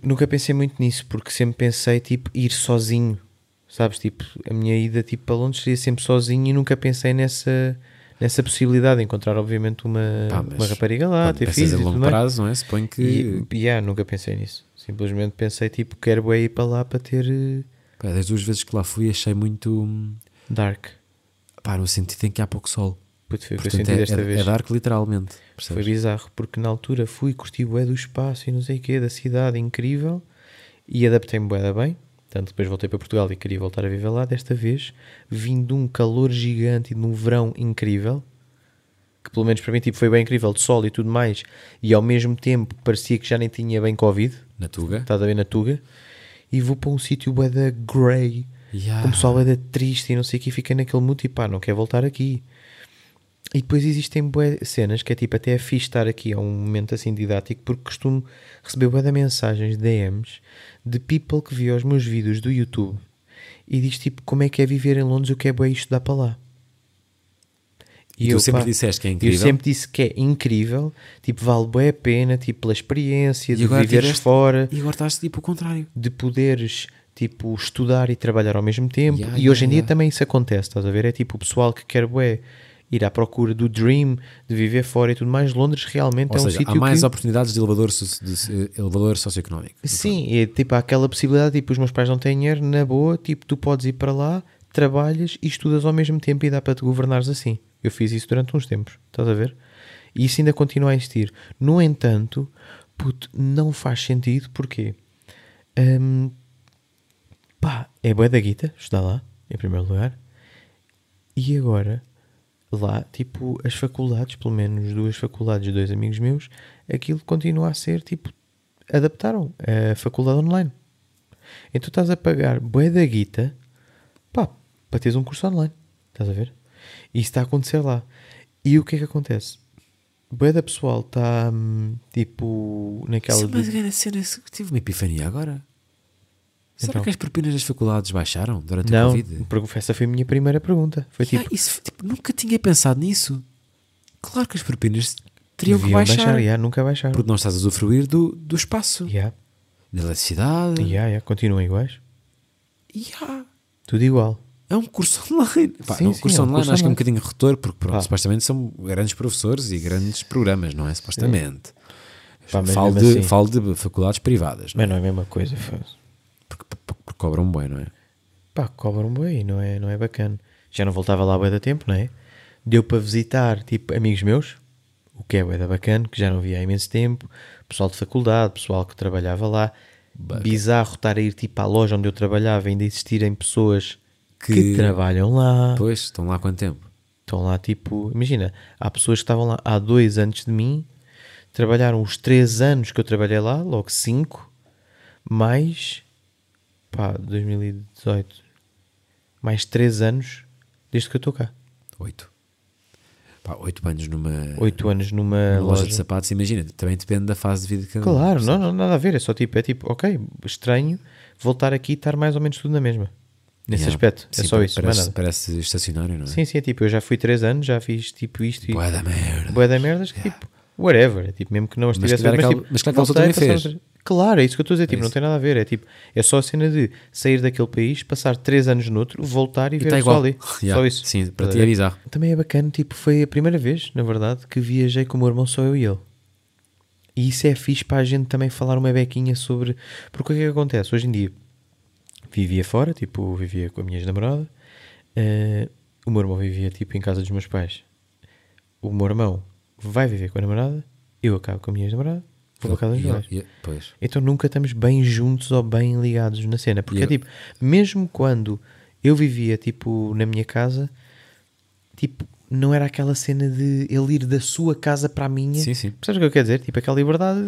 Nunca 0.01 0.27
pensei 0.27 0.53
muito 0.53 0.75
nisso, 0.79 1.05
porque 1.07 1.29
sempre 1.31 1.57
pensei, 1.57 1.99
tipo, 1.99 2.29
ir 2.33 2.51
sozinho, 2.51 3.19
sabes? 3.67 3.99
Tipo, 3.99 4.23
a 4.49 4.53
minha 4.53 4.77
ida 4.77 5.03
tipo, 5.03 5.23
para 5.25 5.35
Londres 5.35 5.63
seria 5.63 5.77
sempre 5.77 6.03
sozinho 6.03 6.47
e 6.47 6.53
nunca 6.53 6.77
pensei 6.77 7.13
nessa, 7.13 7.77
nessa 8.19 8.41
possibilidade 8.41 8.99
de 8.99 9.03
encontrar, 9.03 9.35
obviamente, 9.37 9.85
uma, 9.85 9.99
Pá, 10.29 10.41
uma 10.41 10.67
rapariga 10.67 11.07
lá, 11.07 11.33
ter 11.33 11.51
filhos 11.51 11.73
a 11.73 11.77
tudo 11.77 11.85
longo 11.85 11.99
mais. 11.99 12.11
prazo, 12.11 12.41
não 12.43 12.49
é? 12.49 12.55
Suponho 12.55 12.87
que. 12.87 13.43
E, 13.51 13.57
yeah, 13.57 13.85
nunca 13.85 14.05
pensei 14.05 14.35
nisso. 14.35 14.65
Simplesmente 14.75 15.33
pensei, 15.33 15.69
tipo, 15.69 15.95
quero 15.97 16.33
ir 16.33 16.49
para 16.49 16.63
lá 16.65 16.85
para 16.85 16.99
ter 16.99 17.25
eh, 17.29 17.63
Pá, 17.99 18.09
das 18.09 18.27
duas 18.27 18.41
vezes 18.43 18.63
que 18.63 18.75
lá 18.75 18.83
fui, 18.83 19.09
achei 19.09 19.33
muito. 19.33 19.81
hum, 19.83 20.15
dark. 20.49 20.87
Pá, 21.61 21.77
no 21.77 21.87
sentido 21.87 22.23
em 22.23 22.31
que 22.31 22.41
há 22.41 22.47
pouco 22.47 22.69
sol. 22.69 22.97
Puto, 23.29 23.45
foi 23.45 23.57
o 23.57 23.59
que 23.59 23.67
eu 23.67 23.71
Portanto, 23.71 23.85
senti 23.87 23.91
é, 23.91 23.97
desta 23.97 24.21
é- 24.21 24.23
vez. 24.23 24.39
é 24.39 24.43
dark 24.43 24.69
literalmente. 24.69 25.33
Foi 25.33 25.41
percebes? 25.57 25.85
bizarro, 25.85 26.29
porque 26.35 26.59
na 26.59 26.69
altura 26.69 27.05
fui, 27.05 27.33
curti 27.33 27.65
bué 27.65 27.85
do 27.85 27.93
espaço 27.93 28.49
e 28.49 28.53
não 28.53 28.61
sei 28.61 28.77
o 28.77 28.79
quê, 28.79 28.99
da 28.99 29.09
cidade, 29.09 29.59
incrível, 29.59 30.21
e 30.87 31.05
adaptei-me 31.05 31.47
bué 31.47 31.61
da 31.61 31.73
bem. 31.73 31.97
Tanto 32.29 32.47
depois 32.47 32.67
voltei 32.67 32.87
para 32.89 32.99
Portugal 32.99 33.29
e 33.31 33.35
queria 33.35 33.59
voltar 33.59 33.85
a 33.85 33.89
viver 33.89 34.09
lá. 34.09 34.23
Desta 34.25 34.53
vez, 34.55 34.93
vim 35.29 35.63
de 35.63 35.73
um 35.73 35.87
calor 35.87 36.31
gigante 36.31 36.93
e 36.93 36.95
de 36.95 37.01
um 37.05 37.11
verão 37.13 37.53
incrível, 37.57 38.23
que 39.23 39.29
pelo 39.31 39.45
menos 39.45 39.59
para 39.61 39.73
mim 39.73 39.79
tipo, 39.81 39.97
foi 39.97 40.09
bem 40.09 40.21
incrível, 40.21 40.53
de 40.53 40.61
sol 40.61 40.85
e 40.85 40.89
tudo 40.91 41.09
mais, 41.09 41.43
e 41.83 41.93
ao 41.93 42.01
mesmo 42.01 42.35
tempo 42.35 42.75
parecia 42.83 43.17
que 43.17 43.27
já 43.27 43.37
nem 43.37 43.49
tinha 43.49 43.81
bem 43.81 43.95
Covid, 43.95 44.33
Na 44.57 44.67
Tuga. 44.69 44.97
estás 44.99 45.21
a 45.21 45.25
ver 45.25 45.35
na 45.35 45.43
Tuga, 45.43 45.81
e 46.51 46.61
vou 46.61 46.75
para 46.77 46.89
um 46.89 46.97
sítio 46.97 47.33
bué 47.33 47.49
da 47.49 47.69
grey, 47.71 48.45
Yeah. 48.73 49.01
com 49.01 49.07
o 49.07 49.11
pessoal 49.11 49.33
bué 49.33 49.45
da 49.45 49.57
triste 49.71 50.11
e 50.11 50.15
não 50.15 50.23
sei 50.23 50.39
o 50.39 50.43
que, 50.43 50.49
e 50.49 50.51
fiquei 50.51 50.75
naquele 50.75 51.01
mood 51.01 51.25
e 51.25 51.29
pá, 51.29 51.47
não 51.47 51.59
quero 51.59 51.77
voltar 51.77 52.03
aqui. 52.03 52.43
E 53.53 53.61
depois 53.61 53.83
existem 53.85 54.29
cenas 54.63 55.01
que 55.01 55.13
é 55.13 55.15
tipo, 55.15 55.35
até 55.35 55.51
é 55.51 55.57
fixe 55.57 55.85
estar 55.85 56.05
aqui 56.07 56.33
a 56.33 56.37
um 56.39 56.51
momento 56.51 56.93
assim 56.93 57.13
didático, 57.13 57.61
porque 57.63 57.83
costumo 57.85 58.23
receber 58.63 58.89
bué 58.89 59.01
de 59.01 59.11
mensagens, 59.11 59.77
DMs, 59.77 60.39
de 60.85 60.99
people 60.99 61.41
que 61.41 61.55
viu 61.55 61.75
os 61.75 61.83
meus 61.83 62.05
vídeos 62.05 62.41
do 62.41 62.51
YouTube 62.51 62.97
e 63.67 63.79
diz 63.79 63.97
tipo, 63.97 64.21
como 64.23 64.43
é 64.43 64.49
que 64.49 64.61
é 64.61 64.65
viver 64.65 64.97
em 64.97 65.03
Londres, 65.03 65.29
o 65.31 65.35
que 65.37 65.47
é 65.47 65.53
bué 65.53 65.69
estudar 65.69 66.01
para 66.01 66.13
lá. 66.13 66.37
E, 68.19 68.29
tu 68.31 68.39
sempre 68.39 68.63
disseste 68.65 68.99
que 69.01 69.07
é 69.07 69.11
Eu 69.11 69.15
incrível. 69.15 69.37
sempre 69.39 69.63
disse 69.63 69.87
que 69.87 70.01
é 70.01 70.13
incrível, 70.17 70.91
tipo, 71.21 71.43
vale 71.45 71.67
bué 71.67 71.89
a 71.89 71.93
pena, 71.93 72.35
tipo, 72.37 72.61
pela 72.61 72.73
experiência, 72.73 73.53
E 73.53 73.55
de 73.55 73.67
viveres 73.67 73.89
tiveste- 73.89 74.21
fora 74.23 74.67
E 74.71 74.77
agora 74.79 74.95
estás 74.95 75.19
tipo 75.19 75.39
o 75.39 75.41
contrário. 75.41 75.85
de 75.95 76.09
poderes 76.09 76.87
tipo 77.13 77.53
estudar 77.55 78.09
e 78.11 78.15
trabalhar 78.15 78.55
ao 78.55 78.61
mesmo 78.61 78.87
tempo 78.89 79.17
Yeah, 79.17 79.37
e 79.37 79.41
yeah, 79.41 79.51
hoje 79.51 79.65
em 79.65 79.69
dia 79.69 79.77
yeah. 79.77 79.87
também 79.87 80.07
isso 80.09 80.21
acontece, 80.21 80.69
estás 80.69 80.85
a 80.85 80.91
ver? 80.91 81.05
É 81.05 81.11
tipo 81.11 81.35
o 81.35 81.39
pessoal 81.39 81.71
que 81.73 81.83
quer 81.85 82.05
bué, 82.07 82.39
ir 82.91 83.03
à 83.03 83.11
procura 83.11 83.53
do 83.53 83.67
dream, 83.67 84.17
de 84.47 84.55
viver 84.55 84.83
fora 84.83 85.11
e 85.11 85.15
tudo 85.15 85.29
mais. 85.29 85.53
Londres 85.53 85.85
realmente 85.85 86.31
Ou 86.31 86.37
é 86.37 86.39
um 86.39 86.43
seja, 86.43 86.57
há 86.57 86.59
sítio 86.59 86.79
mais 86.79 86.99
que... 86.99 87.05
oportunidades 87.05 87.53
de 87.53 87.59
elevador, 87.59 87.89
de, 87.89 87.99
de 88.21 88.79
elevador 88.79 89.17
socioeconómico. 89.17 89.75
Sim, 89.83 90.37
é 90.37 90.45
tipo 90.45 90.75
há 90.75 90.77
aquela 90.79 91.07
possibilidade, 91.09 91.53
tipo 91.53 91.71
os 91.71 91.77
meus 91.77 91.91
pais 91.91 92.07
não 92.09 92.17
têm 92.17 92.37
dinheiro, 92.37 92.63
na 92.63 92.85
boa, 92.85 93.17
tipo 93.17 93.45
tu 93.45 93.57
podes 93.57 93.85
ir 93.85 93.93
para 93.93 94.11
lá, 94.11 94.43
trabalhas 94.71 95.37
e 95.41 95.47
estudas 95.47 95.85
ao 95.85 95.93
mesmo 95.93 96.19
tempo 96.19 96.45
e 96.45 96.49
dá 96.49 96.61
para 96.61 96.75
te 96.75 96.81
governares 96.81 97.27
assim. 97.29 97.59
Eu 97.83 97.91
fiz 97.91 98.11
isso 98.11 98.27
durante 98.27 98.55
uns 98.55 98.65
tempos, 98.65 98.97
estás 99.07 99.27
a 99.27 99.33
ver? 99.33 99.55
E 100.15 100.25
isso 100.25 100.41
ainda 100.41 100.53
continua 100.53 100.91
a 100.91 100.95
existir. 100.95 101.31
No 101.59 101.81
entanto, 101.81 102.49
puto, 102.97 103.29
não 103.33 103.71
faz 103.71 104.01
sentido, 104.01 104.49
porquê? 104.49 104.95
Hum, 105.77 106.31
pá, 107.61 107.87
é 108.01 108.13
bué 108.13 108.27
da 108.27 108.39
guita, 108.39 108.73
está 108.77 108.99
lá, 108.99 109.21
em 109.49 109.57
primeiro 109.57 109.85
lugar. 109.85 110.17
E 111.35 111.55
agora, 111.55 112.01
lá, 112.71 113.03
tipo, 113.11 113.59
as 113.63 113.73
faculdades, 113.73 114.35
pelo 114.35 114.53
menos 114.53 114.93
duas 114.93 115.15
faculdades 115.15 115.65
de 115.65 115.71
dois 115.73 115.89
amigos 115.91 116.19
meus, 116.19 116.49
aquilo 116.91 117.19
continua 117.25 117.69
a 117.69 117.73
ser, 117.73 118.01
tipo, 118.01 118.31
adaptaram 118.91 119.53
a 119.59 119.95
faculdade 119.95 120.39
online. 120.39 120.71
Então 121.73 121.87
estás 121.87 122.09
a 122.09 122.17
pagar 122.17 122.59
bué 122.59 122.89
da 122.89 123.05
guita, 123.05 123.55
pá, 124.33 124.49
para 124.89 124.99
teres 124.99 125.15
um 125.15 125.23
curso 125.23 125.47
online. 125.47 125.73
Estás 126.13 126.29
a 126.29 126.33
ver? 126.33 126.53
E 127.13 127.19
isso 127.19 127.29
está 127.29 127.41
a 127.41 127.43
acontecer 127.43 127.79
lá. 127.79 128.03
E 128.63 128.77
o 128.77 128.83
que 128.83 128.95
é 128.95 128.99
que 128.99 129.05
acontece? 129.05 129.59
Bué 130.29 130.51
da 130.51 130.61
pessoal 130.61 130.99
está, 131.01 131.49
hum, 131.53 131.95
tipo, 132.11 133.05
naquela... 133.07 133.37
Isso 133.37 133.45
é 133.45 133.47
uma 133.47 133.63
de- 133.63 133.91
cena. 133.91 134.23
Tive 134.51 134.71
uma 134.71 134.77
epifania 134.77 135.25
agora. 135.25 135.65
Será 136.77 136.91
Então. 136.91 137.03
que 137.03 137.09
as 137.09 137.15
propinas 137.15 137.53
das 137.53 137.63
faculdades 137.63 138.11
baixaram 138.11 138.59
durante 138.61 138.89
o 138.89 138.91
Não, 138.95 139.09
Covid? 139.09 139.45
porque 139.49 139.77
essa 139.79 139.93
foi 139.95 140.05
a 140.05 140.09
minha 140.09 140.23
primeira 140.25 140.61
pergunta. 140.61 141.07
Foi 141.09 141.25
Yeah, 141.25 141.43
tipo, 141.43 141.55
isso, 141.55 141.81
tipo, 141.83 142.05
nunca 142.05 142.31
tinha 142.31 142.57
pensado 142.59 142.99
nisso. 142.99 143.43
Claro 144.21 144.47
que 144.47 144.55
as 144.57 144.61
propinas 144.63 145.15
teriam 145.57 145.79
que 145.79 145.85
deviam 145.85 145.99
baixar. 145.99 146.37
yeah, 146.39 146.61
nunca 146.61 146.83
baixaram. 146.83 147.13
Porque 147.15 147.27
não 147.27 147.35
estás 147.35 147.55
a 147.55 147.57
usufruir 147.57 148.05
do, 148.07 148.31
do 148.35 148.55
espaço, 148.55 149.07
Yeah, 149.07 149.33
da 149.91 150.01
eletricidade. 150.03 150.81
yeah, 150.83 151.07
yeah, 151.07 151.21
continuam 151.21 151.61
iguais. 151.63 151.99
Yeah. 152.95 153.45
Tudo 153.87 154.03
igual. 154.03 154.39
É 154.69 154.75
um 154.75 154.83
curso 154.85 155.21
online. 155.33 155.73
Pá, 155.85 155.95
Sim, 155.95 156.03
não, 156.05 156.13
sim, 156.13 156.21
curso 156.21 156.37
é 156.37 156.41
um 156.41 156.43
online 156.43 156.57
curso 156.59 156.71
acho 156.73 156.83
que 156.83 156.85
é 156.85 156.89
um 156.89 156.91
online. 156.91 156.95
bocadinho 156.95 157.21
retor, 157.25 157.57
porque 157.57 157.77
pronto, 157.79 157.93
Pá. 157.95 158.01
supostamente 158.01 158.43
são 158.43 158.71
grandes 158.77 159.13
professores 159.13 159.71
e 159.71 159.79
grandes 159.79 160.21
programas, 160.23 160.73
não 160.73 160.87
é? 160.87 160.93
Supostamente. 160.93 161.73
Pá, 162.51 162.63
falo, 162.63 162.93
de, 162.93 162.99
assim- 163.11 163.23
falo 163.23 163.49
de 163.49 163.75
faculdades 163.75 164.19
privadas, 164.19 164.73
não 164.75 164.83
é? 164.83 164.87
Mas 164.87 164.89
não 164.89 164.95
é 164.97 164.99
a 164.99 165.01
mesma 165.01 165.25
coisa. 165.25 165.55
faz. 165.55 165.97
Porque, 167.07 167.17
cobram 167.19 167.49
bem, 167.51 167.67
não 167.69 167.79
é? 167.79 167.87
Pá, 168.53 168.67
cobram 168.67 169.11
bem, 169.13 169.43
não 169.43 169.61
é, 169.61 169.79
não 169.79 169.89
é 169.89 169.97
bacana. 169.97 170.37
Já 170.69 170.83
não 170.85 170.91
voltava 170.91 171.23
lá 171.23 171.37
bué 171.37 171.49
da 171.49 171.59
tempo, 171.59 171.85
não 171.87 171.95
é? 171.95 172.09
Deu 172.65 172.83
para 172.83 172.99
visitar, 172.99 173.63
tipo, 173.63 173.93
amigos 173.95 174.21
meus, 174.23 174.57
o 175.15 175.23
que 175.23 175.37
é 175.37 175.43
bué 175.43 175.57
da 175.57 175.67
bacana, 175.67 176.07
que 176.07 176.19
já 176.19 176.29
não 176.29 176.41
via 176.41 176.59
há 176.59 176.61
imenso 176.61 176.89
tempo, 176.89 177.29
pessoal 177.67 177.89
de 177.89 177.95
faculdade, 177.95 178.53
pessoal 178.53 178.85
que 178.85 178.95
trabalhava 178.95 179.47
lá. 179.47 179.71
Bizarro 180.41 180.95
estar 180.95 181.17
a 181.17 181.21
ir, 181.21 181.33
tipo, 181.33 181.61
à 181.61 181.65
loja 181.65 181.95
onde 181.95 182.07
eu 182.07 182.11
trabalhava, 182.11 182.67
ainda 182.67 182.83
existirem 182.83 183.33
pessoas 183.35 183.97
que, 184.39 184.53
Que- 184.53 184.75
trabalham 184.75 185.33
lá. 185.33 185.75
Pois, 185.77 185.99
estão 186.01 186.27
lá 186.27 186.35
há 186.35 186.39
quanto 186.39 186.57
tempo? 186.57 186.85
Estão 187.21 187.43
lá, 187.43 187.57
tipo, 187.57 188.11
imagina, 188.13 188.51
há 188.79 188.89
pessoas 188.89 189.19
que 189.19 189.23
estavam 189.23 189.45
lá 189.45 189.59
há 189.63 189.77
dois 189.79 190.17
antes 190.17 190.45
de 190.45 190.51
mim, 190.51 190.83
trabalharam 191.53 192.01
os 192.01 192.17
três 192.17 192.61
anos 192.61 192.91
que 192.91 192.99
eu 192.99 193.03
trabalhei 193.03 193.39
lá, 193.39 193.61
logo 193.61 193.91
cinco, 193.91 194.51
mais, 195.29 196.01
pá, 196.97 197.15
2018, 197.19 198.35
mais 199.41 199.63
três 199.65 200.01
anos 200.01 200.43
desde 200.91 201.09
que 201.09 201.15
eu 201.15 201.19
estou 201.19 201.31
cá. 201.33 201.51
Oito. 201.99 202.29
Pá, 203.43 203.55
oito 203.59 203.87
anos 203.87 204.07
numa, 204.07 204.31
Oito 204.57 204.89
anos 204.89 205.11
numa 205.11 205.55
numa 205.55 205.59
loja. 205.69 205.81
loja. 205.81 205.87
de 205.87 205.95
sapatos, 205.95 206.29
imagina, 206.31 206.65
também 206.75 206.97
depende 206.97 207.25
da 207.25 207.35
fase 207.35 207.67
de 207.67 207.75
vida 207.77 207.99
um. 207.99 208.03
Claro, 208.03 208.43
não, 208.43 208.57
não, 208.59 208.73
nada 208.73 208.95
a 208.95 208.97
ver, 208.97 209.15
é 209.15 209.19
só 209.19 209.33
tipo, 209.33 209.57
é 209.57 209.61
tipo, 209.61 209.89
ok, 209.91 210.19
estranho 210.45 210.99
voltar 211.39 211.71
aqui 211.73 211.93
e 211.93 211.95
estar 211.95 212.15
mais 212.17 212.35
ou 212.35 212.41
menos 212.41 212.57
tudo 212.57 212.71
na 212.73 212.81
mesma. 212.81 213.09
Nesse 213.67 213.83
Yeah. 213.83 213.95
aspecto, 213.95 214.27
é 214.31 214.41
Sim, 214.41 214.47
só 214.47 214.57
pa- 214.57 214.65
isso, 214.65 214.81
Parece, 214.81 215.11
parece 215.11 215.59
estacionário, 215.59 216.17
não 216.17 216.23
é? 216.23 216.27
Sim, 216.27 216.45
sim, 216.45 216.57
é 216.57 216.61
tipo, 216.61 216.83
eu 216.85 216.89
já 216.89 217.01
fui 217.01 217.17
três 217.17 217.43
anos, 217.43 217.65
já 217.65 217.79
fiz 217.81 218.11
tipo 218.13 218.43
isto 218.43 218.69
e 218.69 218.73
Bué 218.73 218.89
da 218.91 219.03
merda. 219.03 219.51
bué 219.51 219.67
da 219.67 219.77
merdas, 219.77 220.11
que, 220.13 220.21
tipo, 220.21 220.47
whatever, 220.77 221.27
é 221.27 221.31
tipo, 221.33 221.53
mesmo 221.53 221.67
que 221.67 221.77
não 221.79 221.87
Mas 221.89 221.97
estivesse 221.97 222.25
a 222.25 222.31
ver, 222.31 222.37
aquela- 222.39 222.53
tipo, 222.55 222.67
mas 222.71 222.81
calhar 222.81 222.93
aquela 222.93 223.07
pessoa 223.07 223.15
também 223.15 223.33
fez. 223.33 223.65
outra- 223.65 223.81
Claro, 224.07 224.39
é 224.39 224.45
isso 224.45 224.55
que 224.55 224.61
eu 224.61 224.63
estou 224.63 224.75
a 224.75 224.77
dizer, 224.77 224.87
tipo, 224.87 225.03
não 225.03 225.09
tem 225.09 225.21
nada 225.21 225.35
a 225.35 225.37
ver, 225.37 225.57
é 225.57 225.65
tipo, 225.65 225.85
é 226.15 226.23
só 226.23 226.37
a 226.37 226.41
cena 226.41 226.69
de 226.69 226.89
sair 227.11 227.41
daquele 227.41 227.67
país, 227.67 228.03
passar 228.03 228.37
três 228.37 228.69
anos 228.69 228.87
noutro, 228.87 229.21
voltar 229.21 229.73
e, 229.73 229.75
E 229.75 229.79
ver 229.79 229.87
está 229.87 229.97
o 229.97 229.99
pessoal 229.99 230.23
ali, 230.23 230.37
Yeah, 230.63 230.79
só 230.81 230.85
isso. 230.85 231.05
Sim, 231.05 231.25
para 231.25 231.47
Estás 231.47 231.55
ti 231.55 231.61
é 231.61 231.65
bizarro. 231.65 231.97
Também 232.09 232.31
é 232.31 232.35
bacana, 232.37 232.69
tipo, 232.69 232.95
foi 232.95 233.21
a 233.23 233.27
primeira 233.27 233.57
vez, 233.57 233.91
na 233.93 234.03
verdade, 234.03 234.47
que 234.47 234.61
viajei 234.61 235.03
com 235.03 235.17
o 235.17 235.19
meu 235.19 235.27
irmão, 235.27 235.45
só 235.45 235.61
eu 235.61 235.75
e 235.75 235.83
ele. 235.83 235.97
E 237.17 237.27
isso 237.27 237.45
é 237.47 237.53
fixe 237.53 237.83
para 237.83 237.97
a 237.97 238.05
gente 238.05 238.27
também 238.27 238.49
falar 238.49 238.77
uma 238.77 238.93
bequinha 238.93 239.35
sobre. 239.35 239.75
Porque 240.09 240.31
o 240.31 240.35
que 240.37 240.41
é 240.41 240.45
que 240.45 240.51
acontece? 240.51 240.95
Hoje 240.95 241.05
em 241.07 241.11
dia 241.11 241.31
vivia 242.31 242.63
fora, 242.63 242.93
tipo, 242.93 243.35
vivia 243.35 243.69
com 243.69 243.81
a 243.81 243.83
minha 243.83 243.97
ex-namorada. 243.97 244.47
eh, 245.15 245.67
o 246.05 246.11
meu 246.11 246.21
irmão 246.21 246.37
vivia 246.37 246.69
tipo 246.69 246.95
em 246.95 247.01
casa 247.01 247.19
dos 247.19 247.29
meus 247.29 247.47
pais. 247.47 247.83
O 248.81 248.93
meu 248.93 249.07
irmão 249.07 249.43
vai 249.77 250.07
viver 250.07 250.29
com 250.31 250.37
a 250.37 250.41
namorada, 250.41 250.83
eu 251.21 251.35
acabo 251.35 251.59
com 251.59 251.71
a 251.71 251.73
minha 251.73 251.85
ex-namorada, 251.87 252.23
e- 253.31 253.45
Pois. 253.61 253.93
Então 254.01 254.21
nunca 254.21 254.47
estamos 254.47 254.73
bem 254.73 255.03
juntos 255.03 255.51
ou 255.51 255.61
bem 255.63 255.99
ligados 256.01 256.43
na 256.45 256.57
cena. 256.57 256.81
Porque 256.83 257.03
é 257.03 257.07
tipo, 257.07 257.25
mesmo 257.61 258.07
quando 258.11 258.59
eu 259.03 259.15
vivia 259.15 259.57
tipo 259.57 260.13
na 260.15 260.25
minha 260.25 260.43
casa, 260.45 260.89
tipo, 261.95 262.25
não 262.49 262.73
era 262.73 262.85
aquela 262.85 263.13
cena 263.15 263.49
de 263.49 263.87
ele 263.89 264.15
ir 264.15 264.25
da 264.25 264.39
sua 264.39 264.75
casa 264.75 265.09
para 265.09 265.25
a 265.25 265.29
minha. 265.29 265.55
Sim, 265.59 265.73
sim. 265.73 265.91
Percebes 265.91 266.17
o 266.17 266.19
que 266.19 266.25
eu 266.25 266.31
quero 266.31 266.43
dizer? 266.45 266.59
Tipo, 266.59 266.79
aquela 266.79 266.97
liberdade 266.97 267.39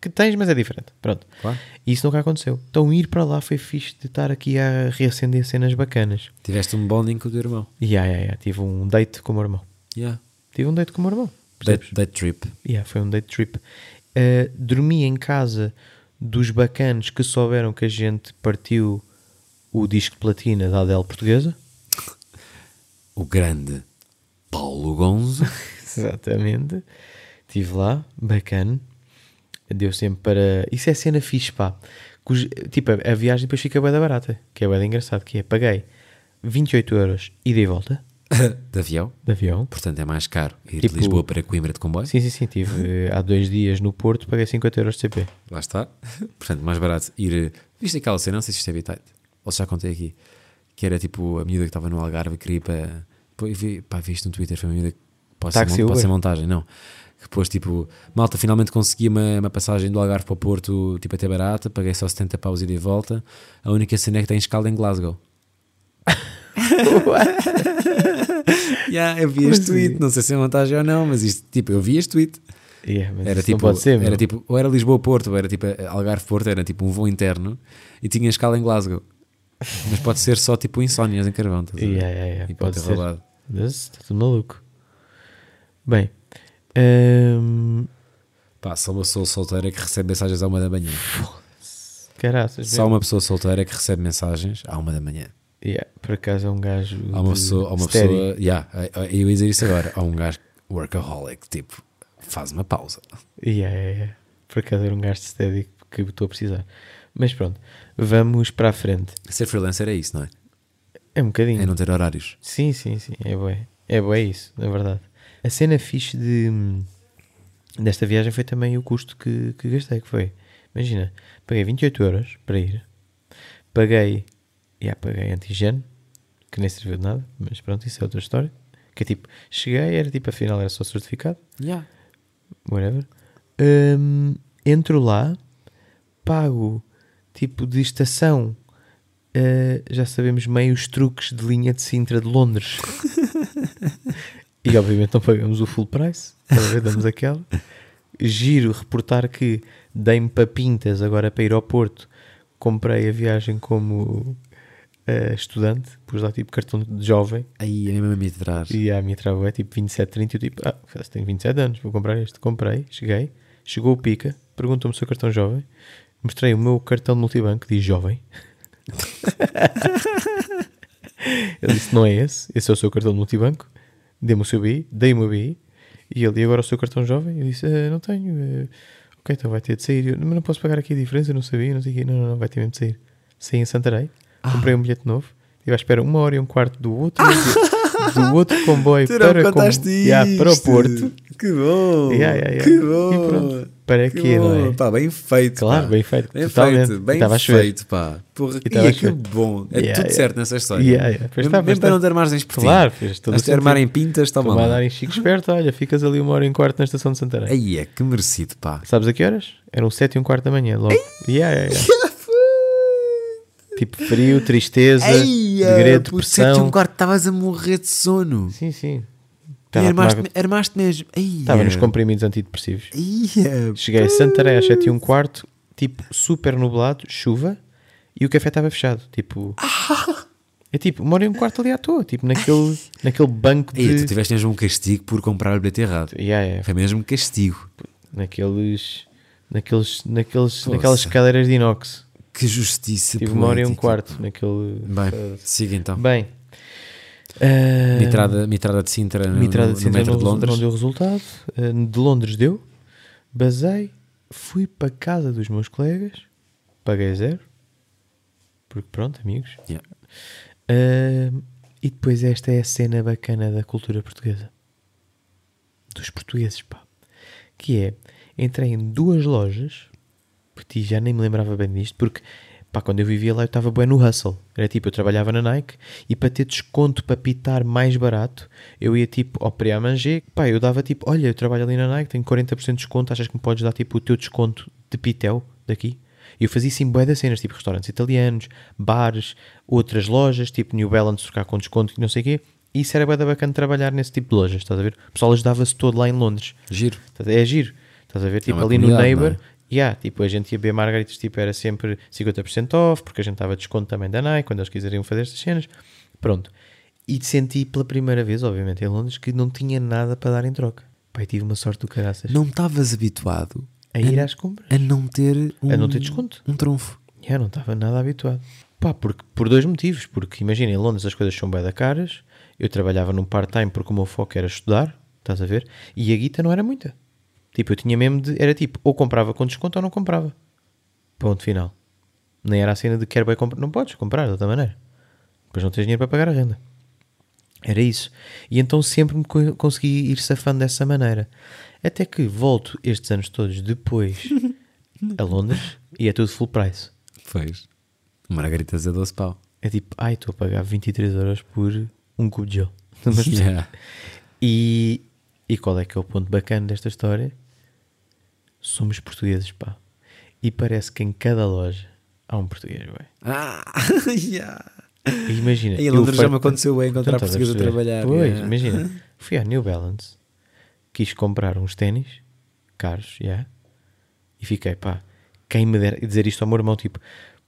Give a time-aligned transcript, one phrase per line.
[0.00, 0.86] que tens, mas é diferente.
[1.02, 1.26] Pronto.
[1.40, 1.58] Claro.
[1.86, 2.60] E isso nunca aconteceu.
[2.70, 6.30] Então ir para lá foi fixe de estar aqui a reacender cenas bacanas.
[6.42, 7.66] Tiveste um bonding com o teu irmão.
[7.82, 8.36] Yeah, yeah, yeah.
[8.42, 9.60] tive um date com o meu irmão.
[9.96, 10.18] Yeah.
[10.54, 11.30] Tive um date com o meu irmão.
[11.64, 12.46] Date, date trip.
[12.68, 13.58] Yeah, foi um date trip.
[14.16, 15.74] Uh, dormi em casa
[16.18, 19.02] dos bacanos que souberam que a gente partiu
[19.70, 21.54] o disco de platina da Adele portuguesa.
[23.14, 23.82] O grande
[24.50, 25.44] Paulo Gonzo.
[25.96, 26.82] Exatamente.
[27.46, 28.80] Estive lá, bacana.
[29.68, 30.66] Deu sempre para.
[30.72, 31.74] Isso é cena fixe, pá.
[32.24, 34.38] Cujo- Tipo, a, viagem depois fica bem barata.
[34.54, 35.24] Que é bem engraçado.
[35.24, 35.84] Que é, paguei
[36.42, 38.02] 28 euros ida e volta.
[38.72, 39.12] de avião.
[39.24, 39.66] de avião.
[39.66, 42.06] Portanto, é mais caro ir Tipo- de Lisboa para Coimbra de comboio.
[42.06, 42.46] Sim, sim, sim.
[42.46, 45.26] Tive eh, há dois dias no Porto, paguei 50 euros de CP.
[45.50, 45.86] Lá está.
[46.38, 47.52] Portanto, mais barato ir.
[47.80, 48.36] Viste aquela cena?
[48.36, 49.00] Não sei se isto é bitite.
[49.44, 50.14] Ou se já contei aqui.
[50.74, 53.06] Que era tipo a miúda que estava no Algarve e queria ir para.
[53.36, 54.58] Pô, vi, pá, vi isto no Twitter.
[54.58, 54.98] Foi uma miúda que
[55.38, 56.62] pode, ser, Táxi pode ser montagem, não.
[56.62, 61.14] Que depois, tipo, malta, finalmente consegui uma, uma passagem do Algarve para o Porto, tipo,
[61.14, 61.70] até barata.
[61.70, 63.24] Paguei só 70 paus e volta.
[63.64, 65.16] A única cena é que tem escala em Glasgow.
[68.88, 70.00] yeah, eu vi este tweet.
[70.00, 72.40] Não sei se é montagem ou não, mas isto, tipo, eu vi este tweet.
[72.86, 76.62] Yeah, Era tipo, pode ser, era tipo, ou era Lisboa-Porto, ou era tipo Algarve-Porto, era
[76.62, 77.58] tipo um voo interno
[78.00, 79.02] e tinha escala em Glasgow.
[79.90, 81.62] Mas pode ser só tipo insónias em carvão.
[81.64, 81.82] estás?
[81.82, 82.94] Yeah, yeah, yeah, E pode, pode ser.
[82.94, 83.22] roubado.
[83.52, 84.62] Está tudo maluco.
[85.84, 86.10] Bem,
[86.78, 87.86] hum,
[88.60, 90.90] Pá, só uma pessoa solteira que recebe mensagens à uma da manhã.
[92.18, 92.68] caraças.
[92.70, 95.26] Só uma pessoa solteira que recebe mensagens à uma da manhã.
[95.66, 96.96] Yeah, por acaso é um gajo.
[97.12, 98.68] Há uma pessoa, há uma pessoa, yeah,
[99.10, 99.92] eu ia dizer isso agora.
[99.96, 100.38] Há um gajo
[100.70, 101.82] workaholic, tipo,
[102.20, 103.00] faz uma pausa.
[103.44, 104.16] Yeah, yeah, yeah.
[104.46, 106.64] Por acaso era um gajo de steady que estou a precisar.
[107.12, 107.60] Mas pronto,
[107.96, 109.12] vamos para a frente.
[109.28, 110.28] Ser freelancer é isso, não é?
[111.16, 111.60] É um bocadinho.
[111.60, 112.38] É não ter horários.
[112.40, 113.14] Sim, sim, sim.
[113.24, 113.66] É bué.
[113.88, 115.00] É bué isso, na verdade.
[115.42, 116.48] A cena fixe de,
[117.76, 120.32] desta viagem foi também o custo que, que gastei, que foi...
[120.72, 121.12] Imagina,
[121.44, 122.86] paguei 28 euros para ir.
[123.74, 124.26] Paguei...
[124.80, 125.82] Já paguei antigeno,
[126.50, 128.52] que nem serviu de nada, mas pronto, isso é outra história.
[128.94, 131.86] Que é tipo, cheguei, era tipo, afinal era só certificado, Yeah.
[132.70, 133.04] whatever.
[133.60, 134.34] Hum,
[134.64, 135.36] entro lá,
[136.24, 136.82] pago
[137.34, 138.56] tipo de estação.
[139.36, 142.78] uh, já sabemos meio os truques de linha de Sintra de Londres.
[144.64, 146.80] e obviamente não pagamos o full price, ver?
[146.80, 147.44] damos aquela.
[148.18, 149.62] Giro reportar que
[149.94, 152.08] dei-me para Pintas agora para ir ao Porto.
[152.58, 154.34] Comprei a viagem como
[155.06, 157.46] uh, estudante, pus lá tipo cartão de jovem.
[157.58, 158.70] Aí é mesmo a me atrás.
[158.70, 160.36] E a minha trava é tipo 27, 30.
[160.36, 160.74] Eu tipo, ah,
[161.10, 162.40] tenho 27 anos, vou comprar este.
[162.40, 163.30] Comprei, cheguei,
[163.64, 165.64] chegou o Pica, perguntou-me se o cartão jovem.
[166.22, 168.20] Mostrei o meu cartão de multibanco, diz jovem.
[171.62, 173.68] ele disse: Não é esse, esse é o seu cartão de multibanco.
[174.20, 175.58] Dê-me o seu BI, dei-me o BI.
[176.14, 177.38] E ele, e agora o seu cartão jovem?
[177.38, 178.34] Eu disse: "Ah, Não tenho.
[178.34, 178.66] ah,
[179.20, 180.08] ok, então vai ter de sair.
[180.08, 182.04] Eu, mas não posso pagar aqui a diferença, eu não sabia, não sei o quê.
[182.04, 183.00] Não, não, não, vai ter mesmo de sair.
[183.38, 184.10] Saí em Santarém,
[184.52, 185.26] comprei um bilhete novo.
[185.58, 187.24] Estive à espera uma hora e um quarto do outro,
[188.14, 191.12] do outro comboio para, com, yeah, para o Porto.
[191.38, 192.12] Que bom!
[192.12, 192.62] Yeah, yeah.
[192.64, 193.28] Que E bom!
[193.28, 193.68] pronto.
[193.84, 194.62] Para Que quê, não é?
[194.66, 194.72] bom.
[194.74, 195.58] Pá, bem feito.
[195.60, 195.90] Claro, pá.
[195.90, 196.86] bem feito, Bem totalmente.
[196.88, 198.16] feito, E bem feito, pá.
[198.34, 199.66] Porra, E ia, a que bom.
[199.70, 200.82] É tudo certo nessa história.
[200.82, 201.28] Yeah, yeah.
[201.36, 202.08] Mesmo, está, mesmo para não está.
[202.08, 202.60] ter margens por ti.
[202.62, 203.64] Claro, fez todo o Mas ter sentido.
[203.64, 204.66] mar em pintas, toma lá.
[204.68, 207.18] dar em chico esperto, olha, ficas ali uma hora e um quarto na estação de
[207.18, 207.48] Santarém.
[207.48, 208.80] Aí é que merecido, pá.
[208.84, 209.50] Sabes a que horas?
[209.72, 210.94] Eram sete e um quarto da manhã, logo.
[211.28, 212.06] Yeah, yeah, yeah.
[213.76, 216.66] Tipo frio, tristeza, degredo, por sete e depressão.
[216.66, 218.50] um quarto estavas a morrer de sono.
[218.50, 219.02] Sim, sim.
[219.74, 221.06] E armaste, tomar- armaste mesmo.
[221.14, 221.40] Eia.
[221.40, 222.84] Estava nos comprimidos antidepressivos.
[222.94, 227.58] Eia, Cheguei a Santarém às 7 e um quarto, tipo, super nublado, chuva,
[228.18, 229.02] e o café estava fechado.
[229.12, 229.54] Tipo,
[230.72, 233.82] é tipo, e um quarto ali à toa, tipo, naquele, naquele banco de.
[233.82, 236.14] Ei, tu tiveste mesmo um castigo por comprar o bilhete errado.
[236.18, 237.68] Yeah, yeah, Foi mesmo castigo.
[238.14, 239.02] naqueles,
[239.50, 242.05] naqueles, naqueles, naquelas cadeiras de inox.
[242.38, 243.18] Que justiça.
[243.18, 244.80] Tive uma hora e um quarto naquele.
[244.84, 245.96] Bem, siga então.
[245.96, 246.28] Bem,
[247.40, 250.50] ah, Mitrada, mitrada de Sintra no, Mitrada no, de no Sintra metro não, de Londres.
[250.50, 251.22] não deu resultado.
[251.56, 252.62] Ah, de Londres deu.
[253.32, 253.90] Basei.
[254.30, 256.22] Fui para casa dos meus colegas.
[256.82, 257.40] Paguei zero.
[258.68, 259.56] Porque pronto, amigos.
[259.68, 259.86] Yeah.
[260.68, 261.32] Ah,
[261.82, 264.50] e depois esta é a cena bacana da cultura portuguesa.
[265.94, 266.82] Dos portugueses, pá.
[267.58, 267.94] Que é,
[268.36, 269.88] entrei em duas lojas.
[270.66, 271.94] Porque já nem me lembrava bem disto.
[271.96, 272.20] Porque,
[272.72, 274.38] pá, quando eu vivia lá eu estava bem no hustle.
[274.56, 275.74] Era tipo, eu trabalhava na Nike.
[276.08, 278.48] E para ter desconto para pitar mais barato,
[278.80, 280.22] eu ia tipo ao Pré Manger.
[280.34, 283.12] Pá, eu dava tipo, olha, eu trabalho ali na Nike, tenho 40% de desconto.
[283.12, 285.98] Achas que me podes dar tipo o teu desconto de pitel daqui?
[286.38, 288.48] E eu fazia sim bué das cenas, tipo restaurantes italianos,
[288.78, 289.34] bares,
[289.66, 292.40] outras lojas, tipo New Balance trocar com desconto e não sei o quê.
[292.74, 294.94] E isso era bué bacana trabalhar nesse tipo de lojas, estás a ver?
[295.08, 296.54] O pessoal ajudava-se todo lá em Londres.
[296.70, 296.98] Giro.
[297.24, 297.72] É giro.
[298.02, 298.40] Estás a ver?
[298.40, 301.38] Tipo, uma ali no comunidade, Neighbor, não yeah, tipo, a gente ia beber margaritas, tipo,
[301.40, 305.02] era sempre 50% off, porque a gente dava desconto também da Nike, quando eles quiseriam
[305.02, 305.68] fazer estas cenas.
[306.20, 306.50] Pronto.
[307.08, 310.52] E senti pela primeira vez, obviamente, em Londres, que não tinha nada para dar em
[310.52, 310.84] troca.
[311.12, 312.30] Pai, tive uma sorte do caraças.
[312.30, 314.66] Não estavas habituado A ir às compras.
[314.70, 316.42] a não ter um, A não ter desconto.
[316.46, 317.00] um trunfo.
[317.22, 318.40] Já não estava nada habituado.
[318.78, 320.04] Pá, porque, por dois motivos.
[320.06, 322.20] Porque imagina, em Londres as coisas são bem da caras.
[322.58, 325.66] Eu trabalhava num part-time porque o meu foco era estudar, estás a ver?
[325.96, 326.94] E a guita não era muita.
[327.56, 328.36] Tipo, eu tinha mesmo de.
[328.38, 330.30] Era tipo, ou comprava com desconto ou não comprava.
[331.18, 331.74] Ponto final.
[332.44, 333.58] Nem era a cena de quero bem comprar.
[333.58, 334.76] Não podes comprar de outra maneira.
[335.46, 336.58] Depois não tens dinheiro para pagar a renda.
[337.62, 338.12] Era isso.
[338.50, 341.30] E então sempre me co- consegui ir safando dessa maneira.
[341.82, 344.28] Até que volto estes anos todos depois
[345.16, 346.90] a Londres e é tudo full price.
[347.32, 347.66] Pois.
[348.28, 349.40] Margaritas a 12 pau.
[349.62, 351.72] É tipo, ai, estou a pagar 23 euros por
[352.18, 352.68] um cubo de.
[353.02, 353.66] Mas- Yeah.
[354.42, 355.00] E,
[355.48, 357.32] e qual é que é o ponto bacana desta história?
[358.66, 359.76] Somos portugueses, pá.
[360.42, 361.88] E parece que em cada loja
[362.28, 363.06] há um português, ué.
[363.22, 363.64] Ah,
[364.10, 364.72] yeah.
[365.06, 365.76] E imagina.
[365.80, 367.70] Em eu Londres já me aconteceu bem encontrar Então, português a perceber?
[367.70, 368.04] trabalhar.
[368.04, 368.44] Pois, yeah.
[368.44, 368.90] imagina.
[369.18, 370.16] Fui à New Balance,
[370.92, 372.08] quis comprar uns ténis
[372.76, 373.46] caros, já.
[374.40, 375.00] E fiquei, pá,
[375.48, 376.98] quem me dera dizer isto ao meu irmão, tipo,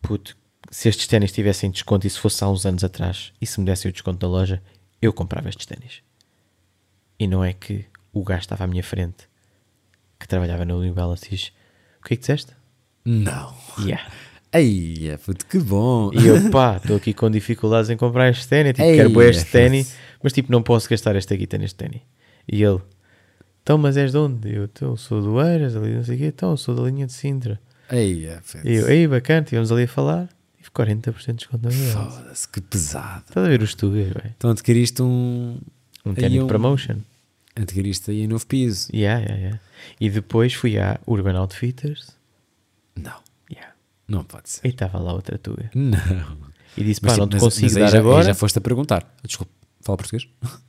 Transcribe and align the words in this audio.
puto, 0.01 0.37
se 0.71 0.89
estes 0.89 1.09
ténis 1.09 1.33
tivessem 1.33 1.69
desconto 1.69 2.07
e 2.07 2.11
se 2.11 2.19
fosse 2.21 2.45
há 2.45 2.49
uns 2.49 2.65
anos 2.65 2.85
atrás 2.85 3.33
e 3.41 3.47
se 3.47 3.59
me 3.59 3.67
dessem 3.67 3.89
o 3.89 3.93
desconto 3.93 4.19
da 4.21 4.29
loja, 4.29 4.63
eu 5.03 5.13
comprava 5.13 5.49
estes 5.49 5.67
ténis. 5.67 6.01
E 7.19 7.27
não 7.27 7.45
é 7.45 7.53
que 7.53 7.87
o 8.13 8.23
gajo 8.23 8.43
estava 8.43 8.63
à 8.63 8.67
minha 8.69 8.85
frente, 8.85 9.29
que 10.19 10.27
trabalhava 10.29 10.65
no 10.65 10.81
New 10.83 10.95
Balance, 10.95 11.29
diz: 11.31 11.53
O 12.01 12.07
que 12.07 12.15
é 12.15 12.17
que 12.17 12.21
disseste? 12.21 12.53
Não. 13.05 13.55
Yeah. 13.81 14.11
Ei, 14.53 15.17
puto, 15.25 15.47
que 15.47 15.59
bom. 15.59 16.11
E 16.13 16.27
eu, 16.27 16.51
pá, 16.51 16.77
estou 16.79 16.97
aqui 16.97 17.13
com 17.13 17.31
dificuldades 17.31 17.91
em 17.91 17.97
comprar 17.97 18.31
este 18.31 18.49
ténis. 18.49 18.73
Tipo, 18.73 18.83
Ei, 18.89 18.97
quero 18.97 19.11
bué 19.11 19.29
este 19.31 19.43
é 19.43 19.51
ténis, 19.51 19.95
mas 20.23 20.33
tipo, 20.33 20.51
não 20.51 20.63
posso 20.63 20.89
gastar 20.89 21.15
esta 21.17 21.37
guita 21.37 21.59
neste 21.59 21.77
ténis. 21.77 22.01
E 22.51 22.63
ele, 22.63 22.81
então, 23.63 23.77
mas 23.77 23.97
és 23.99 24.13
de 24.13 24.19
onde? 24.19 24.51
Eu, 24.55 24.65
então, 24.65 24.97
sou 24.97 25.21
do 25.21 25.41
Eiras, 25.43 25.77
ali 25.77 25.95
não 25.95 26.03
sei 26.03 26.17
o 26.17 26.19
quê, 26.19 26.27
então, 26.27 26.57
sou 26.57 26.75
da 26.75 26.83
linha 26.83 27.07
de 27.07 27.13
Sintra. 27.13 27.61
Ei, 27.91 28.27
é. 28.27 28.41
E 28.65 28.75
eu, 28.75 28.89
ei, 28.89 29.07
bacana, 29.07 29.41
estivemos 29.41 29.71
ali 29.71 29.83
a 29.85 29.89
falar, 29.89 30.29
tive 30.57 30.71
40% 30.71 31.27
de 31.27 31.33
desconto 31.35 31.65
na. 31.67 31.71
Foda-se, 31.71 32.49
que 32.49 32.61
pesado. 32.63 33.25
Estás 33.29 33.47
a 33.47 33.49
ver 33.51 33.63
os 33.63 33.75
tugas, 33.75 34.07
velho? 34.09 34.35
Então 34.37 34.51
adquiriste 34.51 35.03
um. 35.03 35.59
Um 36.07 36.11
Aí 36.11 36.17
ténis 36.17 36.39
um- 36.41 36.43
de 36.45 36.49
promotion. 36.49 36.97
Adquiriste 37.55 38.11
aí 38.11 38.25
um 38.25 38.29
novo 38.31 38.47
piso. 38.47 38.89
Yeah, 38.95 39.21
yeah, 39.21 39.37
yeah. 39.43 39.61
E 40.01 40.09
depois 40.11 40.55
fui 40.55 40.79
à 40.79 40.99
Urban 41.07 41.37
Outfitters. 41.39 42.17
Não, 42.97 43.17
Yeah. 43.51 43.73
não 44.09 44.25
pode 44.25 44.49
ser. 44.51 44.67
E 44.67 44.71
estava 44.71 44.99
lá 44.99 45.13
outra 45.13 45.39
tuga. 45.39 45.71
Não. 45.75 45.99
E 46.77 46.85
disse, 46.85 47.01
pá, 47.01 47.09
tipo, 47.09 47.21
não 47.21 47.29
te 47.29 47.33
mas- 47.35 47.43
consigo 47.43 47.67
mas 47.67 47.75
dar 47.75 47.89
já, 47.91 47.99
agora. 47.99 48.25
já 48.25 48.35
foste 48.35 48.59
a 48.59 48.61
perguntar. 48.61 49.15
Desculpa, 49.25 49.53
fala 49.81 49.97
português? 49.97 50.29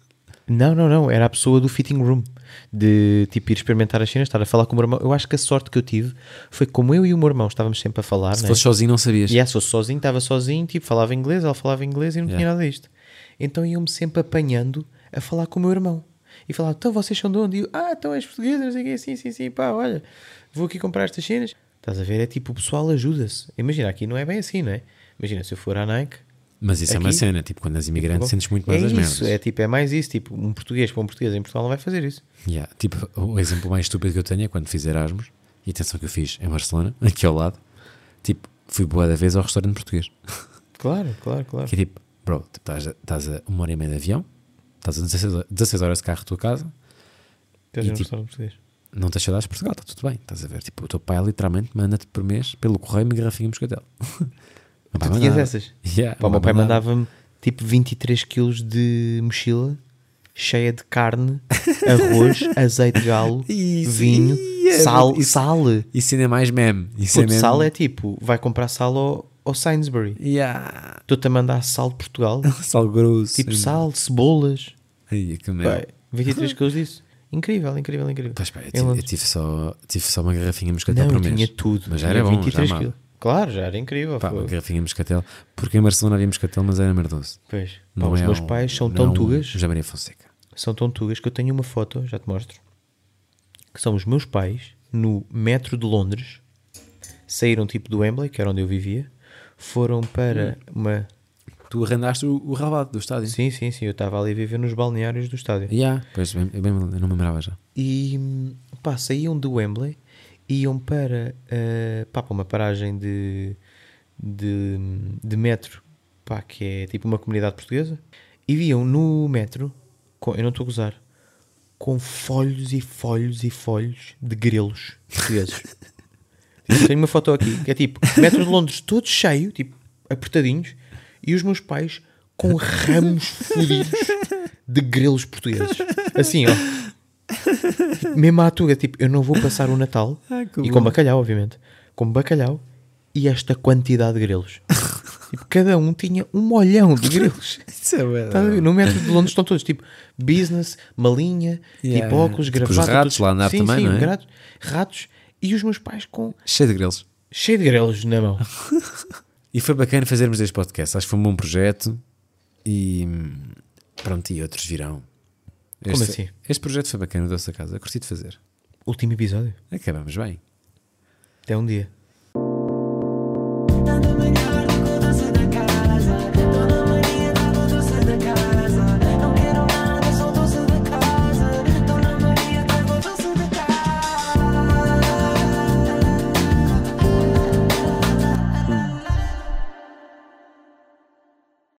Não, 0.52 0.74
não, 0.74 0.90
não. 0.90 1.12
Era 1.12 1.26
a 1.26 1.30
pessoa 1.30 1.62
do 1.62 1.70
fitting 1.70 2.00
room. 2.02 2.24
De 2.74 3.28
tipo 3.30 3.52
ir 3.52 3.54
experimentar 3.58 4.02
as 4.02 4.10
cenas, 4.10 4.28
estar 4.28 4.42
a 4.42 4.46
falar 4.48 4.66
com 4.66 4.74
o 4.74 4.76
meu 4.78 4.84
irmão. 4.84 5.00
Eu 5.00 5.14
acho 5.14 5.28
que 5.28 5.36
a 5.36 5.38
sorte 5.38 5.70
que 5.70 5.78
eu 5.78 5.82
tive 5.84 6.16
foi 6.50 6.66
como 6.66 6.92
eu 6.96 7.06
e 7.06 7.14
o 7.14 7.18
meu 7.20 7.28
irmão 7.28 7.46
estávamos 7.48 7.80
sempre 7.80 8.00
a 8.00 8.04
falar. 8.04 8.34
Se 8.34 8.42
né? 8.42 8.48
fosse 8.48 8.62
sozinho, 8.62 8.90
não 8.90 8.98
sabias. 8.98 9.30
E 9.30 9.36
yeah, 9.36 9.46
se 9.46 9.54
fosse 9.54 9.68
sozinho, 9.68 9.98
estava 9.98 10.20
sozinho, 10.20 10.66
tipo, 10.66 10.84
falava 10.88 11.14
inglês, 11.14 11.44
ela 11.44 11.54
falava 11.54 11.86
inglês 11.86 12.16
e 12.16 12.20
não 12.22 12.26
tinha 12.28 12.40
Yeah. 12.40 12.56
nada 12.58 12.68
disto. 12.68 12.90
Então 13.40 13.64
iam-me 13.64 13.88
sempre 13.88 14.22
apanhando 14.22 14.84
a 15.14 15.22
falar 15.22 15.46
com 15.46 15.60
o 15.60 15.62
meu 15.62 15.70
irmão. 15.72 16.04
E 16.50 16.54
falava, 16.54 16.76
então 16.78 16.92
vocês 16.92 17.18
são 17.18 17.32
de 17.32 17.38
onde? 17.38 17.58
E 17.58 17.60
eu, 17.62 17.70
ah, 17.72 17.92
então 17.98 18.12
és 18.14 18.26
português, 18.26 18.60
não 18.60 18.72
sei 18.72 18.82
o 18.82 18.86
quê, 18.86 18.98
sim, 18.98 19.16
sim, 19.16 19.32
sim, 19.32 19.52
pá, 19.52 19.72
olha, 19.72 20.02
vou 20.52 20.66
aqui 20.66 20.80
comprar 20.80 21.04
estas 21.06 21.24
cenas. 21.24 21.56
Estás 21.78 22.00
a 22.00 22.04
ver? 22.04 22.20
É 22.20 22.26
tipo, 22.26 22.52
o 22.52 22.56
pessoal 22.56 22.90
ajuda-se. 22.90 23.48
Imagina, 23.58 23.88
aqui 23.88 24.06
não 24.08 24.18
é 24.18 24.26
bem 24.26 24.40
assim, 24.40 24.62
não 24.64 24.72
é? 24.72 24.82
Imagina, 25.20 25.44
se 25.44 25.54
eu 25.54 25.58
for 25.58 25.78
à 25.78 25.86
Nike, 25.86 26.18
Mas 26.60 26.82
isso 26.82 26.94
é 26.96 27.00
uma 27.00 27.10
Aqui- 27.10 27.18
cena, 27.20 27.42
tipo, 27.44 27.62
quando 27.62 27.76
és 27.78 27.88
imigrante 27.88 28.28
sentes 28.28 28.50
muito 28.50 28.66
mais 28.68 28.82
é 28.84 28.86
as 28.88 28.92
merdas. 28.92 29.22
é 29.22 29.38
tipo, 29.38 29.62
é 29.62 29.68
mais 29.68 29.94
isso, 29.94 30.10
tipo, 30.10 30.34
um 30.36 30.52
português 30.52 30.92
para 30.92 31.02
um 31.02 31.06
português 31.06 31.34
em 31.34 31.42
Portugal 31.42 31.64
não 31.64 31.70
vai 31.70 31.78
fazer 31.78 32.04
isso. 32.04 32.22
Yeah, 32.48 32.70
Tipo, 32.78 33.10
o 33.16 33.40
exemplo 33.40 33.70
mais 33.70 33.86
estúpido 33.86 34.12
que 34.12 34.20
eu 34.20 34.24
tenho 34.24 34.44
é 34.44 34.48
quando 34.50 34.68
fiz 34.68 34.86
Erasmus, 34.86 35.28
e 35.66 35.70
atenção 35.72 35.98
que 36.00 36.06
eu 36.06 36.10
fiz 36.10 36.38
em 36.42 36.50
Barcelona, 36.50 36.94
aqui 37.00 37.26
ao 37.26 37.34
lado, 37.36 37.58
tipo, 38.24 38.50
fui 38.68 38.86
boa 38.86 39.08
da 39.08 39.16
vez 39.16 39.36
ao 39.38 39.44
restaurante 39.44 39.74
português. 39.76 40.12
Claro, 40.78 41.16
claro, 41.22 41.46
claro. 41.46 41.68
Que 41.68 41.76
é 41.76 41.78
tipo, 41.80 42.02
bro, 42.26 42.40
tipo, 42.40 42.58
estás, 42.58 42.88
a, 42.88 42.92
estás 42.92 43.28
a 43.30 43.42
uma 43.48 43.62
hora 43.64 43.72
e 43.72 43.76
meia 43.78 43.92
de 43.92 43.96
avião, 43.98 44.26
estás 44.80 44.98
a 44.98 45.02
16, 45.02 45.34
ho- 45.36 45.46
16 45.50 45.82
horas 45.82 45.98
de 46.00 46.04
carro 46.04 46.20
da 46.20 46.26
tua 46.26 46.38
casa, 46.38 46.66
Queres 47.74 47.90
e 47.92 47.94
tipo- 48.04 48.18
português? 48.18 48.54
não 48.96 49.10
tens 49.10 49.24
saudades 49.24 49.44
de 49.44 49.50
Portugal, 49.50 49.72
está 49.78 49.84
tudo 49.84 50.08
bem, 50.10 50.18
estás 50.20 50.44
a 50.44 50.48
ver? 50.48 50.64
Tipo, 50.64 50.86
o 50.86 50.88
teu 50.88 51.00
pai 51.00 51.24
literalmente 51.24 51.70
manda-te 51.76 52.08
por 52.08 52.24
mês, 52.24 52.56
pelo 52.56 52.80
correio, 52.80 53.06
uma 53.06 53.14
garrafinha 53.16 53.50
de 53.50 53.60
moscatel. 53.62 53.84
Tu 54.92 54.98
tinhas 54.98 55.20
mandava. 55.22 55.42
essas? 55.42 55.72
Yeah, 55.86 56.16
Pá, 56.20 56.28
o 56.28 56.32
meu 56.32 56.42
pai 56.42 56.52
mandava. 56.52 56.90
mandava-me 56.90 57.08
tipo 57.40 57.64
23 57.64 58.24
quilos 58.24 58.64
de 58.64 59.20
mochila 59.22 59.78
cheia 60.34 60.74
de 60.74 60.84
carne, 60.86 61.40
arroz, 61.88 62.40
azeite 62.56 63.00
de 63.02 63.06
galo, 63.06 63.46
Isso, 63.48 63.92
vinho, 63.92 64.36
ia, 64.36 64.80
sal, 64.80 65.14
isso- 65.16 65.32
sal. 65.34 65.60
Isso 65.94 66.16
ainda 66.16 66.24
é 66.24 66.28
mais 66.28 66.50
meme. 66.50 66.90
Isso 66.98 67.20
é 67.20 67.22
Puto, 67.22 67.30
mesmo. 67.34 67.42
sal 67.42 67.62
é 67.62 67.70
tipo, 67.70 68.18
vai 68.20 68.40
comprar 68.40 68.68
sal 68.68 68.98
ao, 68.98 69.29
ao 69.46 69.54
Sainsbury. 69.54 70.16
Yeah. 70.20 70.98
Estou-te 71.02 71.28
a 71.28 71.30
mandar 71.30 71.62
sal 71.64 71.90
de 71.90 71.96
Portugal, 71.96 72.42
Sal 72.62 72.88
grosso. 72.90 73.36
tipo 73.36 73.54
sal, 73.54 73.92
cebolas. 73.92 74.74
Ai, 75.12 75.38
que 75.42 75.52
merda. 75.52 75.88
Pá, 75.88 75.94
23 76.12 76.54
quilos 76.54 76.74
disso. 76.74 77.04
Incrível, 77.32 77.78
incrível, 77.78 78.10
incrível. 78.10 78.34
Pois 78.36 78.50
pá, 78.50 78.62
eu 78.62 78.72
tive, 78.72 78.86
eu 79.00 79.04
tive 79.04 79.22
só, 79.22 79.76
tive 79.88 80.04
só 80.06 80.22
uma 80.22 80.34
garrafinha 80.34 80.74
moscatel 80.74 81.08
por 81.08 81.20
mês. 81.22 81.36
tinha 81.36 81.48
tudo. 81.48 81.86
Mas 81.90 82.02
já 82.02 82.10
era 82.10 82.24
bom, 82.24 82.32
23 82.32 82.70
já 82.70 82.78
quilos. 82.80 82.94
Claro, 83.20 83.52
já 83.52 83.62
era 83.62 83.78
incrível. 83.78 84.18
Pá, 84.20 84.30
foi. 84.30 84.40
uma 84.40 84.48
garrafinha 84.48 84.82
moscatel. 84.82 85.24
Porque 85.56 85.78
em 85.78 85.82
Barcelona 85.82 86.16
havia 86.16 86.28
moscatel, 86.28 86.64
mas 86.64 86.80
era 86.80 86.94
merdoso. 86.94 87.40
Pois. 87.50 87.72
Pá, 88.00 88.08
os 88.08 88.20
é 88.22 88.26
meus 88.26 88.40
um- 88.40 88.48
pais 88.48 88.76
são 88.76 88.90
tão 88.90 89.06
é 89.06 89.10
um 89.10 89.14
tugas. 89.14 89.46
José 89.46 89.68
Maria 89.68 89.84
Fonseca. 89.84 90.26
são 90.56 90.74
tão 90.74 90.90
tugas 90.90 91.20
que 91.20 91.28
eu 91.28 91.32
tenho 91.32 91.54
uma 91.54 91.64
foto, 91.64 92.06
já 92.08 92.18
te 92.18 92.28
mostro, 92.28 92.58
que 93.74 93.80
são 93.82 93.94
os 93.94 94.06
meus 94.06 94.26
pais 94.26 94.72
no 94.92 95.24
metro 95.32 95.78
de 95.78 95.86
Londres, 95.86 96.40
saíram 97.28 97.68
tipo 97.68 97.90
do 97.90 98.00
Wembley, 98.00 98.30
que 98.30 98.42
era 98.42 98.50
onde 98.50 98.62
eu 98.62 98.68
vivia, 98.68 99.10
foram 99.60 100.02
para 100.02 100.58
uma... 100.74 101.08
Tu 101.70 101.84
arrendaste 101.84 102.26
o, 102.26 102.42
o 102.44 102.54
rabado 102.54 102.94
do 102.94 102.98
estádio. 102.98 103.28
Sim, 103.28 103.52
sim, 103.52 103.70
sim, 103.70 103.86
eu 103.86 103.92
estava 103.92 104.20
ali 104.20 104.32
a 104.32 104.34
viver 104.34 104.58
nos 104.58 104.74
balneários 104.74 105.30
do 105.30 105.36
estádio. 105.36 105.68
Yeah, 105.72 106.04
pois, 106.16 106.34
bem, 106.34 106.50
eu, 106.52 106.62
bem, 106.62 106.72
eu 106.72 106.80
não 106.80 107.08
me 107.08 107.14
lembrava 107.14 107.40
já. 107.42 107.56
E 107.76 108.20
pá, 108.82 108.98
saíam 108.98 109.38
do 109.38 109.52
Wembley, 109.52 109.96
iam 110.48 110.80
para, 110.80 111.36
eh, 111.48 112.08
pá, 112.12 112.24
para 112.24 112.34
uma 112.34 112.46
paragem 112.46 112.98
de, 112.98 113.56
de, 114.18 114.78
de 115.24 115.38
metro, 115.38 115.84
pá, 116.26 116.42
que 116.42 116.64
é 116.64 116.88
tipo 116.88 117.08
uma 117.08 117.20
comunidade 117.20 117.56
portuguesa, 117.56 118.00
e 118.48 118.56
viam 118.56 118.84
no 118.84 119.28
metro, 119.28 119.72
com, 120.20 120.34
eu 120.34 120.42
não 120.42 120.50
estou 120.50 120.64
a 120.64 120.66
gozar, 120.66 121.02
com 121.78 122.00
folhos 122.00 122.74
e 122.74 122.82
folhos 122.82 123.44
e 123.44 123.52
folhos 123.52 124.16
de 124.20 124.36
grelos 124.36 124.98
portugueses. 125.08 125.76
Tenho 126.88 127.00
uma 127.00 127.08
foto 127.08 127.32
aqui, 127.32 127.58
que 127.64 127.72
é 127.72 127.74
tipo, 127.74 128.00
metro 128.18 128.44
de 128.44 128.50
Londres 128.50 128.80
todo 128.82 129.08
cheio, 129.08 129.52
tipo, 129.52 129.76
apertadinhos, 130.10 130.76
e 131.26 131.34
os 131.34 131.44
meus 131.44 131.60
pais 131.60 132.02
com 132.38 132.56
ramos 132.56 133.26
fodidos 133.26 133.90
de 134.68 134.82
grelos 134.82 135.26
portugueses. 135.26 135.78
Assim, 136.16 136.46
ó. 136.48 136.52
Mesmo 138.16 138.42
à 138.42 138.50
tuga, 138.52 138.76
tipo, 138.76 138.98
eu 139.02 139.10
não 139.10 139.22
vou 139.22 139.40
passar 139.42 139.70
o 139.70 139.78
Natal, 139.78 140.20
Ah, 140.30 140.44
e 140.64 140.70
com 140.70 140.82
bacalhau, 140.82 141.20
obviamente, 141.20 141.58
com 141.96 142.10
bacalhau 142.10 142.62
e 143.14 143.28
esta 143.28 143.56
quantidade 143.56 144.14
de 144.20 144.26
grelos. 144.26 144.62
tipo, 145.30 145.46
cada 145.50 145.78
um 145.78 145.94
tinha 145.94 146.26
um 146.34 146.42
molhão 146.42 146.96
de 146.96 147.10
grelos. 147.10 147.60
Isso 147.68 147.96
é 147.96 148.26
Estás 148.28 148.46
a 148.46 148.50
ver? 148.50 148.62
No 148.62 148.74
metro 148.74 148.98
de 149.00 149.08
Londres 149.10 149.32
estão 149.32 149.44
todos, 149.44 149.64
tipo, 149.64 149.84
business, 150.18 150.78
malinha, 150.96 151.60
Yeah. 151.84 152.06
tipo 152.08 152.20
óculos, 152.22 152.48
Tipo 152.50 152.70
os 152.70 152.78
ratos 152.78 152.92
todos- 153.16 153.20
lá 153.20 153.32
andar 153.32 153.50
sim, 153.50 153.60
também, 153.60 153.78
sim, 153.80 153.84
não 153.92 153.98
é? 153.98 154.06
ratos, 154.06 154.28
ratos, 154.60 155.08
e 155.42 155.54
os 155.56 155.64
meus 155.64 155.78
pais 155.78 156.06
com 156.06 156.34
Cheio 156.46 156.70
de 156.70 156.76
grelos. 156.76 157.06
cheio 157.32 157.58
de 157.58 157.64
grelos 157.66 158.04
na 158.06 158.22
mão. 158.22 158.38
E 159.52 159.60
foi 159.60 159.74
bacana 159.74 160.06
fazermos 160.06 160.40
este 160.40 160.54
podcast. 160.54 160.96
Acho 160.96 161.08
que 161.08 161.10
foi 161.10 161.18
um 161.18 161.24
bom 161.24 161.36
projeto. 161.36 162.00
E 162.64 163.08
pronto, 164.04 164.30
e 164.32 164.44
outros 164.44 164.64
virão. 164.64 165.02
Este, 165.82 165.92
Como 165.92 166.04
assim? 166.04 166.30
Este 166.48 166.62
projeto 166.62 166.88
foi 166.88 167.00
bacana, 167.00 167.26
o 167.26 167.30
Doce 167.30 167.50
a 167.50 167.54
Casa. 167.54 167.80
Curti 167.80 168.00
de 168.00 168.06
fazer. 168.06 168.40
Último 168.86 169.14
episódio. 169.14 169.56
Acabamos 169.72 170.16
bem. 170.16 170.40
Até 171.42 171.58
um 171.58 171.66
dia. 171.66 171.90
Melhor 173.76 174.69